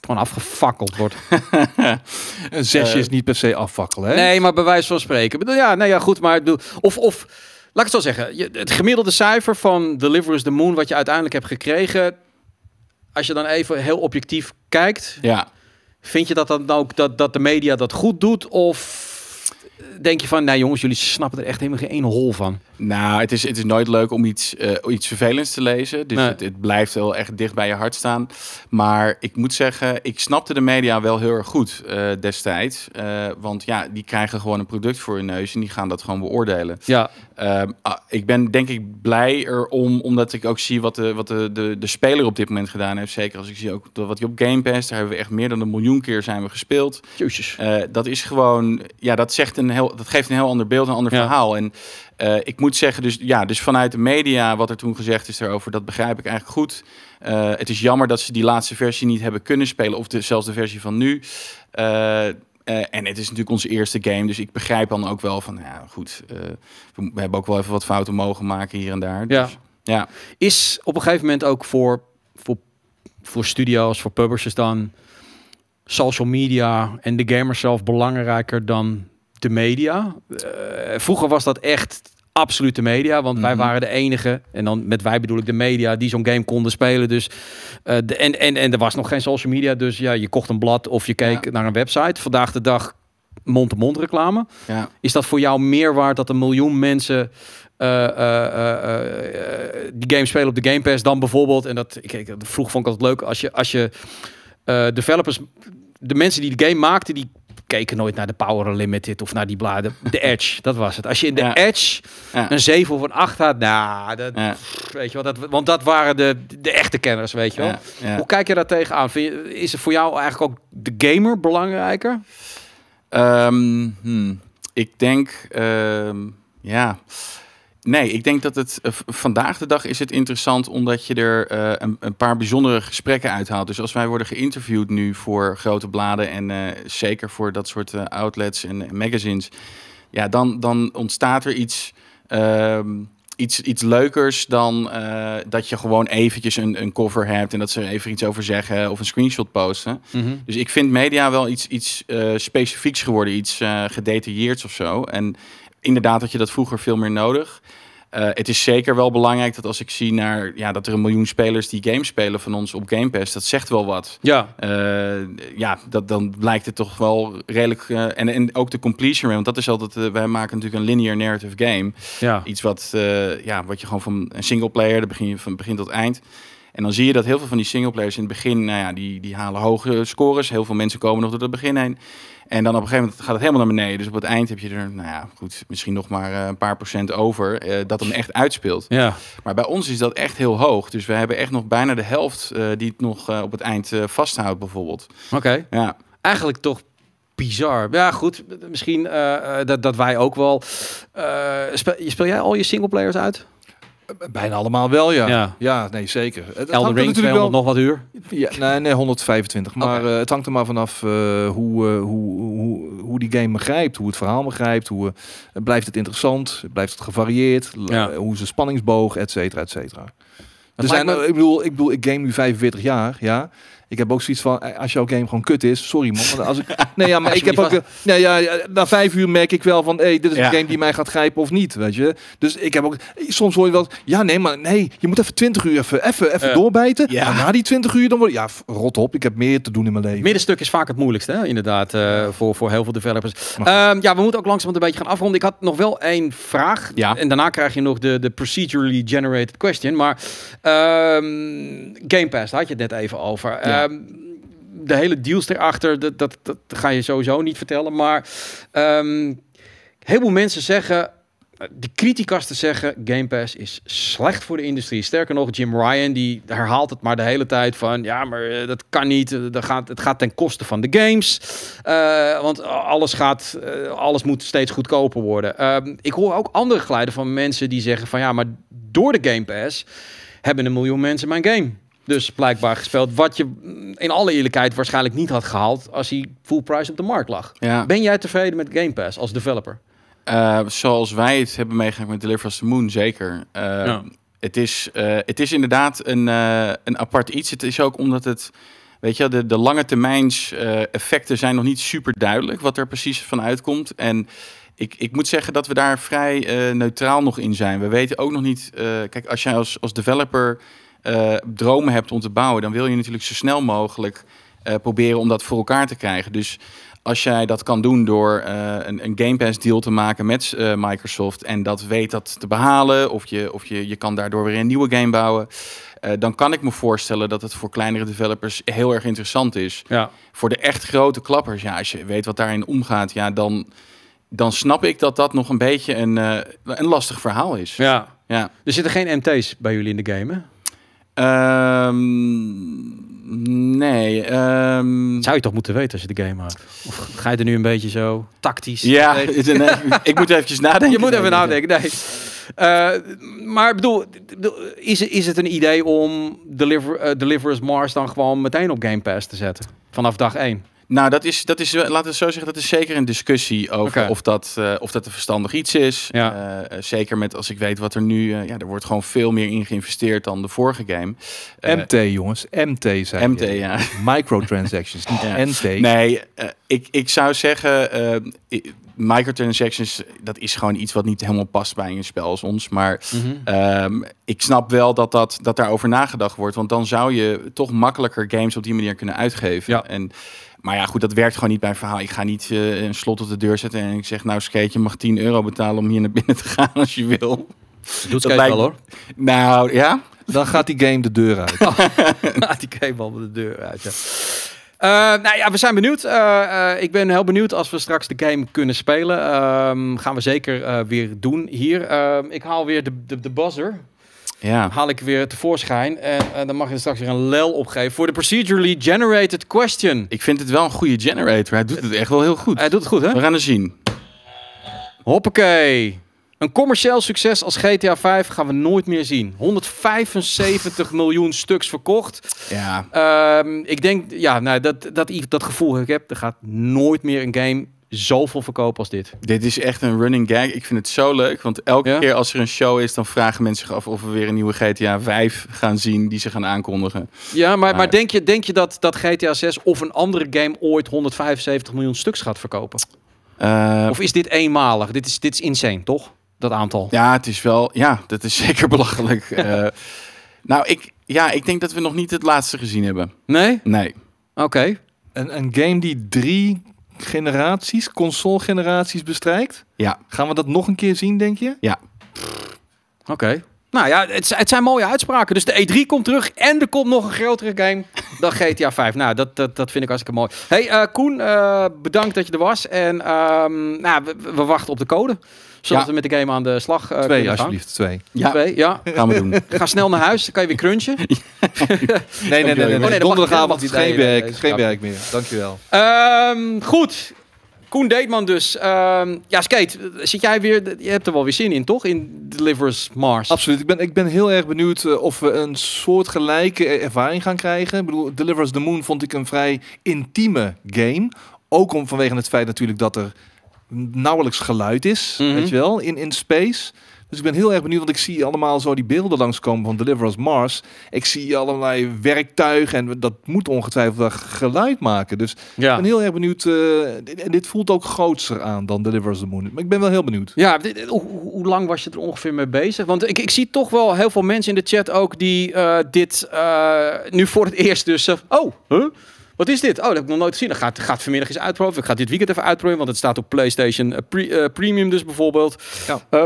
[0.00, 1.14] gewoon afgefakkeld wordt?
[2.50, 4.14] Een zesje is niet per se afvakkelen, hè?
[4.14, 5.32] Nee, maar bij wijze van spreken.
[5.32, 6.40] Ik bedoel, ja, nee, ja, goed, maar
[6.80, 7.26] of, of
[7.72, 10.88] laat ik het zo zeggen, je, het gemiddelde cijfer van Deliver Us the Moon, wat
[10.88, 12.16] je uiteindelijk hebt gekregen,
[13.12, 15.48] als je dan even heel objectief kijkt, ja.
[16.00, 19.09] vind je dat dan ook dat, dat de media dat goed doet, of
[20.00, 22.58] denk je van, nee jongens, jullie snappen er echt helemaal geen ene hol van?
[22.76, 26.06] Nou, het is, het is nooit leuk om iets, eh, iets vervelends te lezen.
[26.06, 26.26] Dus Nee.
[26.28, 28.28] het, het blijft wel echt dicht bij je hart staan.
[28.68, 32.88] Maar ik moet zeggen, ik snapte de media wel heel erg goed eh, destijds.
[32.92, 36.02] Eh, want ja, die krijgen gewoon een product voor hun neus en die gaan dat
[36.02, 36.78] gewoon beoordelen.
[36.84, 37.10] Ja,
[37.40, 41.26] Ehm, ah, ik ben denk ik blij erom, omdat ik ook zie wat, de, wat
[41.26, 43.12] de, de, de speler op dit moment gedaan heeft.
[43.12, 45.48] Zeker als ik zie ook wat hij op Game Pass, daar hebben we echt meer
[45.48, 47.00] dan een miljoen keer zijn we gespeeld.
[47.16, 47.56] jezus.
[47.90, 50.94] Dat is gewoon, ja, dat, zegt een heel, dat geeft een heel ander beeld, een
[50.94, 51.20] ander Ja.
[51.20, 51.56] verhaal.
[51.56, 51.72] En
[52.16, 55.38] eh, ik moet zeggen, dus ja, dus vanuit de media, wat er toen gezegd is
[55.38, 56.84] daarover, dat begrijp ik eigenlijk goed.
[57.18, 60.20] Eh, het is jammer dat ze die laatste versie niet hebben kunnen spelen, of de,
[60.20, 61.22] zelfs de versie van nu.
[61.70, 62.26] Eh,
[62.64, 65.84] en het is natuurlijk onze eerste game, dus ik begrijp dan ook wel van, ja,
[65.88, 66.56] goed, we,
[66.94, 69.24] we hebben ook wel even wat fouten mogen maken hier en daar.
[69.28, 69.42] Ja.
[69.44, 70.08] Dus, ja.
[70.38, 72.02] Is op een gegeven moment ook voor,
[72.34, 72.56] voor,
[73.22, 74.92] voor studio's, voor publishers dan
[75.84, 79.04] social media en de gamer zelf belangrijker dan
[79.42, 80.14] de media?
[80.28, 82.00] Eh, vroeger was dat echt
[82.32, 83.58] absoluut de media, want wij Mhm.
[83.62, 86.72] waren de enige, en dan met wij bedoel ik de media, die zo'n game konden
[86.72, 87.08] spelen.
[87.08, 87.30] Dus,
[87.82, 90.48] eh, de, en, en, en er was nog geen social media, dus ja, je kocht
[90.48, 91.50] een blad of je keek Ja.
[91.50, 92.20] naar een website.
[92.20, 92.94] Vandaag de dag
[93.44, 94.46] mond-to-mond reclame.
[94.66, 94.88] Ja.
[95.00, 97.30] Is dat voor jou meer waard dat een miljoen mensen
[97.76, 99.00] eh,
[99.94, 101.66] die game spelen op de Game Pass dan bijvoorbeeld?
[101.66, 103.90] En dat ik, ik vroeg vond ik altijd leuk als je als je
[104.94, 105.38] developers,
[106.00, 107.30] de mensen die de game maakten, die
[107.66, 109.96] keken nooit naar de Power Unlimited of naar die bladen.
[110.10, 111.06] De Edge, dat was het.
[111.06, 111.54] Als je in de Ja.
[111.54, 112.50] Edge Ja.
[112.50, 114.56] een 7 of een 8 had, nou, dat, Ja.
[114.92, 118.14] weet je wel, dat, want dat waren de, de echte kenners, weet je wel.
[118.16, 119.10] Hoe kijk je daar tegenaan?
[119.10, 122.20] Vind je, is er voor jou eigenlijk ook de gamer belangrijker?
[123.08, 124.40] Ehm, hmm,
[124.72, 126.16] ik denk, ehm,
[126.60, 126.98] ja.
[127.82, 131.46] Nee, ik denk dat het eh, vandaag de dag is het interessant omdat je er
[131.46, 133.66] eh, een, een paar bijzondere gesprekken uithaalt.
[133.66, 138.10] Dus als wij worden geïnterviewd nu voor grote bladen en eh, zeker voor dat soort
[138.10, 139.48] outlets en, en magazines,
[140.10, 141.92] ja, dan, dan ontstaat er iets.
[142.26, 142.88] ehm,
[143.36, 144.90] Iets, iets leukers dan
[145.48, 148.42] dat je gewoon eventjes een, een cover hebt en dat ze er even iets over
[148.42, 150.02] zeggen of een screenshot posten.
[150.44, 152.04] Dus ik vind media wel iets, iets
[152.36, 155.02] specifieks geworden, iets gedetailleerds of zo.
[155.02, 155.36] En
[155.80, 157.62] inderdaad had je dat vroeger veel meer nodig.
[158.10, 161.00] Eh, het is zeker wel belangrijk dat als ik zie naar ja, dat er een
[161.00, 164.18] miljoen spelers die games spelen van ons op Game Pass, dat zegt wel wat.
[164.20, 165.26] Ja, Eh,
[165.56, 167.84] ja, dat, dan blijkt het toch wel redelijk.
[167.88, 170.12] eh, en, en ook de completion rate, want dat is altijd.
[170.12, 171.92] wij maken natuurlijk een linear narrative game.
[172.20, 172.42] ja.
[172.44, 172.88] Iets wat,
[173.44, 176.20] ja, wat je gewoon van een single player, daar begin je van begin tot eind.
[176.72, 178.92] En dan zie je dat heel veel van die singleplayers in het begin, nou ja,
[178.92, 180.50] die, die halen hoge scores.
[180.50, 181.98] Heel veel mensen komen nog door het begin heen.
[182.50, 183.98] En dan op een gegeven moment gaat het helemaal naar beneden.
[183.98, 186.56] Dus op het eind heb je er, nou ja, goed, misschien nog maar eh, een
[186.56, 188.86] paar procent over eh, dat hem echt uitspeelt.
[188.88, 190.90] Ja, Maar bij ons is dat echt heel hoog.
[190.90, 193.92] Dus we hebben echt nog bijna de helft eh, die het nog op het eind
[194.04, 195.06] vasthoudt, bijvoorbeeld.
[195.30, 195.66] oké.
[195.70, 196.80] Ja, Eigenlijk toch
[197.34, 197.88] bizar.
[197.90, 198.44] Ja, goed.
[198.68, 199.08] Misschien
[199.64, 200.62] dat, dat wij ook wel.
[201.74, 203.46] speel, speel jij al je singleplayers uit?
[204.32, 205.26] Bijna allemaal wel, ja.
[205.26, 205.54] Ja.
[205.58, 206.44] Ja, nee, zeker.
[206.46, 208.02] Het, Elden hangt Ring, natuurlijk 200 nog wat uur.
[208.28, 209.74] Ja, nee, nee, 125.
[209.74, 211.08] Maar eh, het hangt er maar vanaf eh,
[211.48, 215.12] hoe, eh, hoe, hoe, hoe die game begrijpt, hoe het verhaal begrijpt, hoe
[215.52, 218.12] blijft het interessant, blijft het gevarieerd, Ja.
[218.14, 220.04] hoe de spanningsboog, et cetera, et cetera.
[220.74, 223.50] Er zijn, me- ik, bedoel, ik bedoel, ik game nu 45 jaar, ja.
[223.90, 226.46] Ik heb ook zoiets van, eh, als jouw game gewoon kut is, sorry man.
[226.46, 226.66] Als ik,
[226.96, 228.40] nee, ja, maar ik heb ook, eh, nee, ja,
[228.72, 230.44] na vijf uur merk ik wel van, hey, dit is Ja.
[230.46, 232.14] een game die mij gaat grijpen of niet, weet je.
[232.38, 232.96] Dus ik heb ook,
[233.28, 236.34] soms hoor je wel, ja, nee, maar nee, je moet even 20 uur even, even,
[236.34, 236.54] even Ja.
[236.54, 237.06] doorbijten.
[237.10, 237.24] Ja.
[237.24, 239.86] Maar na die 20 uur dan word ja, rot op, ik heb meer te doen
[239.86, 240.22] in mijn leven.
[240.22, 241.46] Middenstuk is vaak het moeilijkste, hè?
[241.46, 243.32] inderdaad, eh, voor, voor heel veel developers.
[243.64, 245.36] Ehm, ja, we moeten ook langzaam een beetje gaan afronden.
[245.36, 246.90] Ik had nog wel één vraag.
[246.94, 247.16] Ja.
[247.16, 249.96] En daarna krijg je nog de, de procedurally generated question.
[249.96, 250.16] Maar
[250.60, 251.24] ehm,
[252.08, 253.50] Game Pass, daar had je het net even over.
[253.68, 253.79] Ja.
[253.82, 253.98] Ehm,
[254.82, 257.94] de hele deals erachter, dat, dat, dat ga je sowieso niet vertellen.
[257.94, 258.28] Maar
[258.70, 259.34] ehm
[260.04, 261.10] heel veel mensen zeggen...
[261.70, 265.02] de criticasten zeggen Game Pass is slecht voor de industrie.
[265.02, 268.66] Sterker nog, Jim Ryan die herhaalt het maar de hele tijd van ja, maar eh,
[268.66, 269.32] dat kan niet.
[269.32, 271.40] Eh, Dat gaat, het gaat ten koste van de games.
[271.82, 275.58] Eh, want alles gaat, eh, alles moet steeds goedkoper worden.
[275.58, 279.30] Ehm, ik hoor ook andere geluiden van mensen die zeggen van ja, maar door de
[279.30, 279.86] Game Pass
[280.40, 281.70] hebben een miljoen mensen mijn game.
[282.04, 283.14] Dus blijkbaar gespeeld.
[283.14, 283.50] Wat je
[283.94, 287.52] in alle eerlijkheid waarschijnlijk niet had gehaald als hij full price op de markt lag.
[287.58, 287.86] Ja.
[287.86, 289.78] Ben jij tevreden met Game Pass als developer?
[290.24, 293.44] Eh, zoals wij het hebben meegemaakt met Deliver Us the Moon, zeker.
[293.52, 294.02] Eh, Ja.
[294.40, 297.50] het, is, eh, het is inderdaad een, een apart iets.
[297.50, 298.50] Het is ook omdat het,
[299.00, 300.52] weet je, de, de lange termijns
[300.92, 303.94] effecten zijn nog niet super duidelijk wat er precies van uitkomt.
[303.94, 304.28] En
[304.74, 306.38] ik, ik moet zeggen dat we daar vrij
[306.72, 307.80] neutraal nog in zijn.
[307.80, 308.70] We weten ook nog niet,
[309.10, 310.58] kijk, als jij als, als developer
[311.02, 314.24] eh, dromen hebt om te bouwen, dan wil je natuurlijk zo snel mogelijk
[314.62, 316.32] eh, proberen om dat voor elkaar te krijgen.
[316.32, 316.58] Dus
[317.02, 320.54] als jij dat kan doen door eh, een, een Game Pass deal te maken met
[320.76, 324.58] Microsoft en dat weet dat te behalen, of je, of je, je kan daardoor weer
[324.58, 325.46] een nieuwe game bouwen,
[326.18, 329.82] dan kan ik me voorstellen dat het voor kleinere developers heel erg interessant is.
[329.88, 330.10] Ja.
[330.32, 333.72] Voor de echt grote klappers, ja, als je weet wat daarin omgaat, ja, dan,
[334.28, 336.16] dan snap ik dat dat nog een beetje een,
[336.64, 337.76] een lastig verhaal is.
[337.76, 338.18] ja.
[338.30, 338.50] Ja.
[338.64, 340.40] Er zitten geen MT's bij jullie in de game, hè?
[341.14, 341.96] Ehm,
[343.78, 344.22] nee.
[344.24, 346.62] ehm, Zou je toch moeten weten als je de game maakt?
[346.86, 348.82] Of ga je er nu een beetje zo tactisch?
[348.82, 349.70] ja, Nee.
[350.02, 350.90] ik moet eventjes nadenken.
[350.90, 351.90] Je moet even nadenken, nee.
[352.54, 352.90] Eh,
[353.44, 358.70] maar bedoel, bedoel, is, is het een idee om Deliver, eh, Mars dan gewoon meteen
[358.70, 359.66] op Game Pass te zetten?
[359.90, 360.64] Vanaf dag 1?
[360.90, 363.70] Nou, dat is, dat is, laten we het zo zeggen, dat is zeker een discussie
[363.70, 366.08] over of, dat, eh, of dat een verstandig iets is.
[366.10, 366.34] Ja.
[366.34, 369.32] Eh, eh, zeker met als ik weet wat er nu, ja, er wordt gewoon veel
[369.32, 371.14] meer in geïnvesteerd dan de vorige game.
[371.60, 372.46] MT, jongens.
[372.50, 373.78] MT zijn MT, ja.
[374.14, 375.44] Microtransactions, niet Ja.
[375.44, 375.62] NT.
[375.80, 376.20] Nee,
[376.66, 378.34] ik, ik zou zeggen,
[378.94, 382.68] microtransactions, dat is gewoon iets wat niet helemaal past bij een spel als ons.
[382.68, 383.02] Maar
[383.44, 386.56] ehm, ik snap wel dat, dat, dat daarover nagedacht wordt.
[386.56, 389.72] Want dan zou je toch makkelijker games op die manier kunnen uitgeven.
[389.72, 389.84] Ja.
[389.84, 390.12] En,
[390.60, 392.00] maar ja, goed, dat werkt gewoon niet bij een verhaal.
[392.00, 394.68] Ik ga niet eh, een slot op de deur zetten en ik zeg, nou Skate,
[394.72, 397.46] je mag 10 euro betalen om hier naar binnen te gaan als je wil.
[398.08, 398.74] Doet Skate lijkt- wel hoor.
[399.16, 400.00] Nou, ja.
[400.26, 401.60] Dan gaat die game de deur uit.
[402.42, 403.82] Laat die game wel de deur uit.
[403.82, 403.90] Ja.
[404.76, 406.04] Eh, nou ja, we zijn benieuwd.
[406.04, 409.20] Eh, ik ben heel benieuwd als we straks de game kunnen spelen.
[409.32, 411.82] Ehm, gaan we zeker weer doen hier.
[411.86, 413.80] Ehm, ik haal weer de, de, de buzzer.
[414.40, 414.68] Ja.
[414.70, 415.98] Haal ik weer tevoorschijn.
[415.98, 419.46] En eh, dan mag je er straks weer een lel opgeven voor de procedurally generated
[419.46, 420.06] question.
[420.08, 421.54] Ik vind het wel een goede generator.
[421.54, 422.58] Hij doet het echt wel heel goed.
[422.58, 423.12] Hij doet het goed, hè?
[423.12, 423.74] We gaan het zien.
[425.02, 425.98] Hoppakee.
[426.38, 429.34] Een commercieel succes als GTA 5 gaan we nooit meer zien.
[429.36, 432.46] 175 miljoen stuks verkocht.
[432.48, 432.86] Ja.
[432.90, 436.10] Ehm, ik denk, ja, nou, dat, dat, dat gevoel ik heb.
[436.10, 439.12] Er gaat nooit meer een game zoveel verkopen als dit.
[439.20, 440.44] Dit is echt een running gag.
[440.52, 441.42] Ik vind het zo leuk.
[441.42, 441.98] Want elke Ja?
[441.98, 444.34] keer als er een show is, dan vragen mensen zich af of we weer een
[444.34, 447.10] nieuwe GTA 5 gaan zien die ze gaan aankondigen.
[447.32, 450.26] Ja, maar, maar Maar- denk je, denk je dat, dat GTA 6 of een andere
[450.30, 452.80] game ooit 175 miljoen stuks gaat verkopen?
[453.36, 454.90] Eh, Of is dit eenmalig?
[454.90, 456.12] Dit is, dit is insane, toch?
[456.38, 456.88] Dat aantal.
[456.90, 457.70] ja, het is wel.
[457.72, 459.30] Ja, dat is zeker belachelijk.
[459.40, 459.66] Eh,
[460.42, 463.12] nou, ik, ja, ik denk dat we nog niet het laatste gezien hebben.
[463.26, 463.60] Nee?
[463.64, 463.94] Nee.
[464.34, 464.78] Oké.
[465.12, 466.62] Een, een game die drie
[467.06, 469.64] generaties, console-generaties bestrijkt.
[469.76, 469.98] Ja.
[470.08, 471.56] Gaan we dat nog een keer zien, denk je?
[473.06, 473.42] Oké.
[473.70, 475.34] Nou ja, het, het zijn mooie uitspraken.
[475.34, 477.84] Dus de E3 komt terug en er komt nog een grotere game
[478.18, 478.94] dan GTA 5.
[479.00, 480.30] Nou, dat, dat, dat vind ik hartstikke mooi.
[480.48, 482.68] Hey eh, Koen, eh, bedankt dat je er was.
[482.68, 485.18] En ehm, nou, we, we wachten op de code.
[485.60, 485.88] Zodat Ja.
[485.88, 487.30] we met de game aan de slag eh twee, kunnen gaan.
[487.30, 487.74] alsjeblieft.
[487.74, 488.00] Twee.
[488.12, 488.80] Ja, Twee, ja.
[488.84, 489.34] gaan we doen.
[489.58, 490.96] Ga snel naar huis, dan kan je weer crunchen.
[492.30, 492.54] Nee, nee, nee.
[492.54, 493.80] nee, Oh, nee, dat mag- Donderdagavond is geen.
[493.88, 494.24] Nee, werk.
[494.24, 494.64] nee, geen nee.
[494.66, 494.96] werk meer.
[495.10, 495.58] Dankjewel.
[495.68, 497.12] Ehm, goed.
[497.68, 498.56] Koen Deetman dus.
[498.56, 500.74] Ehm, ja, Skate, zit jij weer...
[500.78, 501.84] Je hebt er wel weer zin in, toch?
[501.84, 503.30] In Delivers Mars.
[503.30, 503.60] Absoluut.
[503.60, 507.78] Ik ben, ik ben heel erg benieuwd eh, of we een soortgelijke ervaring gaan krijgen.
[507.78, 511.08] Ik bedoel, Deliver Us the Moon vond ik een vrij intieme game.
[511.48, 513.12] Ook om vanwege het feit natuurlijk dat er
[513.92, 515.34] nauwelijks geluid is, Mhm.
[515.34, 516.72] weet je wel, in, in space.
[517.08, 519.76] Dus ik ben heel erg benieuwd, want ik zie allemaal zo die beelden langskomen van
[519.76, 520.62] Deliver Us Mars.
[520.90, 525.18] Ik zie allerlei werktuigen en dat moet ongetwijfeld geluid maken.
[525.18, 525.76] Dus ik Ja.
[525.76, 526.44] ben heel erg benieuwd.
[526.44, 526.52] eh,
[527.04, 529.50] dit- en dit voelt ook grootser aan dan Deliver Us the Moon.
[529.52, 530.32] Maar ik ben wel heel benieuwd.
[530.34, 532.86] Ja, dit- hoe, lang was je er ongeveer mee bezig?
[532.86, 535.78] Want ik, ik zie toch wel heel veel mensen in de chat ook die eh,
[535.90, 538.08] dit eh, nu voor het eerst dus...
[538.28, 538.84] oh, huh?
[539.40, 539.78] Wat is dit?
[539.78, 540.48] Oh, dat heb ik nog nooit gezien.
[540.48, 541.80] Dat gaat, gaat vanmiddag eens uitproberen.
[541.80, 544.90] Ik ga dit weekend even uitproberen, want het staat op PlayStation eh, pre- eh, Premium
[544.90, 545.62] dus bijvoorbeeld.
[545.86, 546.00] Ja.
[546.10, 546.24] Eh,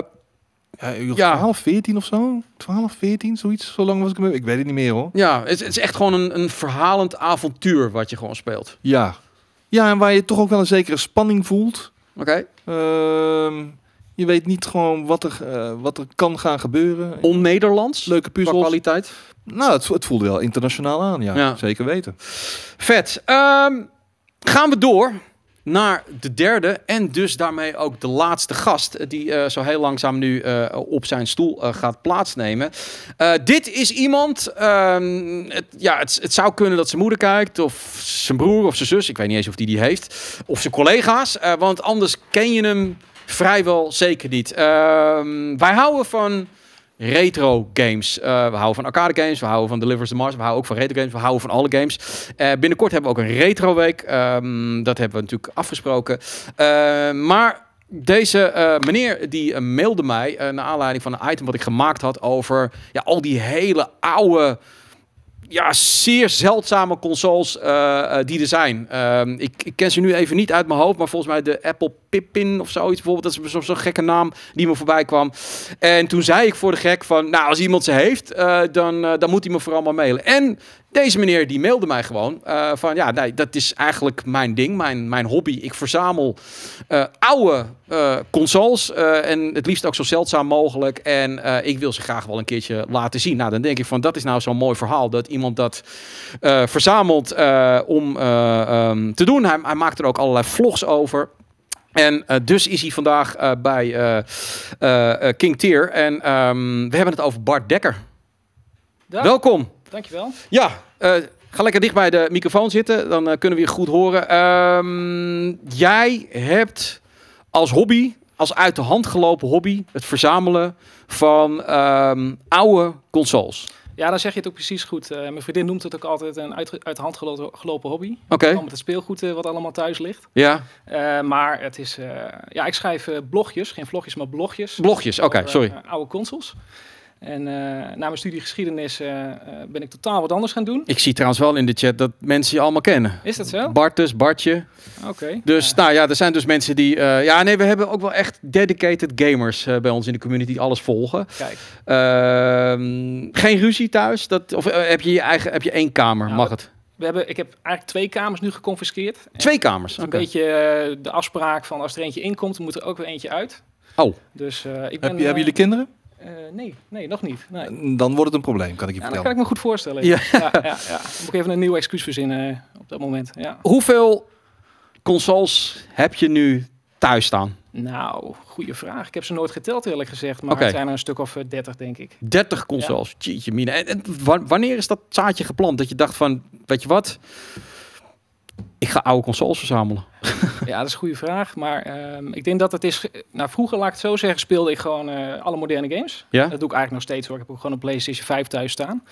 [0.78, 1.36] Ja, uur Ja.
[1.36, 2.42] 12, 14 of zo?
[2.56, 3.72] 12, 14, zoiets.
[3.74, 4.18] Zo lang was ik.
[4.34, 5.10] Ik weet het niet meer hoor.
[5.12, 8.78] ja, het, het is echt gewoon een, een verhalend avontuur wat je gewoon speelt.
[8.80, 9.14] Ja.
[9.68, 11.92] Ja, en waar je toch ook wel een zekere spanning voelt.
[12.16, 12.46] Oké?
[12.64, 13.64] Ehm,
[14.14, 17.18] Je weet niet gewoon wat er, eh, wat er kan gaan gebeuren.
[17.20, 18.04] On-Nederlands.
[18.04, 18.60] Leuke puzzels.
[18.60, 19.12] kwaliteit.
[19.44, 21.34] Nou, het, het voelde wel internationaal aan, ja.
[21.36, 21.56] Ja.
[21.56, 22.14] Zeker weten.
[22.76, 23.22] Vet.
[23.24, 23.82] Ehm,
[24.40, 25.12] gaan we door
[25.62, 29.80] naar de derde en dus daarmee ook de laatste gast eh, die eh, zo heel
[29.80, 30.42] langzaam nu
[30.72, 32.70] op zijn stoel gaat plaatsnemen.
[33.44, 38.00] Dit is iemand, ehm, het, ja, het, het zou kunnen dat zijn moeder kijkt of
[38.02, 40.14] zijn broer of zijn zus, ik weet niet eens of die die heeft,
[40.46, 42.96] of zijn collega's, want anders ken je hem
[43.26, 44.52] vrijwel zeker niet.
[44.52, 46.46] Ehm, wij houden van
[46.96, 48.18] retro games.
[48.18, 50.66] Eh, we houden van arcade games, we houden van Deliver the Mars, we houden ook
[50.66, 51.98] van retro games, we houden van alle games.
[52.36, 54.00] Eh, binnenkort hebben we ook een retro week.
[54.00, 56.18] Ehm, dat hebben we natuurlijk afgesproken.
[56.56, 56.66] Eh,
[57.10, 62.00] maar deze eh, meneer die mailde mij naar aanleiding van een item wat ik gemaakt
[62.00, 64.58] had over ja, al die hele oude
[65.48, 68.88] ja, zeer zeldzame consoles eh, eh, die er zijn.
[68.88, 71.62] Ehm, ik, ik ken ze nu even niet uit mijn hoofd, maar volgens mij de
[71.62, 73.34] Apple Pippin of zoiets bijvoorbeeld.
[73.34, 75.32] Dat is zo'n zo gekke naam die me voorbij kwam.
[75.78, 79.00] En toen zei ik voor de gek van, nou, als iemand ze heeft, eh, dan,
[79.18, 80.24] dan moet hij me vooral maar mailen.
[80.24, 80.58] En
[80.94, 84.76] deze meneer die mailde mij gewoon eh, van, ja, nee, dat is eigenlijk mijn ding,
[84.76, 85.58] mijn, mijn hobby.
[85.62, 86.36] Ik verzamel
[86.88, 90.98] eh, oude eh, consoles en het liefst ook zo zeldzaam mogelijk.
[90.98, 93.36] En ik wil ze graag wel een keertje laten zien.
[93.36, 95.82] Nou, dan denk ik van, dat is nou zo'n mooi verhaal dat iemand dat
[96.66, 97.34] verzamelt
[97.86, 99.44] om eh, ehm, te doen.
[99.44, 101.28] Hij, hij maakt er ook allerlei vlogs over.
[101.92, 104.24] En dus is hij vandaag bij
[105.36, 105.90] King Tier.
[105.90, 107.96] En ehm, we hebben het over Bart Dekker.
[109.06, 109.68] Dag, Welkom.
[109.94, 110.32] Dankjewel.
[110.48, 111.14] Ja, eh,
[111.50, 113.08] ga lekker dicht bij de microfoon zitten.
[113.08, 114.28] Dan eh, kunnen we je goed horen.
[114.28, 115.48] Ehm,
[115.78, 117.00] jij hebt
[117.50, 120.76] als hobby, als uit de hand gelopen hobby, het verzamelen
[121.06, 123.66] van ehm, oude consoles.
[123.96, 125.10] Ja, dan zeg je het ook precies goed.
[125.10, 127.16] Eh, mijn vriendin noemt het ook altijd een uit, uit de hand
[127.52, 128.16] gelopen, hobby.
[128.28, 128.52] Oké.
[128.52, 130.26] Met het speelgoed wat allemaal thuis ligt.
[130.32, 130.62] Ja,
[131.22, 131.98] maar het is...
[132.48, 133.72] ja, ik schrijf blogjes.
[133.72, 134.78] Geen vlogjes, maar blogjes.
[134.80, 135.20] blogjes.
[135.20, 135.72] Oké, sorry.
[135.86, 136.54] oude consoles.
[137.24, 137.54] En eh,
[137.96, 139.36] na mijn studie geschiedenis eh, eh,
[139.68, 140.82] ben ik totaal wat anders gaan doen.
[140.86, 143.20] Ik zie trouwens wel in de chat dat mensen je allemaal kennen.
[143.22, 143.68] Is dat zo?
[143.72, 144.64] Bartus, Bartje.
[145.08, 145.40] Oké.
[145.44, 145.74] Dus Ja.
[145.76, 146.96] nou ja, er zijn dus mensen die...
[146.96, 150.18] eh, ja, nee, we hebben ook wel echt dedicated gamers eh, bij ons in de
[150.18, 151.26] community die alles volgen.
[151.38, 154.28] Kijk, Ehm, geen ruzie thuis?
[154.28, 155.52] Dat, of heb je je eigen...
[155.52, 156.26] Heb je één kamer?
[156.26, 156.70] Nou, Mag het?
[156.96, 159.18] we hebben, ik heb eigenlijk twee kamers nu geconfiskeerd.
[159.36, 159.98] Twee kamers?
[159.98, 160.40] een beetje
[161.02, 163.62] de afspraak van als er eentje inkomt, moet er ook weer eentje uit.
[163.96, 164.16] Oh.
[164.32, 165.08] Dus eh, ik ben...
[165.10, 165.88] Heb je, hebben jullie kinderen?
[166.24, 167.46] Eh, nee, nee, nog niet.
[167.48, 167.96] Nee.
[167.96, 169.22] Dan wordt het een probleem, kan ik je Ja, dat vertellen.
[169.22, 170.04] kan ik me goed voorstellen.
[170.04, 170.18] Ja.
[170.32, 170.38] Ja.
[170.40, 170.96] Ja, ja, ja.
[170.96, 173.30] Dan moet ik even een nieuw excuus verzinnen eh, op dat moment.
[173.34, 173.58] Ja.
[173.62, 174.28] Hoeveel
[175.02, 176.66] consoles heb je nu
[176.98, 177.56] thuis staan?
[177.70, 179.06] Nou, goede vraag.
[179.08, 180.62] Ik heb ze nooit geteld eerlijk gezegd, maar Oké.
[180.64, 182.16] het zijn er een stuk of eh, 30 denk ik.
[182.18, 183.14] 30 consoles.
[183.18, 183.72] Jeetje mina.
[183.72, 185.78] En, en wa- wanneer is dat zaadje geplant?
[185.78, 187.18] Dat je dacht van, weet je wat?
[188.84, 190.04] Ik ga oude consoles verzamelen.
[190.66, 191.56] Ja, dat is een goede vraag.
[191.56, 193.04] Maar ehm, ik denk dat het is...
[193.32, 196.26] Nou, vroeger, laat ik het zo zeggen, speelde ik gewoon eh, alle moderne games.
[196.30, 196.40] Ja?
[196.46, 197.36] Dat doe ik eigenlijk nog steeds hoor.
[197.36, 199.02] Ik heb ook gewoon een PlayStation 5 thuis staan.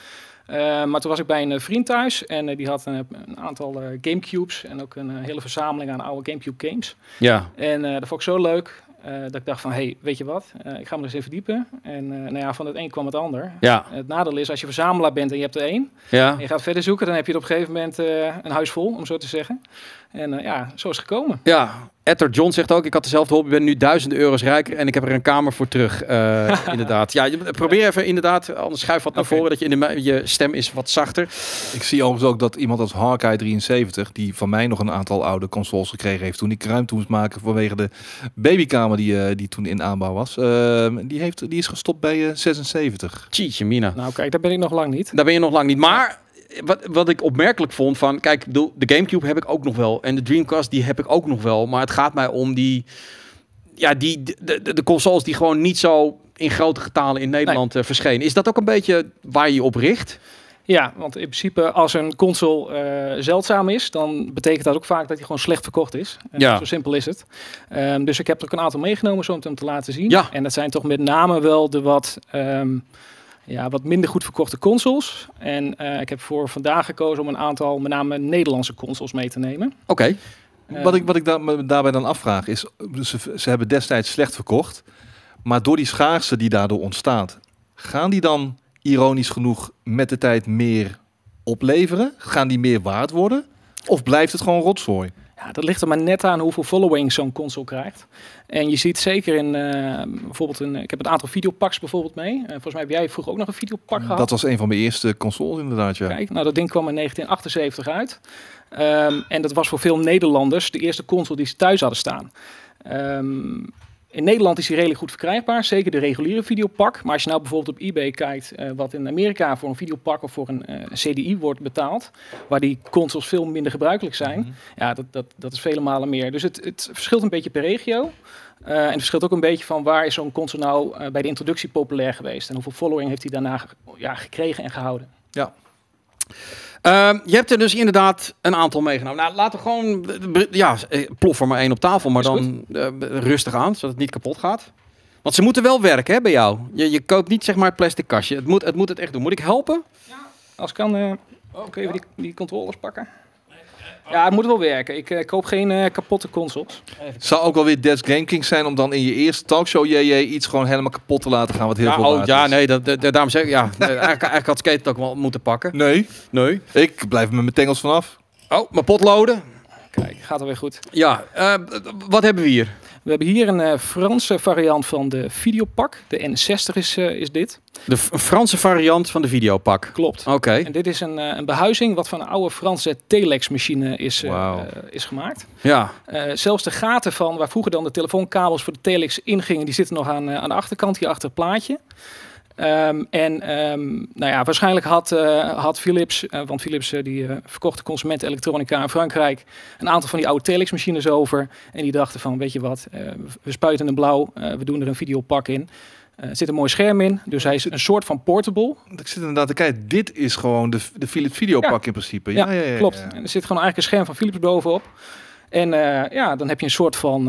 [0.47, 3.07] Eh, maar toen was ik bij een eh, vriend thuis en eh, die had een,
[3.27, 6.97] een aantal Gamecubes en ook een hele verzameling aan oude Gamecube games.
[7.19, 7.51] Ja.
[7.57, 10.53] En dat vond ik zo leuk eh, dat ik dacht van, hey, weet je wat?
[10.63, 11.69] Eh, ik ga me er eens even verdiepen.
[11.83, 13.53] En eh, nou ja, van het een kwam het ander.
[13.61, 13.85] Ja.
[13.91, 16.33] Het nadeel is, als je verzamelaar bent en je hebt er één, Ja.
[16.33, 17.99] en je gaat verder zoeken, dan heb je er op een gegeven moment
[18.45, 19.63] een huis vol, om zo te zeggen.
[20.13, 21.41] En eh, ja, zo is het gekomen.
[21.45, 21.91] Ja.
[22.03, 24.95] Etter John zegt ook, ik had dezelfde hobby, ben nu duizenden euro's rijker en ik
[24.95, 26.03] heb er een kamer voor terug.
[26.03, 27.13] Eh, inderdaad.
[27.13, 30.21] Ja, je- probeer even inderdaad, anders schuif wat naar voren, dat je, in de, je
[30.25, 31.23] stem is wat zachter.
[31.73, 35.49] Ik zie overigens ook dat iemand als Hawkeye73, die van mij nog een aantal oude
[35.49, 37.91] consoles gekregen heeft toen ik ruimte moest maken vanwege de
[38.35, 42.29] babykamer die, eh, die toen in aanbouw was, eh, die, heeft, die is gestopt bij
[42.29, 43.27] eh, 76.
[43.31, 43.93] Jeetje mina.
[43.97, 45.17] Nou kijk, daar ben ik nog lang niet.
[45.17, 45.79] Daar ben je nog lang niet.
[45.79, 46.21] Maar
[46.65, 48.21] wat, wat ik opmerkelijk vond van...
[48.21, 50.03] Kijk, de, de Gamecube heb ik ook nog wel.
[50.03, 51.67] En de Dreamcast die heb ik ook nog wel.
[51.67, 52.85] Maar het gaat mij om die...
[53.75, 57.75] Ja, die, de, de, de consoles die gewoon niet zo in grote getalen in Nederland
[57.75, 58.27] eh, verschenen.
[58.27, 60.19] Is dat ook een beetje waar je op richt?
[60.65, 65.09] Ja, want in principe als een console eh, zeldzaam is, dan betekent dat ook vaak
[65.09, 66.17] dat hij gewoon slecht verkocht is.
[66.31, 66.59] En Ja.
[66.59, 67.25] Zo simpel is het.
[67.69, 70.11] Ehm, dus ik heb er ook een aantal meegenomen zo om hem te laten zien.
[70.11, 70.29] Ja.
[70.33, 72.79] En dat zijn toch met name wel de wat, ehm,
[73.45, 75.29] ja, wat minder goed verkochte consoles.
[75.39, 79.31] En eh, ik heb voor vandaag gekozen om een aantal met name Nederlandse consoles mee
[79.31, 79.73] te nemen.
[79.87, 80.17] Oké.
[80.67, 82.67] Eh, Wat ik, wat ik daar, me daarbij dan afvraag is,
[83.01, 84.83] ze, ze hebben destijds slecht verkocht,
[85.43, 87.39] maar door die schaarste die daardoor ontstaat,
[87.75, 90.99] gaan die dan ironisch genoeg met de tijd meer
[91.43, 92.13] opleveren?
[92.17, 93.45] Gaan die meer waard worden?
[93.87, 95.11] Of blijft het gewoon rotzooi?
[95.45, 98.07] Ja, dat ligt er maar net aan hoeveel following zo'n console krijgt.
[98.47, 100.77] En je ziet zeker in eh, bijvoorbeeld een.
[100.77, 102.43] Ik heb een aantal videopaks bijvoorbeeld mee.
[102.43, 104.19] Eh, volgens mij heb jij vroeger ook nog een videopak gehad.
[104.19, 106.07] Dat was een van mijn eerste consoles inderdaad, ja.
[106.07, 108.21] Kijk, nou dat ding kwam in 1978 uit.
[108.69, 112.33] Ehm, en dat was voor veel Nederlanders de eerste console die ze thuis hadden staan.
[112.83, 113.65] Ehm,
[114.13, 117.03] in Nederland is die redelijk goed verkrijgbaar, zeker de reguliere videopak.
[117.03, 120.23] Maar als je nou bijvoorbeeld op eBay kijkt, eh, wat in Amerika voor een videopak
[120.23, 122.11] of voor een eh, CDI wordt betaald,
[122.49, 124.51] waar die consoles veel minder gebruikelijk zijn, Mhm.
[124.77, 126.31] ja, dat, dat, dat is vele malen meer.
[126.33, 128.11] Dus het, het verschilt een beetje per regio.
[128.65, 131.29] Eh, en het verschilt ook een beetje van waar is zo'n console nou bij de
[131.29, 133.65] introductie populair geweest en hoeveel following heeft hij daarna
[133.97, 135.09] ja, gekregen en gehouden.
[136.83, 139.23] Ehm, je hebt er dus inderdaad een aantal meegenomen.
[139.23, 142.65] Nou, laten we gewoon, eh, ja, eh, plof er maar één op tafel, maar dan
[142.73, 144.73] eh, rustig aan, zodat het niet kapot gaat.
[145.23, 146.59] Want ze moeten wel werken hè, bij jou.
[146.75, 148.37] Je, je koopt niet zeg maar het plastic kastje.
[148.37, 149.23] Het moet, het moet het echt doen.
[149.23, 149.83] Moet ik helpen?
[150.55, 151.13] Als ik kan, eh
[151.71, 153.09] kun je even die, die controllers pakken?
[154.11, 154.97] Ja, het moet wel werken.
[154.97, 156.83] Ik eh, koop geen eh, kapotte consoles.
[157.19, 160.19] Zou ook wel weer Death Game King zijn om dan in je eerste talkshow JJ
[160.19, 162.51] iets gewoon helemaal kapot te laten gaan wat heel Ja, veel oh, ja is.
[162.51, 165.41] nee, dat, dat- daarom zeg ik, ja, eigenlijk, eigenlijk had Skate het ook wel moeten
[165.41, 165.77] pakken.
[165.77, 166.61] Nee, Nee.
[166.73, 168.17] ik blijf met mijn tengels vanaf.
[168.49, 169.43] Oh, mijn potloden.
[169.91, 170.79] Kijk, gaat alweer goed.
[170.91, 171.55] Ja, eh,
[172.09, 172.75] wat hebben we hier?
[173.03, 176.03] We hebben hier een eh, Franse variant van de Videopak.
[176.09, 177.61] De N60 is, eh, is dit.
[177.85, 179.91] De Franse variant van de videopak.
[179.93, 180.27] Klopt.
[180.27, 180.53] Oké.
[180.53, 184.59] En dit is een, eh, een behuizing wat van een oude Franse telex-machine is, eh,
[184.91, 185.47] is gemaakt.
[185.61, 185.93] Ja.
[186.35, 189.95] Zelfs de gaten van waar vroeger dan de telefoonkabels voor de telex ingingen, die zitten
[189.95, 191.79] nog aan, aan de achterkant, hier achter het plaatje.
[192.55, 197.27] Ehm, en ehm, nou ja, waarschijnlijk had, eh, had Philips, eh, want Philips eh, die
[197.45, 199.45] verkocht de consumentenelektronica in Frankrijk,
[199.79, 201.49] een aantal van die oude telex-machines over.
[201.73, 202.87] En die dachten van, weet je wat,
[203.43, 205.69] we spuiten een blauw, we doen er een videopak in.
[206.17, 208.77] Er zit een mooi scherm in, dus hij is een soort van portable.
[208.97, 209.89] Ik zit inderdaad te kijken.
[209.89, 212.33] Dit is gewoon de, de Philips videopak in principe.
[212.33, 212.99] Ja, Ja, ja, ja, ja, Klopt.
[212.99, 213.17] ja.
[213.17, 214.83] En er zit gewoon eigenlijk een scherm van Philips bovenop.
[215.49, 215.71] En
[216.11, 217.27] ja, dan heb je een soort van,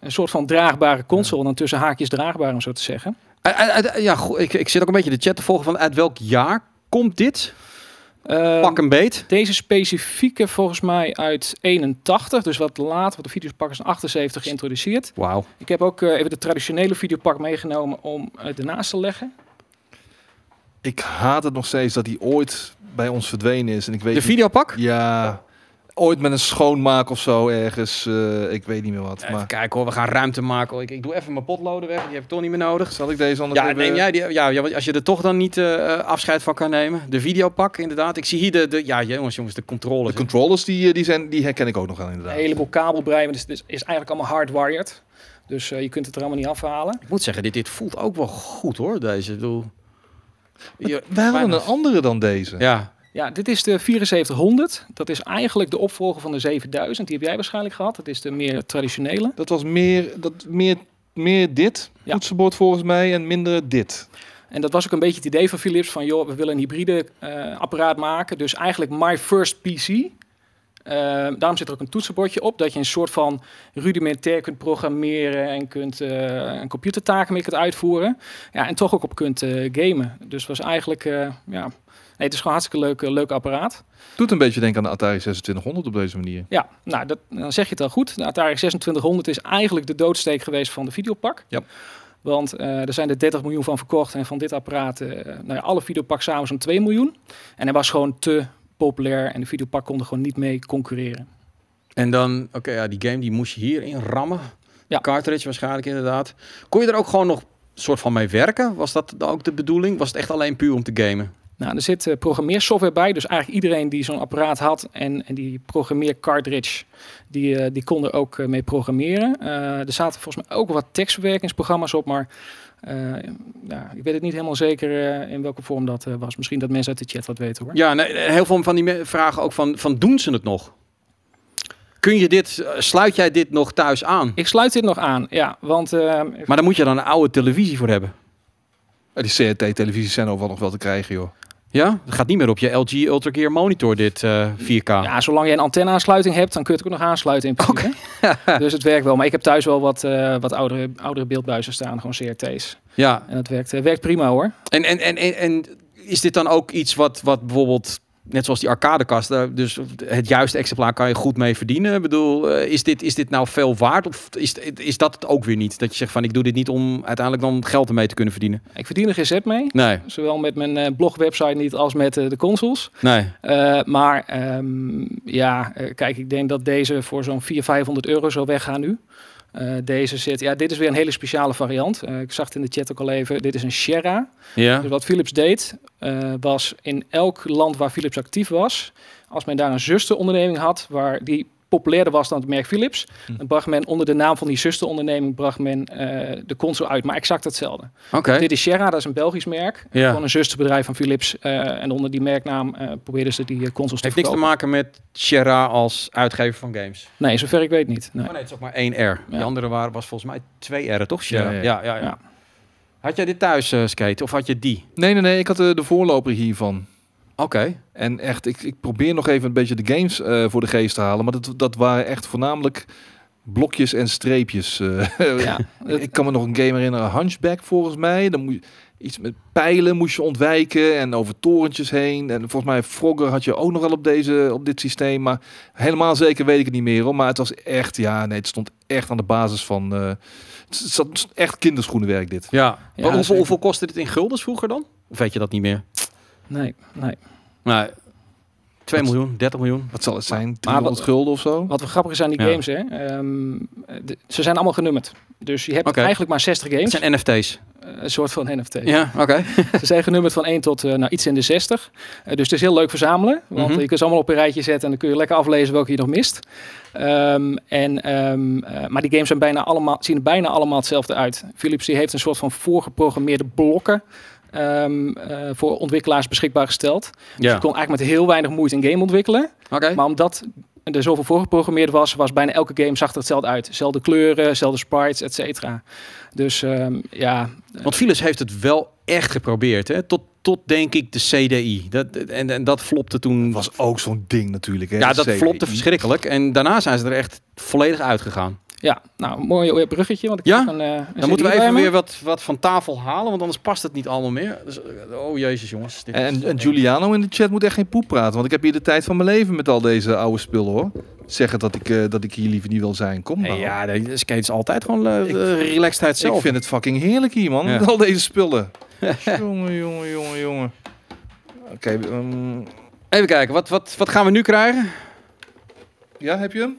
[0.00, 1.38] een soort van draagbare console.
[1.38, 3.16] En dan tussen haakjes draagbaar, om zo te zeggen.
[3.42, 5.78] Uit- uit- uit- ja, ik, ik zit ook een beetje de chat te volgen van
[5.78, 7.52] uit welk jaar komt dit?
[8.22, 9.24] Ehm, Pak een beet.
[9.28, 14.42] Deze specifieke volgens mij uit 81, dus wat later, want de videopak is in 78
[14.42, 15.12] geïntroduceerd.
[15.14, 15.44] Wauw.
[15.56, 19.32] Ik heb ook eh, even de traditionele videopak meegenomen om het ernaast te leggen.
[20.80, 23.86] Ik haat het nog steeds dat hij ooit bij ons verdwenen is.
[23.86, 24.74] En ik weet De niet- videopak?
[24.76, 25.42] Ja,
[25.98, 28.06] ooit met een schoonmaak of zo ergens.
[28.06, 29.26] eh, ik weet niet meer wat.
[29.30, 30.80] Maar kijken hoor, we gaan ruimte maken.
[30.80, 32.92] Ik, ik doe even mijn potloden weg, die heb ik toch niet meer nodig.
[32.92, 33.82] zal ik deze anders Ja, even...
[33.82, 36.54] neem jij die, ja, ja, als je er toch dan niet eh, eh, afscheid van
[36.54, 37.02] kan nemen.
[37.08, 38.16] De videopak, inderdaad.
[38.16, 40.10] Ik zie hier de, de ja jongens, jongens, de controles.
[40.12, 42.36] De controllers, die, die, zijn, die herken ik ook nog wel Een inderdaad.
[42.38, 45.02] heleboel kabelbreien, dus het is, is eigenlijk allemaal hardwired.
[45.46, 46.98] Dus eh, je kunt het er allemaal niet afhalen.
[47.02, 49.32] Ik moet zeggen, dit, dit voelt ook wel goed hoor, deze.
[49.32, 49.64] Ik bedoel,
[50.78, 52.56] Ja, Wij hadden een andere dan deze.
[52.58, 54.86] Ja, Ja, dit is de 7400.
[54.94, 57.08] Dat is eigenlijk de opvolger van de 7000.
[57.08, 57.96] Die heb jij waarschijnlijk gehad.
[57.96, 59.32] Dat is de meer traditionele.
[59.34, 60.76] Dat was meer, dat, meer,
[61.12, 62.12] meer dit Ja.
[62.12, 64.08] toetsenbord volgens mij en minder dit.
[64.48, 66.58] En dat was ook een beetje het idee van Philips van joh, we willen een
[66.58, 68.38] hybride eh, apparaat maken.
[68.38, 69.88] Dus eigenlijk my first PC.
[69.88, 70.08] Eh,
[71.38, 73.42] daarom zit er ook een toetsenbordje op, dat je een soort van
[73.74, 78.18] rudimentair kunt programmeren en kunt een computertaken mee kunt uitvoeren.
[78.52, 79.38] Ja, en toch ook op kunt
[79.72, 80.18] gamen.
[80.24, 81.04] Dus was eigenlijk,
[81.50, 81.70] ja,
[82.24, 83.84] het is gewoon hartstikke leuk, eh, leuk apparaat.
[84.16, 86.44] Doet een beetje denken aan de Atari 2600 op deze manier.
[86.48, 88.16] Ja, nou, dat, dan zeg je het al goed.
[88.16, 91.44] De Atari 2600 is eigenlijk de doodsteek geweest van de videopak.
[91.48, 91.60] Ja.
[92.20, 94.14] Want eh, er zijn er 30 miljoen van verkocht.
[94.14, 97.16] En van dit apparaat, eh nou ja, alle videopak samen zo'n 2 miljoen.
[97.56, 99.32] En hij was gewoon te populair.
[99.32, 101.28] En de videopak kon er gewoon niet mee concurreren.
[101.94, 104.40] en dan, oké, ja, die game die moest je hierin rammen.
[104.86, 104.98] Ja.
[105.00, 106.34] Cartridge waarschijnlijk inderdaad.
[106.68, 107.42] Kon je er ook gewoon nog
[107.74, 108.74] soort van mee werken?
[108.74, 109.98] Was dat dan ook de bedoeling?
[109.98, 111.32] Was het echt alleen puur om te gamen?
[111.56, 113.12] Nou, er zit eh, programmeersoftware bij.
[113.12, 116.84] Dus eigenlijk iedereen die zo'n apparaat had en, en die programmeer cartridge,
[117.28, 119.36] die, eh, die kon er ook eh, mee programmeren.
[119.40, 122.28] Eh, er zaten volgens mij ook wat tekstverwerkingsprogramma's op, maar
[122.80, 123.12] eh,
[123.68, 126.36] ja, ik weet het niet helemaal zeker eh, in welke vorm dat eh, was.
[126.36, 127.76] Misschien dat mensen uit de chat wat weten hoor.
[127.76, 130.72] Ja, nee, heel veel van die vragen ook van, van doen ze het nog?
[132.00, 134.32] Kun je dit, sluit jij dit nog thuis aan?
[134.34, 137.30] Ik sluit dit nog aan, ja, want eh, Maar dan moet je dan een oude
[137.30, 138.12] televisie voor hebben.
[139.12, 141.30] Die CRT-televisies zijn overal nog wel te krijgen, joh.
[141.76, 141.98] Ja?
[142.04, 144.82] Het gaat niet meer op je LG Ultra Gear monitor, dit eh, 4K.
[144.84, 147.92] ja, zolang je een antenne-aansluiting hebt, dan kun je het ook nog aansluiten in principe.
[148.58, 149.16] dus het werkt wel.
[149.16, 152.78] Maar ik heb thuis wel wat, eh, wat oudere, oudere beeldbuizen staan, gewoon CRT's.
[152.94, 153.24] Ja.
[153.28, 154.52] En dat werkt, eh, werkt prima hoor.
[154.68, 158.60] En, en, en, en, en is dit dan ook iets wat, wat bijvoorbeeld, net zoals
[158.60, 161.94] die arcadekast, daar dus het juiste exemplaar kan je goed mee verdienen?
[161.94, 164.06] Ik bedoel, eh, is dit, is dit nou veel waard?
[164.06, 165.78] Of is, is dat het ook weer niet?
[165.78, 168.32] Dat je zegt van, ik doe dit niet om uiteindelijk dan geld ermee te kunnen
[168.32, 168.62] verdienen?
[168.74, 169.66] Ik verdien er geen zet mee.
[169.72, 172.90] Nee, Zowel met mijn eh, blogwebsite niet als met eh, de consoles.
[173.00, 173.24] nee.
[173.84, 178.80] Maar ehm, ja, kijk, ik denk dat deze voor zo'n 400, 500 euro zou weggaan
[178.80, 178.98] nu.
[179.56, 182.02] Eh, deze zit, ja, dit is weer een hele speciale variant.
[182.02, 183.42] Eh, ik zag het in de chat ook al even.
[183.42, 184.30] Dit is een Sierra.
[184.54, 184.80] Ja.
[184.80, 188.92] Dus wat Philips deed, eh, was in elk land waar Philips actief was,
[189.28, 193.06] als men daar een zusteronderneming had, waar die populairder was dan het merk Philips.
[193.26, 193.36] Hm.
[193.36, 197.04] Dan bracht men onder de naam van die zusteronderneming bracht men eh, de console uit,
[197.04, 197.90] maar exact hetzelfde.
[198.12, 198.38] Oké.
[198.38, 199.86] Dit is Sierra, dat is een Belgisch merk.
[199.92, 200.08] Ja.
[200.08, 201.38] Gewoon een zusterbedrijf van Philips.
[201.38, 204.70] eh, en onder die merknaam eh probeerden ze die consoles te Heeft niks te maken
[204.70, 207.08] met Sierra als uitgever van games.
[207.16, 208.10] Nee, zover ik weet niet.
[208.12, 208.24] Nee.
[208.26, 209.20] Oh nee, het is ook maar één R.
[209.28, 209.44] Die Ja.
[209.44, 211.22] andere waren, was volgens mij twee R, toch?
[211.22, 211.50] Sierra?
[211.50, 211.96] Ja, Ja, ja, ja, ja.
[211.96, 212.04] ja.
[212.04, 212.18] Ja.
[213.00, 214.22] Had jij dit thuis, eh, Skate?
[214.22, 214.84] Of had je die?
[214.94, 215.38] Nee, nee, nee.
[215.38, 216.86] Ik had de voorloper hiervan.
[217.36, 217.80] Oké.
[217.92, 220.94] En echt, ik, ik probeer nog even een beetje de games eh, voor de geest
[220.94, 221.24] te halen.
[221.24, 222.84] Maar dat, dat waren echt voornamelijk
[223.42, 224.80] blokjes en streepjes.
[224.80, 225.08] eh.
[225.44, 228.28] Ja, ik, kan me nog een game herinneren, Hunchback volgens mij.
[228.28, 228.60] Dan moet je
[228.98, 232.30] iets met pijlen moest je ontwijken en over torentjes heen.
[232.30, 235.22] En volgens mij Frogger had je ook nog wel op, deze, op dit systeem.
[235.22, 235.40] Maar
[235.72, 237.14] helemaal zeker weet ik het niet meer hoor.
[237.14, 239.94] Maar het was echt, ja, nee, het stond echt aan de basis van...
[239.94, 240.10] eh,
[240.68, 242.46] het zat echt kinderschoenenwerk dit.
[242.50, 242.78] Ja.
[242.94, 244.84] Ja, Maar hoeveel, hoeveel kostte dit in guldens vroeger dan?
[245.08, 245.84] Of weet je dat niet meer?
[246.46, 247.14] Nee, nee.
[247.62, 247.88] Nou,
[248.84, 249.88] 2 Wat- miljoen, 30 miljoen.
[249.92, 250.48] Wat zal het zijn?
[250.48, 251.66] wat- 300 gulden of zo?
[251.66, 252.48] Wat wel grappig is aan die Ja.
[252.50, 252.74] games, hè.
[252.74, 253.58] ehm,
[254.04, 255.12] de- ze zijn allemaal genummerd.
[255.38, 256.90] Dus je hebt eigenlijk maar 60 Het games.
[256.92, 257.60] zijn NFT's.
[257.80, 258.78] Eh, een soort van NFT.
[258.84, 259.44] Ja, oké.
[259.80, 261.90] Ze zijn genummerd van 1 tot eh, nou, iets in de 60.
[262.24, 263.40] Eh, dus het is heel leuk verzamelen.
[263.48, 263.80] Want Mhm.
[263.80, 265.90] je kunt ze allemaal op een rijtje zetten en dan kun je lekker aflezen welke
[265.90, 266.40] je nog mist.
[266.92, 271.14] Ehm, en, ehm, eh, maar die games zijn bijna allemaal, zien er bijna allemaal hetzelfde
[271.14, 271.44] uit.
[271.54, 274.02] Philips die heeft een soort van voorgeprogrammeerde blokken
[274.56, 277.10] ehm, eh, voor ontwikkelaars beschikbaar gesteld.
[277.36, 279.50] Dus je kon eigenlijk met heel weinig moeite een game ontwikkelen.
[279.70, 280.42] Maar omdat
[280.94, 283.68] er zoveel voorgeprogrammeerd was, was bijna elke game zag er hetzelfde uit.
[283.72, 285.82] Zelfde kleuren, zelfde sprites, et cetera.
[286.34, 287.50] Dus ehm, ja,
[287.82, 290.02] Want Philips heeft het wel echt geprobeerd, hè?
[290.02, 291.86] Tot, tot denk ik de CDI.
[291.90, 293.52] Dat, en, en dat flopte toen.
[293.52, 294.90] was ook zo'n ding natuurlijk.
[294.90, 294.98] Hè?
[294.98, 295.36] ja, dat CDI.
[295.36, 296.24] flopte verschrikkelijk.
[296.24, 298.58] En daarna zijn ze er echt volledig uitgegaan.
[298.78, 300.28] Ja, nou, mooi bruggetje.
[300.28, 300.64] Want ik Ja?
[300.68, 303.58] een, eh, een Dan moeten we even weer wat, wat van tafel halen, want anders
[303.60, 304.58] past het niet allemaal meer.
[304.64, 306.04] Dus, eh, oh jezus jongens.
[306.04, 306.60] Dit En, en.
[306.60, 308.32] Giuliano in de chat moet echt geen poep praten.
[308.32, 310.90] Want ik heb hier de tijd van mijn leven met al deze oude spullen hoor.
[311.26, 313.22] Zeggen dat ik, eh, dat ik hier liever niet wil zijn.
[313.22, 313.58] Kom nou.
[313.58, 315.34] ja, de skate is altijd gewoon uh, Ik-
[315.70, 316.36] relaxedheid zelf.
[316.36, 317.66] ik vind het fucking heerlijk hier man.
[317.68, 317.78] Ja.
[317.78, 318.70] Met al deze spullen.
[319.38, 320.72] jongen, jongen, jongen, jongen.
[321.72, 322.60] Oké, ehm,
[323.08, 324.90] Even kijken, wat, wat, wat gaan we nu krijgen?
[326.18, 326.76] Ja, heb je hem?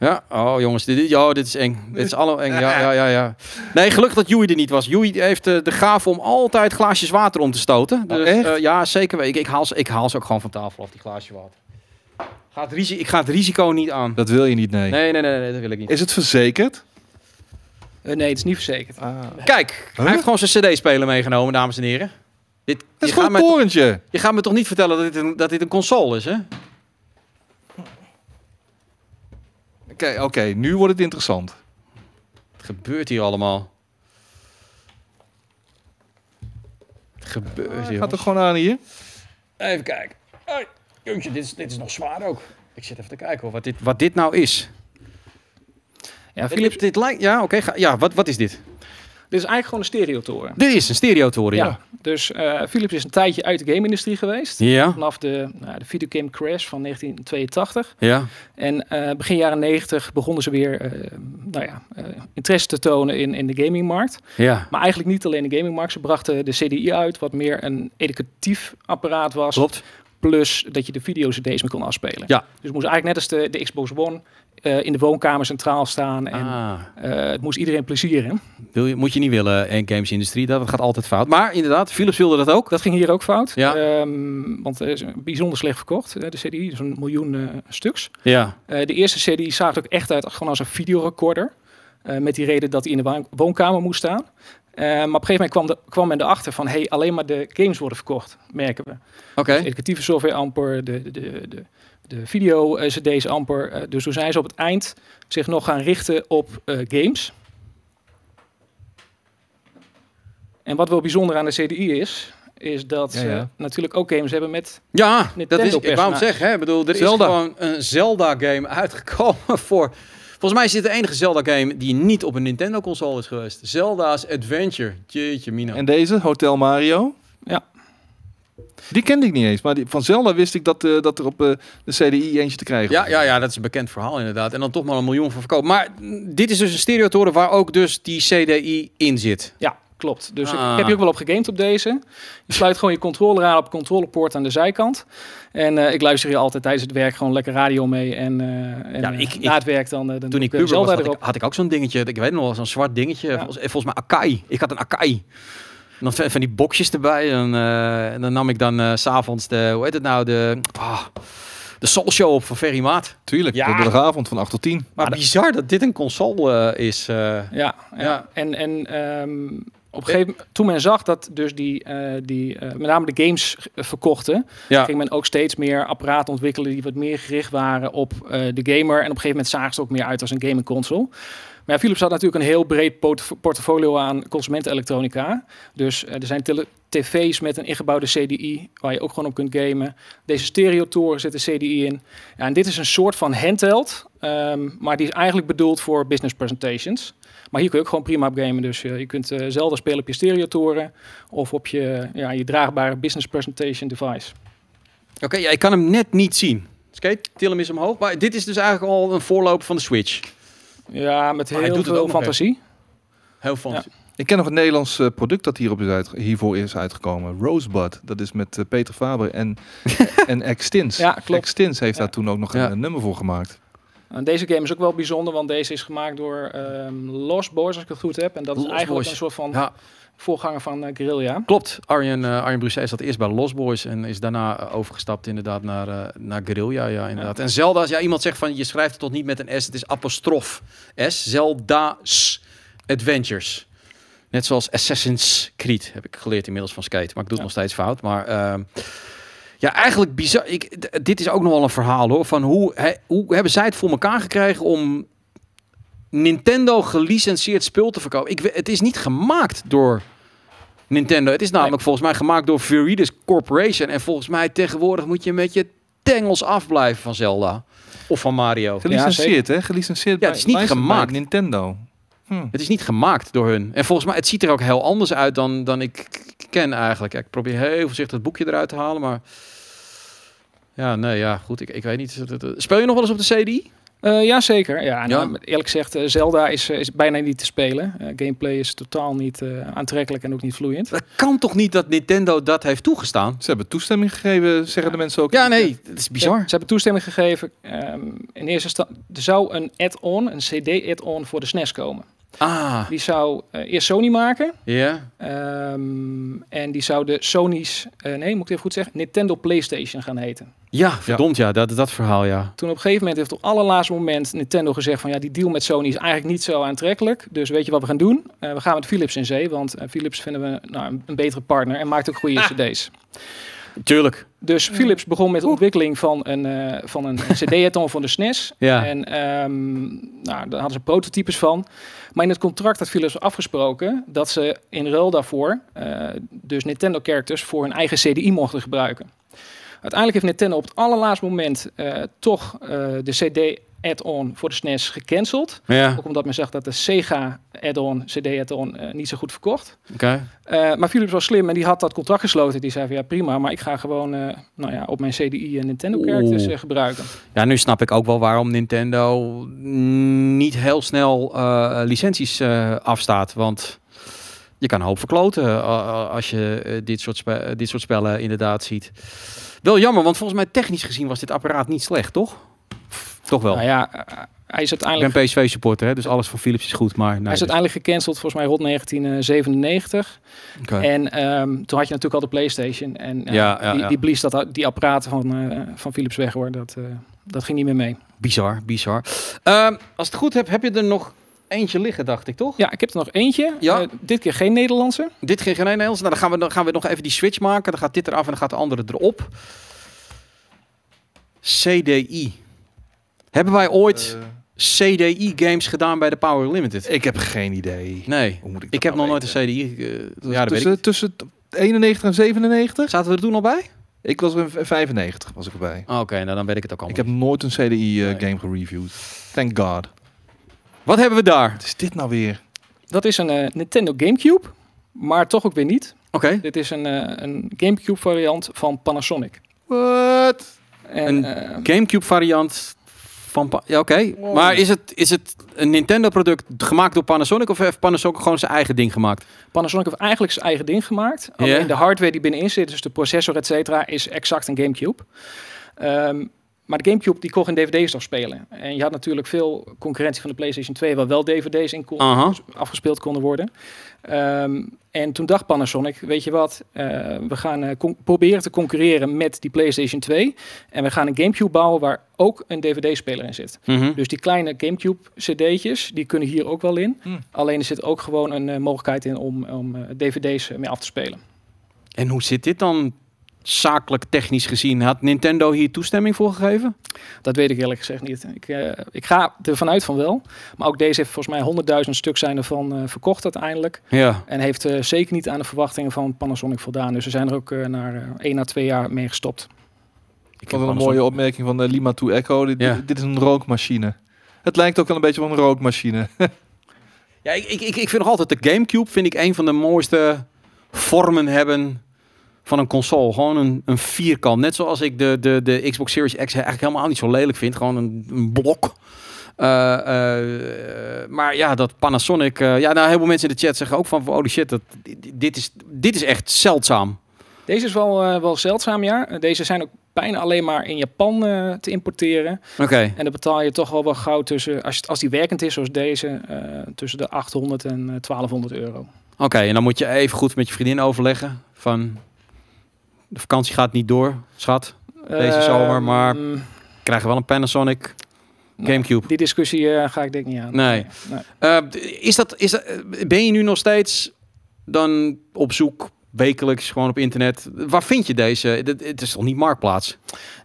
[0.00, 1.90] Ja, oh jongens, dit, dit, oh, dit is eng.
[1.92, 2.52] Dit is allemaal eng.
[2.52, 3.34] Ja, ja, ja, ja.
[3.74, 4.86] Nee, gelukkig dat Joey er niet was.
[4.86, 8.04] Joey heeft eh, de gave om altijd glaasjes water om te stoten.
[8.08, 8.44] Oh, Dus, echt?
[8.46, 9.22] eh, ja, zeker.
[9.22, 11.58] Ik, ik, haal ze, ik haal ze ook gewoon van tafel af, die glaasje water.
[12.52, 14.12] Ga het risi ik ga het risico niet aan.
[14.14, 14.90] Dat wil je niet, nee.
[14.90, 15.90] Nee, nee, nee, nee, dat wil ik niet.
[15.90, 16.84] Is het verzekerd?
[18.02, 18.96] Eh, nee, het is niet verzekerd.
[19.44, 22.10] Kijk, hij heeft gewoon zijn cd-speler meegenomen, dames en heren.
[22.64, 24.00] Dit, Dat is gaat gewoon een torentje.
[24.10, 26.34] je gaat me toch niet vertellen dat dit een, dat dit een console is, hè?
[30.02, 31.54] Oké, oké, nu wordt het interessant.
[32.56, 33.72] Wat gebeurt hier allemaal?
[37.18, 37.98] Wat gebeurt hier?
[37.98, 38.78] Gaat er gewoon aan hier.
[39.56, 40.16] Even kijken.
[40.44, 40.66] Hey,
[41.02, 42.42] dit is, dit is nog zwaar ook.
[42.74, 44.70] Ik zit even te kijken hoor, wat, dit, wat dit nou is.
[46.34, 47.20] Ja, Philips, dit lijkt...
[47.20, 47.62] Ja, oké.
[47.62, 48.60] ga- ja, wat, wat is dit?
[49.30, 50.52] Dit is eigenlijk gewoon een stereotoren.
[50.56, 51.64] Dit is een stereotoren, Ja.
[51.66, 51.78] ja.
[52.02, 54.58] Dus eh, Philips is een tijdje uit de game-industrie geweest.
[54.58, 57.94] Ja, Vanaf de, nou, de videogame crash van 1982.
[57.98, 58.26] ja.
[58.54, 60.90] En eh, begin jaren 90 begonnen ze weer eh,
[61.44, 61.82] nou ja,
[62.34, 64.18] interesse te tonen in, in de gamingmarkt.
[64.36, 64.66] ja.
[64.70, 65.92] Maar eigenlijk niet alleen de gamingmarkt.
[65.92, 69.54] Ze brachten de CDI uit, wat meer een educatief apparaat was.
[69.54, 69.82] Klopt.
[70.20, 72.24] Plus dat je de video-cd's mee kon afspelen.
[72.26, 72.44] Ja.
[72.60, 74.20] Dus moest eigenlijk net als de, de Xbox One
[74.60, 76.26] eh, in de woonkamer centraal staan.
[76.26, 78.40] En Ah, eh, het moest iedereen plezieren.
[78.72, 81.28] wil je, moet je niet willen in gamesindustrie, dat gaat altijd fout.
[81.28, 82.70] Maar inderdaad, Philips wilde dat ook.
[82.70, 83.52] Dat ging hier ook fout.
[83.54, 83.74] Ja.
[83.74, 86.70] Ehm, want het is bijzonder slecht verkocht, eh, de CDI.
[86.76, 88.10] Zo'n miljoen eh, stuks.
[88.22, 91.52] Ja, Eh, de eerste CDI zag ook echt uit gewoon als een videorecorder.
[92.02, 94.24] Eh, met die reden dat hij in de woonkamer moest staan.
[94.70, 96.68] Eh, maar op een gegeven moment kwam, de, kwam men erachter van...
[96.68, 98.92] hey, alleen maar de games worden verkocht, merken we.
[99.40, 99.52] oké.
[99.56, 101.64] Dus educatieve software amper, de, de, de,
[102.10, 103.72] de, de video-cd's amper.
[103.72, 104.94] Eh, dus toen zijn ze op het eind
[105.28, 107.32] zich nog gaan richten op eh, games.
[110.62, 112.32] En wat wel bijzonder aan de CDI is...
[112.58, 114.80] is dat Ja, ze natuurlijk ook games hebben met...
[114.90, 116.46] Ja, dat is, ik wou het zeggen.
[116.46, 116.52] Hè.
[116.52, 117.24] Ik bedoel, er Zelda.
[117.24, 119.94] is gewoon een Zelda-game uitgekomen voor...
[120.30, 123.60] Volgens mij is dit de enige Zelda-game die niet op een Nintendo-console is geweest.
[123.62, 124.92] Zelda's Adventure.
[125.06, 125.74] Jeetje, Mina.
[125.74, 127.14] En deze, Hotel Mario.
[128.90, 129.62] Die kende ik niet eens.
[129.62, 131.50] Maar die, van Zelda wist ik dat, eh, dat er op eh,
[131.84, 133.10] de CDI eentje te krijgen Ja, was.
[133.10, 134.52] ja, ja, dat is een bekend verhaal inderdaad.
[134.52, 135.64] En dan toch maar een miljoen van verkoop.
[135.64, 135.88] Maar
[136.26, 139.54] dit is dus een stereotoren waar ook dus die CDI in zit.
[139.58, 140.30] Ja, klopt.
[140.34, 140.70] Dus ik, Ah.
[140.70, 142.00] ik heb hier ook wel op gegamed op deze.
[142.46, 145.04] Je sluit gewoon je controller aan op de controlepoort aan de zijkant.
[145.52, 148.14] En eh, ik luister hier altijd tijdens het werk gewoon lekker radio mee.
[148.14, 150.88] En, eh en Ja, ik- ik- na het werk dan, dan Toen ik puber was,
[150.88, 152.00] had ik, had ik ook zo'n dingetje.
[152.00, 153.28] Ik weet nog wel, zo'n zwart dingetje.
[153.28, 153.36] Ja.
[153.36, 154.42] Volgens, volgens mij Akai.
[154.48, 155.22] Ik had een Akai.
[156.00, 157.32] En dan van van die boxjes erbij.
[157.32, 160.24] En, eh, en dan nam ik dan eh, s s'avonds de, hoe heet het nou,
[160.24, 160.58] de...
[160.78, 161.00] ah,
[161.78, 163.16] de Soul Show op van Ferry Maat.
[163.24, 163.66] Tuurlijk, Ja.
[163.66, 164.86] donderdagavond van 8 tot 10.
[164.94, 167.08] Maar bizar dat dit een console eh, is.
[167.08, 167.16] eh.
[167.16, 167.74] Ja, ja.
[167.98, 168.26] Ja.
[168.32, 169.46] en, en ehm,
[169.92, 173.06] op een gegeven moment, toen men zag dat dus die, eh, die eh, met name
[173.12, 174.84] de games eh, verkochten, ja.
[174.84, 178.72] ging men ook steeds meer apparaten ontwikkelen die wat meer gericht waren op eh, de
[178.76, 178.96] gamer.
[178.98, 181.08] En op een gegeven moment zagen ze het ook meer uit als een gaming console.
[181.70, 185.44] Ja, Philips had natuurlijk een heel breed portf- portfolio aan consumentenelektronica.
[185.74, 186.42] Dus eh, er zijn
[186.88, 189.96] tv's met een ingebouwde CDI waar je ook gewoon op kunt gamen.
[190.24, 192.00] Deze stereotoren zit een CDI in.
[192.36, 196.06] Ja, en dit is een soort van handheld, ehm, maar die is eigenlijk bedoeld voor
[196.06, 197.14] business presentations.
[197.50, 198.62] Maar hier kun je ook gewoon prima op gamen.
[198.62, 200.92] Dus eh, je kunt eh, zelden spelen op je stereotoren
[201.30, 204.32] of op je, ja, je draagbare business presentation device.
[205.20, 206.66] Oké, ja, ik kan hem net niet zien.
[206.90, 207.98] Skate, til hem eens omhoog.
[207.98, 210.20] Maar dit is dus eigenlijk al een voorloper van de Switch.
[210.92, 212.58] Ja, met heel doet het veel fantasie.
[213.38, 213.56] Heel.
[213.62, 213.82] Ja.
[214.16, 217.38] Ik ken nog een Nederlands eh, product dat hierop is uit, hiervoor is uitgekomen.
[217.40, 218.00] Rosebud.
[218.02, 219.56] Dat is met eh, Peter Faber en,
[220.26, 220.96] en Extins.
[220.96, 221.40] Ja, klopt.
[221.42, 222.02] Extins heeft Ja.
[222.02, 222.64] daar toen ook nog Ja.
[222.64, 223.60] een, eh, nummer voor gemaakt.
[224.10, 227.74] En deze game is ook wel bijzonder, want deze is gemaakt door ehm, Lost Boys,
[227.74, 228.36] als ik het goed heb.
[228.36, 229.10] En dat is eigenlijk Boys.
[229.10, 229.72] een soort van Ja,
[230.16, 231.42] voorganger van eh, Guerrilla.
[231.46, 231.78] klopt.
[231.84, 235.88] Arjen, eh Arjen zat eerst bij Lost Boys en is daarna eh, overgestapt inderdaad naar,
[235.88, 236.86] eh, naar Guerrilla.
[236.86, 237.38] Ja, inderdaad.
[237.38, 239.66] En Zelda, als ja, iemand zegt van je schrijft het toch niet met een S,
[239.66, 240.62] het is apostrof
[240.96, 241.24] S.
[241.24, 242.42] Zelda's
[242.86, 243.66] Adventures.
[244.30, 247.10] Net zoals Assassin's Creed heb ik geleerd inmiddels van Skate.
[247.14, 248.02] Maar ik doe het nog steeds fout.
[248.02, 248.62] Maar ehm,
[249.60, 250.46] ja, eigenlijk bizar.
[250.46, 252.24] Ik, dit is ook nog wel een verhaal hoor.
[252.24, 255.06] Van hoe, hoe hebben zij het voor elkaar gekregen om
[256.10, 258.30] Nintendo gelicentieerd spul te verkopen?
[258.30, 260.02] Ik, het is niet gemaakt door
[260.86, 261.30] Nintendo.
[261.30, 263.88] Het is namelijk volgens mij gemaakt door Viridis Corporation.
[263.88, 265.66] En volgens mij tegenwoordig moet je met je
[266.02, 267.64] tengels afblijven van Zelda.
[268.08, 268.78] Of van Mario.
[268.78, 269.62] Gelicentieerd, hè?
[269.62, 271.10] Gelicentieerd Ja, het is niet gemaakt.
[271.10, 271.76] Nintendo.
[272.26, 272.46] Hm.
[272.50, 273.70] Het is niet gemaakt door hun.
[273.74, 276.08] En volgens mij, het ziet er ook heel anders uit dan, dan ik
[276.50, 277.14] ken eigenlijk.
[277.14, 279.20] Ik probeer heel voorzichtig het boekje eruit te halen, maar...
[280.80, 281.60] Ja, nee, ja, goed.
[281.60, 282.24] Ik, ik weet niet.
[282.56, 283.68] Speel je nog wel eens op de CD?
[284.00, 284.82] Eh ja, zeker.
[284.82, 285.38] Ja, nou, Ja?
[285.40, 287.94] Eerlijk gezegd, eh, Zelda is, eh, is bijna niet te spelen.
[287.98, 290.90] Eh, gameplay is totaal niet eh, aantrekkelijk en ook niet vloeiend.
[290.90, 293.36] Dat kan toch niet dat Nintendo dat heeft toegestaan?
[293.38, 295.32] Ze hebben toestemming gegeven, zeggen de mensen ook.
[295.32, 296.38] Ja, nee, het is bizar.
[296.38, 297.50] ze hebben toestemming gegeven.
[297.60, 298.00] Ehm,
[298.32, 302.04] in eerste instantie, er zou een add-on, een CD-add-on voor de SNES komen.
[302.38, 304.52] Ah, Die zou eh, eerst Sony maken.
[304.64, 305.08] ja.
[305.16, 310.02] Ehm, en die zou de Sony's, eh, nee, moet ik even goed zeggen, Nintendo PlayStation
[310.02, 310.52] gaan heten.
[310.70, 312.52] Ja, verdomd ja, dat, dat verhaal ja.
[312.56, 315.48] Toen op een gegeven moment heeft op allerlaatste moment Nintendo gezegd van ja, die deal
[315.48, 317.26] met Sony is eigenlijk niet zo aantrekkelijk.
[317.30, 318.30] Dus weet je wat we gaan doen?
[318.38, 321.40] Eh, we gaan met Philips in zee, want Philips vinden we nou, een, een betere
[321.40, 322.90] partner en maakt ook goede cd's.
[323.84, 324.26] Tuurlijk.
[324.38, 328.52] Dus Philips begon met de ontwikkeling van een, eh, van een cd-add-on van de SNES.
[328.58, 328.86] Ja.
[328.86, 329.82] En ehm,
[330.22, 331.66] nou, daar hadden ze prototypes van.
[332.12, 336.98] Maar in het contract had Philips afgesproken dat ze in ruil daarvoor eh, dus Nintendo
[337.02, 339.10] characters voor hun eigen CDI mochten gebruiken.
[339.70, 342.68] Uiteindelijk heeft Nintendo op het allerlaatste moment eh, toch eh,
[343.02, 345.60] de CD add-on voor de SNES gecanceld.
[345.66, 349.32] Ja, Ook omdat men zegt dat de Sega add-on, CD add-on, eh, niet zo goed
[349.32, 349.78] verkocht.
[349.92, 350.28] oké.
[350.42, 352.60] Eh, maar Philips was slim en die had dat contract gesloten.
[352.60, 355.58] Die zei van ja prima, maar ik ga gewoon eh, nou ja, op mijn CDI
[355.58, 357.04] en Nintendo characters gebruiken.
[357.34, 359.44] Ja, nu snap ik ook wel waarom Nintendo
[360.36, 361.32] niet heel snel
[361.84, 362.42] licenties
[362.82, 363.32] afstaat.
[363.32, 363.80] Want
[364.58, 365.64] je kan een hoop verkloten
[366.10, 367.22] als je dit, soort
[367.56, 368.92] dit soort spellen inderdaad ziet.
[369.62, 372.36] Wel jammer, want volgens mij technisch gezien was dit apparaat niet slecht, toch?
[373.30, 373.54] Toch wel.
[373.54, 376.72] Nou ja, eh, hij is ik uiteindelijk ben PSV-supporter, hè, dus alles van Philips is
[376.72, 376.96] goed.
[376.96, 380.20] Maar nee, Hij is dus- uiteindelijk gecanceld volgens mij rond 1997.
[380.60, 380.78] oké.
[380.78, 382.96] En ehm, toen had je natuurlijk al de PlayStation.
[382.96, 383.88] En eh, Ja, ja, die, ja.
[383.88, 386.50] die blies dat, die apparaten van, eh, van Philips weg hoor.
[386.50, 386.84] Dat, eh,
[387.24, 387.96] dat ging niet meer mee.
[388.16, 389.04] Bizar, bizar.
[389.42, 391.12] Ehm, als het goed heb, heb je er nog
[391.48, 392.56] eentje liggen, dacht ik, toch?
[392.56, 393.54] Ja, ik heb er nog eentje.
[393.60, 393.80] Ja.
[393.80, 395.08] Eh, dit keer geen Nederlandse.
[395.20, 396.00] Dit ging geen Nederlands.
[396.00, 397.70] Nou, dan gaan, we, dan gaan we nog even die switch maken.
[397.72, 399.28] Dan gaat dit eraf en dan gaat de andere erop.
[401.40, 402.32] CDI.
[403.30, 404.26] Hebben wij ooit Eh,
[404.56, 406.90] CDI-games gedaan bij de Power Limited?
[406.92, 408.02] ik heb geen idee.
[408.06, 409.44] Nee, Hoe moet ik, heb nog nou nooit een?
[409.44, 409.74] CDI.
[409.78, 410.80] eh, ja, dat weet tussen, ik.
[410.82, 412.90] tussen t- 91 en 97?
[412.90, 413.62] Zaten we er toen al bij?
[414.02, 415.84] Ik was er in 95 was ik erbij.
[415.86, 416.88] Oh, Oké, nou dan weet ik het ook al.
[416.88, 418.38] Ik heb nooit een CDI-game Nee.
[418.38, 418.92] gereviewd.
[419.32, 419.88] Thank God.
[420.82, 421.52] Wat hebben we daar?
[421.52, 422.40] Wat is dit nou weer?
[422.86, 424.40] Dat is een eh, Nintendo Gamecube.
[424.92, 425.94] Maar toch ook weer niet.
[426.10, 426.38] Oké.
[426.42, 429.40] Dit is een, eh, een Gamecube variant van Panasonic.
[429.66, 430.58] Wat?
[430.88, 432.76] En, Een eh, Gamecube variant
[433.30, 433.62] van...
[433.66, 434.14] Ja, oké.
[434.34, 437.48] Maar is het, is het een Nintendo-product gemaakt door Panasonic...
[437.48, 439.24] of heeft Panasonic gewoon zijn eigen ding gemaakt?
[439.52, 441.30] Panasonic heeft eigenlijk zijn eigen ding gemaakt.
[441.36, 445.02] Alleen de hardware die binnenin zit, dus de processor, et cetera, is exact een Gamecube.
[445.74, 446.24] Ehm,
[446.70, 448.46] maar de Gamecube die kon geen dvd's afspelen.
[448.48, 451.98] En je had natuurlijk veel concurrentie van de PlayStation 2, waar wel dvd's in kon,
[452.52, 453.50] afgespeeld konden worden.
[454.00, 456.84] Ehm, en toen dacht Panasonic, weet je wat, eh,
[457.28, 460.34] we gaan eh, proberen te concurreren met die PlayStation 2.
[460.70, 463.58] En we gaan een Gamecube bouwen waar ook een dvd-speler in zit.
[463.64, 463.94] Mhm.
[463.94, 466.98] Dus die kleine Gamecube cd'tjes, die kunnen hier ook wel in.
[467.02, 467.18] Hmm.
[467.30, 470.78] Alleen er zit ook gewoon een eh, mogelijkheid in om, om eh, dvd's mee af
[470.78, 471.18] te spelen.
[471.94, 472.92] En hoe zit dit dan
[473.42, 474.82] zakelijk technisch gezien?
[474.82, 476.76] Had Nintendo hier toestemming voor gegeven?
[477.22, 478.26] Dat weet ik eerlijk gezegd niet.
[478.34, 480.22] Ik, eh, ik ga ervan uit van wel.
[480.56, 481.44] Maar ook deze heeft volgens mij
[481.84, 483.82] 100.000 stuk zijn ervan eh, verkocht uiteindelijk.
[483.88, 484.22] Ja.
[484.26, 486.92] En heeft eh, zeker niet aan de verwachtingen van Panasonic voldaan.
[486.92, 489.46] Dus ze zijn er ook eh, na eh, 1 à 2 jaar mee gestopt.
[490.38, 492.44] Ik vond een mooie opmerking van de Lima 2 Echo.
[492.44, 492.80] Dit, Ja.
[492.86, 493.94] dit is een rookmachine.
[494.42, 496.08] Het lijkt ook wel een beetje van een rookmachine.
[497.22, 499.52] Ja, ik, ik, ik ik vind nog altijd de Gamecube vind ik een van de
[499.52, 500.24] mooiste
[500.70, 501.82] vormen hebben
[502.50, 503.12] van een console.
[503.12, 504.40] Gewoon een, een vierkant.
[504.40, 507.56] Net zoals ik de, de, de Xbox Series X eigenlijk helemaal niet zo lelijk vind.
[507.56, 508.72] Gewoon een, een blok.
[509.36, 512.40] Eh, eh, maar ja, dat Panasonic...
[512.40, 514.02] eh, ja, nou, heel veel mensen in de chat zeggen ook van...
[514.06, 514.60] Holy shit, dat,
[515.14, 516.98] dit, is, dit is echt zeldzaam.
[517.44, 519.18] Deze is wel, wel zeldzaam, ja.
[519.18, 521.20] Deze zijn ook bijna alleen maar in Japan
[521.60, 522.40] te importeren.
[522.58, 522.76] Oké.
[522.76, 525.70] En dan betaal je toch wel wel gauw tussen, als, als die werkend is zoals
[525.70, 526.20] deze,
[526.74, 528.86] tussen de 800 en eh, 1200 euro.
[529.18, 531.42] Oké, en dan moet je even goed met je vriendin overleggen.
[531.52, 531.96] Van,
[533.10, 534.74] de vakantie gaat niet door, schat.
[535.08, 536.38] Deze zomer, maar- Ehm,
[536.82, 537.94] Krijgen wel een Panasonic
[538.62, 539.06] Gamecube.
[539.06, 540.54] Die discussie eh, ga ik denk ik niet aan.
[540.56, 540.86] Nee.
[541.10, 541.20] nee.
[541.38, 541.58] Eh,
[542.00, 542.64] is dat, is dat,
[543.08, 544.12] ben je nu nog steeds
[544.64, 547.48] dan op zoek wekelijks gewoon op internet?
[547.54, 548.60] Waar vind je deze?
[548.64, 549.96] Dit- Het is toch niet Marktplaats?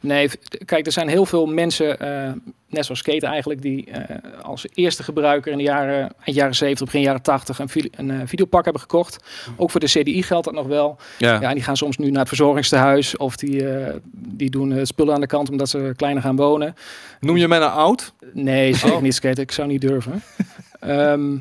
[0.01, 0.29] Nee,
[0.65, 2.31] kijk, er zijn heel veel mensen, eh,
[2.69, 6.85] net zoals Kate eigenlijk, die eh, als eerste gebruiker in de jaren, eind jaren 70,
[6.85, 9.17] begin jaren 80 een, een eh, videopak hebben gekocht.
[9.57, 10.97] Ook voor de CDI geldt dat nog wel.
[11.17, 11.33] Ja.
[11.41, 13.63] Ja, en die gaan soms nu naar het verzorgingstehuis of die,
[14.13, 16.75] die doen spullen aan de kant omdat ze kleiner gaan wonen.
[17.19, 18.13] Noem je mij nou oud?
[18.33, 19.01] Nee, zeker Oh.
[19.01, 19.41] niet, Skate.
[19.41, 20.21] Ik zou niet durven.
[20.79, 21.37] Ehm,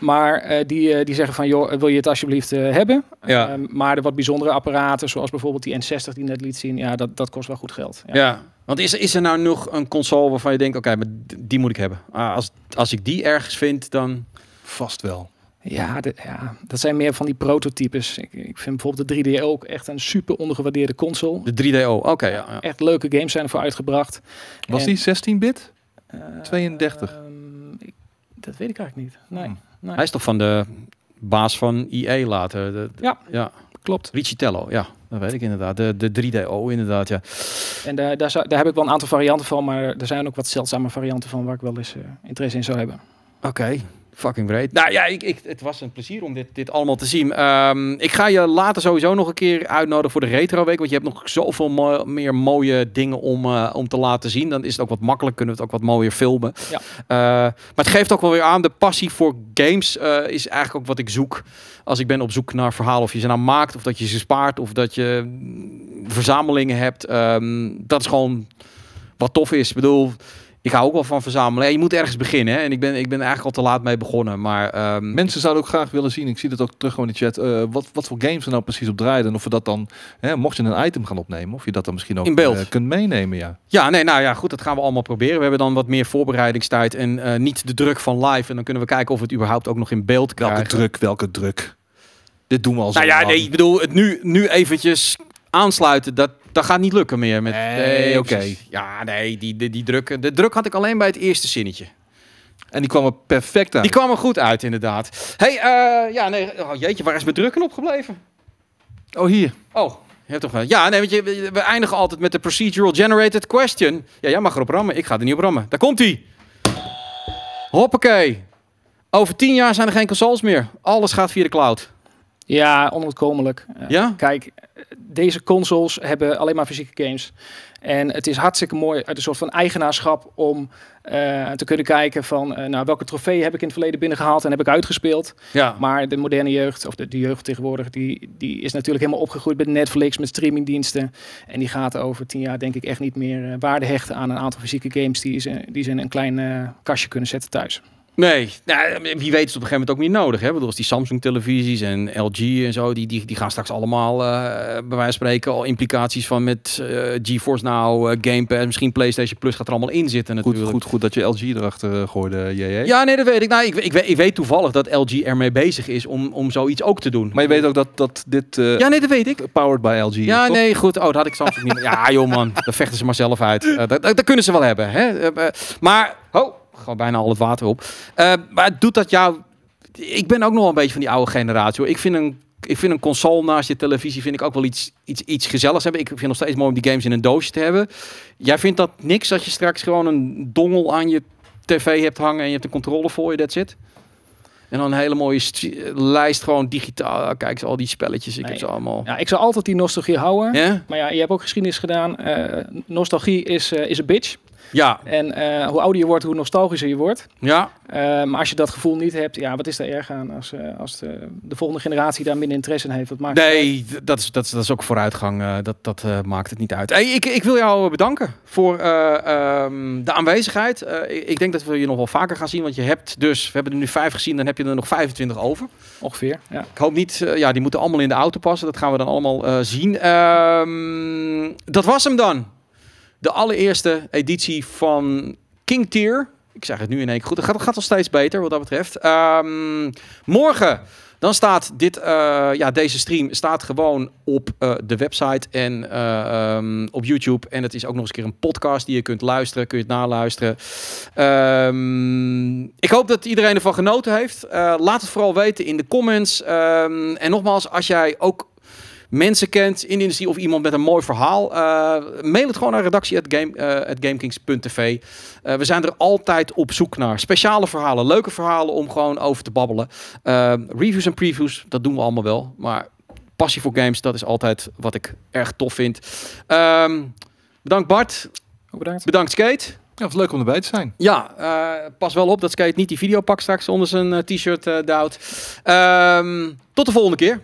[0.00, 3.04] maar eh, die, eh, die zeggen van, joh, wil je het alsjeblieft eh, hebben?
[3.26, 3.48] Ja.
[3.48, 6.96] Ehm, maar de wat bijzondere apparaten, zoals bijvoorbeeld die N60 die net liet zien, ja,
[6.96, 8.02] dat, dat kost wel goed geld.
[8.06, 8.14] Ja.
[8.14, 8.42] Ja.
[8.64, 11.06] Want is, er- is er nou nog een console waarvan je denkt, oké, maar
[11.38, 11.98] die moet ik hebben.
[12.12, 14.24] Ah, als, als ik die ergens vind, dan...
[14.62, 15.30] Vast wel.
[15.60, 18.18] Ja, de- ja, dat zijn meer van die prototypes.
[18.18, 21.52] Ik, ik vind bijvoorbeeld de 3D ook echt een super ondergewaardeerde console.
[21.52, 22.60] De 3DO, oké, ja, ja.
[22.60, 24.20] Echt leuke games zijn ervoor uitgebracht.
[24.68, 24.98] Was En- die
[25.38, 25.72] 16-bit?
[26.06, 27.10] Eh, 32.
[27.12, 27.94] ehm, ik-
[28.34, 29.18] dat weet ik eigenlijk niet.
[29.28, 29.58] Nee, Hmm.
[29.84, 29.94] Nee.
[29.94, 30.64] Hij is toch van de
[31.18, 32.72] baas van EA later?
[32.72, 33.18] De, de- Ja.
[33.30, 33.50] ja.
[33.82, 34.10] klopt.
[34.12, 35.76] Ricitello, ja, dat weet ik inderdaad.
[35.76, 37.20] De, de 3DO inderdaad, ja.
[37.84, 40.26] En daar, daar, zou- daar heb ik wel een aantal varianten van, maar er zijn
[40.26, 43.00] ook wat zeldzame varianten van waar ik wel eens eh, interesse in zou hebben.
[43.42, 43.76] Oké,
[44.14, 44.72] fucking breed.
[44.72, 47.32] Nou ja, ik, ik, het was een plezier om dit, dit allemaal te zien.
[47.32, 50.78] Ehm, ik ga je later sowieso nog een keer uitnodigen voor de Retro Week.
[50.78, 54.48] Want je hebt nog zoveel mo- meer mooie dingen om, eh, om te laten zien.
[54.48, 56.52] Dan is het ook wat makkelijk, kunnen we het ook wat mooier filmen.
[56.70, 56.80] Ja.
[57.06, 60.74] Eh, maar het geeft ook wel weer aan, de passie voor games eh, is eigenlijk
[60.74, 61.42] ook wat ik zoek.
[61.84, 64.06] Als ik ben op zoek naar verhalen, of je ze nou maakt, of dat je
[64.06, 65.38] ze spaart, of dat je
[66.06, 67.04] verzamelingen hebt.
[67.04, 68.46] Ehm, dat is gewoon
[69.16, 69.68] wat tof is.
[69.68, 70.12] Ik bedoel,
[70.64, 71.66] ik hou ook wel van verzamelen.
[71.66, 72.54] Ja, je moet ergens beginnen.
[72.54, 72.60] Hè?
[72.60, 74.40] En ik ben, ik ben eigenlijk al te laat mee begonnen.
[74.40, 77.14] Maar ehm, Mensen zouden ook graag willen zien, ik zie dat ook terug gewoon in
[77.18, 79.26] de chat, eh, wat, wat voor games er nou precies op draaien.
[79.26, 79.88] En of we dat dan,
[80.20, 82.56] hè, mocht je een item gaan opnemen, of je dat dan misschien ook In beeld.
[82.56, 83.38] eh, kunt meenemen.
[83.38, 83.58] Ja.
[83.66, 85.34] ja, nee, nou ja, goed, dat gaan we allemaal proberen.
[85.36, 88.48] We hebben dan wat meer voorbereidingstijd en eh, niet de druk van live.
[88.48, 90.76] En dan kunnen we kijken of we het überhaupt ook nog in beeld Welke krijgen.
[90.76, 91.76] druk, welke druk.
[92.46, 95.16] Dit doen we al zo Nou ja, nee, ik bedoel, het nu, nu eventjes
[95.50, 97.42] aansluiten, dat, dat gaat niet lukken meer.
[97.42, 98.44] Met, Nee, oké.
[98.70, 101.86] Ja, nee, die, die, die druk, de druk had ik alleen bij het eerste zinnetje.
[102.70, 103.82] En die kwam er perfect uit.
[103.82, 105.34] Die kwam er goed uit, inderdaad.
[105.36, 108.22] hey, eh, ja, nee, oh, jeetje, waar is mijn drukken opgebleven?
[109.18, 109.52] Oh, hier.
[109.72, 109.94] Oh,
[110.26, 110.62] je hebt toch wel.
[110.62, 114.06] Ja, nee, want je, we we eindigen altijd met de procedural generated question.
[114.20, 114.96] Ja, jij mag erop rammen.
[114.96, 115.66] Ik ga er niet op rammen.
[115.68, 116.22] Daar komt hij.
[117.70, 118.42] Hoppakee.
[119.10, 120.68] Over tien jaar zijn er geen consoles meer.
[120.80, 121.90] Alles gaat via de cloud.
[122.44, 123.66] Ja, onontkomelijk.
[123.88, 124.08] Eh?
[124.16, 124.50] Kijk,
[124.98, 127.32] deze consoles hebben alleen maar fysieke games.
[127.80, 130.70] En het is hartstikke mooi uit een soort van eigenaarschap om
[131.02, 134.44] eh, te kunnen kijken van eh, nou, welke trofee heb ik in het verleden binnengehaald
[134.44, 135.34] en heb ik uitgespeeld.
[135.52, 135.76] Ja.
[135.78, 139.58] Maar de moderne jeugd, of de, de jeugd tegenwoordig, die, die is natuurlijk helemaal opgegroeid
[139.58, 141.12] met Netflix, met streamingdiensten.
[141.46, 144.38] En die gaat over tien jaar denk ik echt niet meer waarde hechten aan een
[144.38, 147.82] aantal fysieke games die ze, die ze in een klein kastje kunnen zetten thuis.
[148.16, 150.40] Nee, nou, wie weet is het op een gegeven moment ook niet nodig.
[150.40, 150.52] Hè?
[150.52, 154.28] Bedoel, als die Samsung-televisies en LG en zo, die, die, die gaan straks allemaal, eh,
[154.64, 156.88] bij wijze van spreken, al implicaties van met eh,
[157.22, 160.72] GeForce Now, eh, Game Pass, misschien PlayStation Plus gaat er allemaal in zitten Goed, natuurlijk.
[160.72, 162.86] goed, goed dat je LG erachter gooide, JJ.
[162.86, 163.48] Ja, nee, dat weet ik.
[163.48, 166.82] Nou, ik, ik, weet, ik weet toevallig dat LG ermee bezig is om, om zoiets
[166.82, 167.30] ook te doen.
[167.34, 169.52] Maar je weet ook dat, dat dit Ja, nee, dat weet ik.
[169.52, 170.56] powered by LG Ja, toch?
[170.56, 170.98] nee, goed.
[170.98, 171.82] Oh, dat had ik Samsung niet.
[171.82, 173.76] Ja, joh man, daar vechten ze maar zelf uit.
[173.76, 174.90] Dat, dat, dat kunnen ze wel hebben.
[174.90, 175.30] Hè?
[175.80, 177.84] Maar, oh, gewoon bijna al het water op.
[178.14, 179.36] Eh, maar doet dat jou...
[179.92, 181.80] Ik ben ook nog een beetje van die oude generatie.
[181.82, 181.90] Hoor.
[181.92, 184.92] Ik vind een ik vind een console naast je televisie vind ik ook wel iets,
[185.04, 186.00] iets, iets gezelligs hebben.
[186.00, 187.88] Ik vind het nog steeds mooi om die games in een doosje te hebben.
[188.36, 191.22] Jij vindt dat niks als je straks gewoon een dongel aan je
[191.64, 193.76] tv hebt hangen en je hebt een controle voor je, that's it?
[194.68, 197.18] En dan een hele mooie st- lijst gewoon digitaal.
[197.28, 198.34] Ah, Kijk eens, al die spelletjes.
[198.36, 198.50] Ik Nee.
[198.50, 199.02] heb ze allemaal.
[199.04, 200.82] Ja, ik zou altijd die nostalgie houden.
[200.88, 202.16] Maar ja, je hebt ook geschiedenis gedaan.
[202.16, 204.36] Eh, nostalgie is, eh, is een bitch.
[204.74, 205.00] Ja.
[205.04, 207.26] En eh, hoe ouder je wordt, hoe nostalgischer je wordt.
[207.38, 207.70] Ja.
[207.86, 210.52] Eh, maar als je dat gevoel niet hebt, ja, wat is daar erg aan als,
[210.52, 213.10] eh, als de, de volgende generatie daar minder interesse in heeft?
[213.10, 213.36] Wat maakt?
[213.36, 215.62] Nee, dat is, dat is, dat is ook vooruitgang.
[215.62, 216.90] dat dat maakt het niet uit.
[216.90, 220.82] Hey, ik, ik wil jou bedanken voor eh, ehm, de aanwezigheid.
[221.08, 222.62] Ik, ik denk dat we je nog wel vaker gaan zien.
[222.62, 224.88] Want je hebt dus, we hebben er nu vijf gezien, dan heb je er nog
[224.88, 225.66] 25 over.
[225.98, 226.60] Ongeveer, ja.
[226.60, 228.66] Ik hoop niet, ja, die moeten allemaal in de auto passen.
[228.66, 229.98] Dat gaan we dan allemaal zien.
[229.98, 232.46] Ehm, dat was hem dan.
[233.24, 236.28] De allereerste editie van King Tier.
[236.52, 237.36] Ik zeg het nu in één keer goed.
[237.36, 238.96] Het gaat, gaat nog steeds beter wat dat betreft.
[238.96, 239.90] Ehm,
[240.24, 240.80] morgen.
[241.18, 246.54] Dan staat dit, eh, ja, deze stream staat gewoon op eh, de website en eh,
[246.54, 247.48] ehm, op YouTube.
[247.48, 249.78] En het is ook nog eens een keer een podcast die je kunt luisteren, kun
[249.78, 250.56] je het naluisteren.
[251.14, 254.46] Ehm, ik hoop dat iedereen ervan genoten heeft.
[254.78, 256.42] Laat het vooral weten in de comments.
[256.42, 258.52] En nogmaals, als jij ook
[259.16, 262.72] mensen kent in de industrie of iemand met een mooi verhaal, eh, mail het gewoon
[262.72, 265.00] naar redactie@gamekings.tv.
[265.42, 269.42] Eh, we zijn er altijd op zoek naar speciale verhalen, leuke verhalen om gewoon over
[269.42, 269.88] te babbelen.
[270.22, 272.88] Ehm, reviews en previews, dat doen we allemaal wel, maar
[273.36, 275.98] passie voor games, dat is altijd wat ik erg tof vind.
[276.46, 277.02] Ehm,
[277.62, 278.28] bedankt Bart,
[278.70, 279.04] Ook bedankt.
[279.04, 279.64] bedankt Skate.
[279.66, 279.72] Ja,
[280.04, 280.94] het was leuk om erbij te zijn.
[280.96, 284.66] Ja, eh, pas wel op dat Skate niet die videopak straks onder zijn eh, t-shirt
[284.66, 285.18] eh duwt.
[285.62, 287.40] Ehm, tot de volgende keer.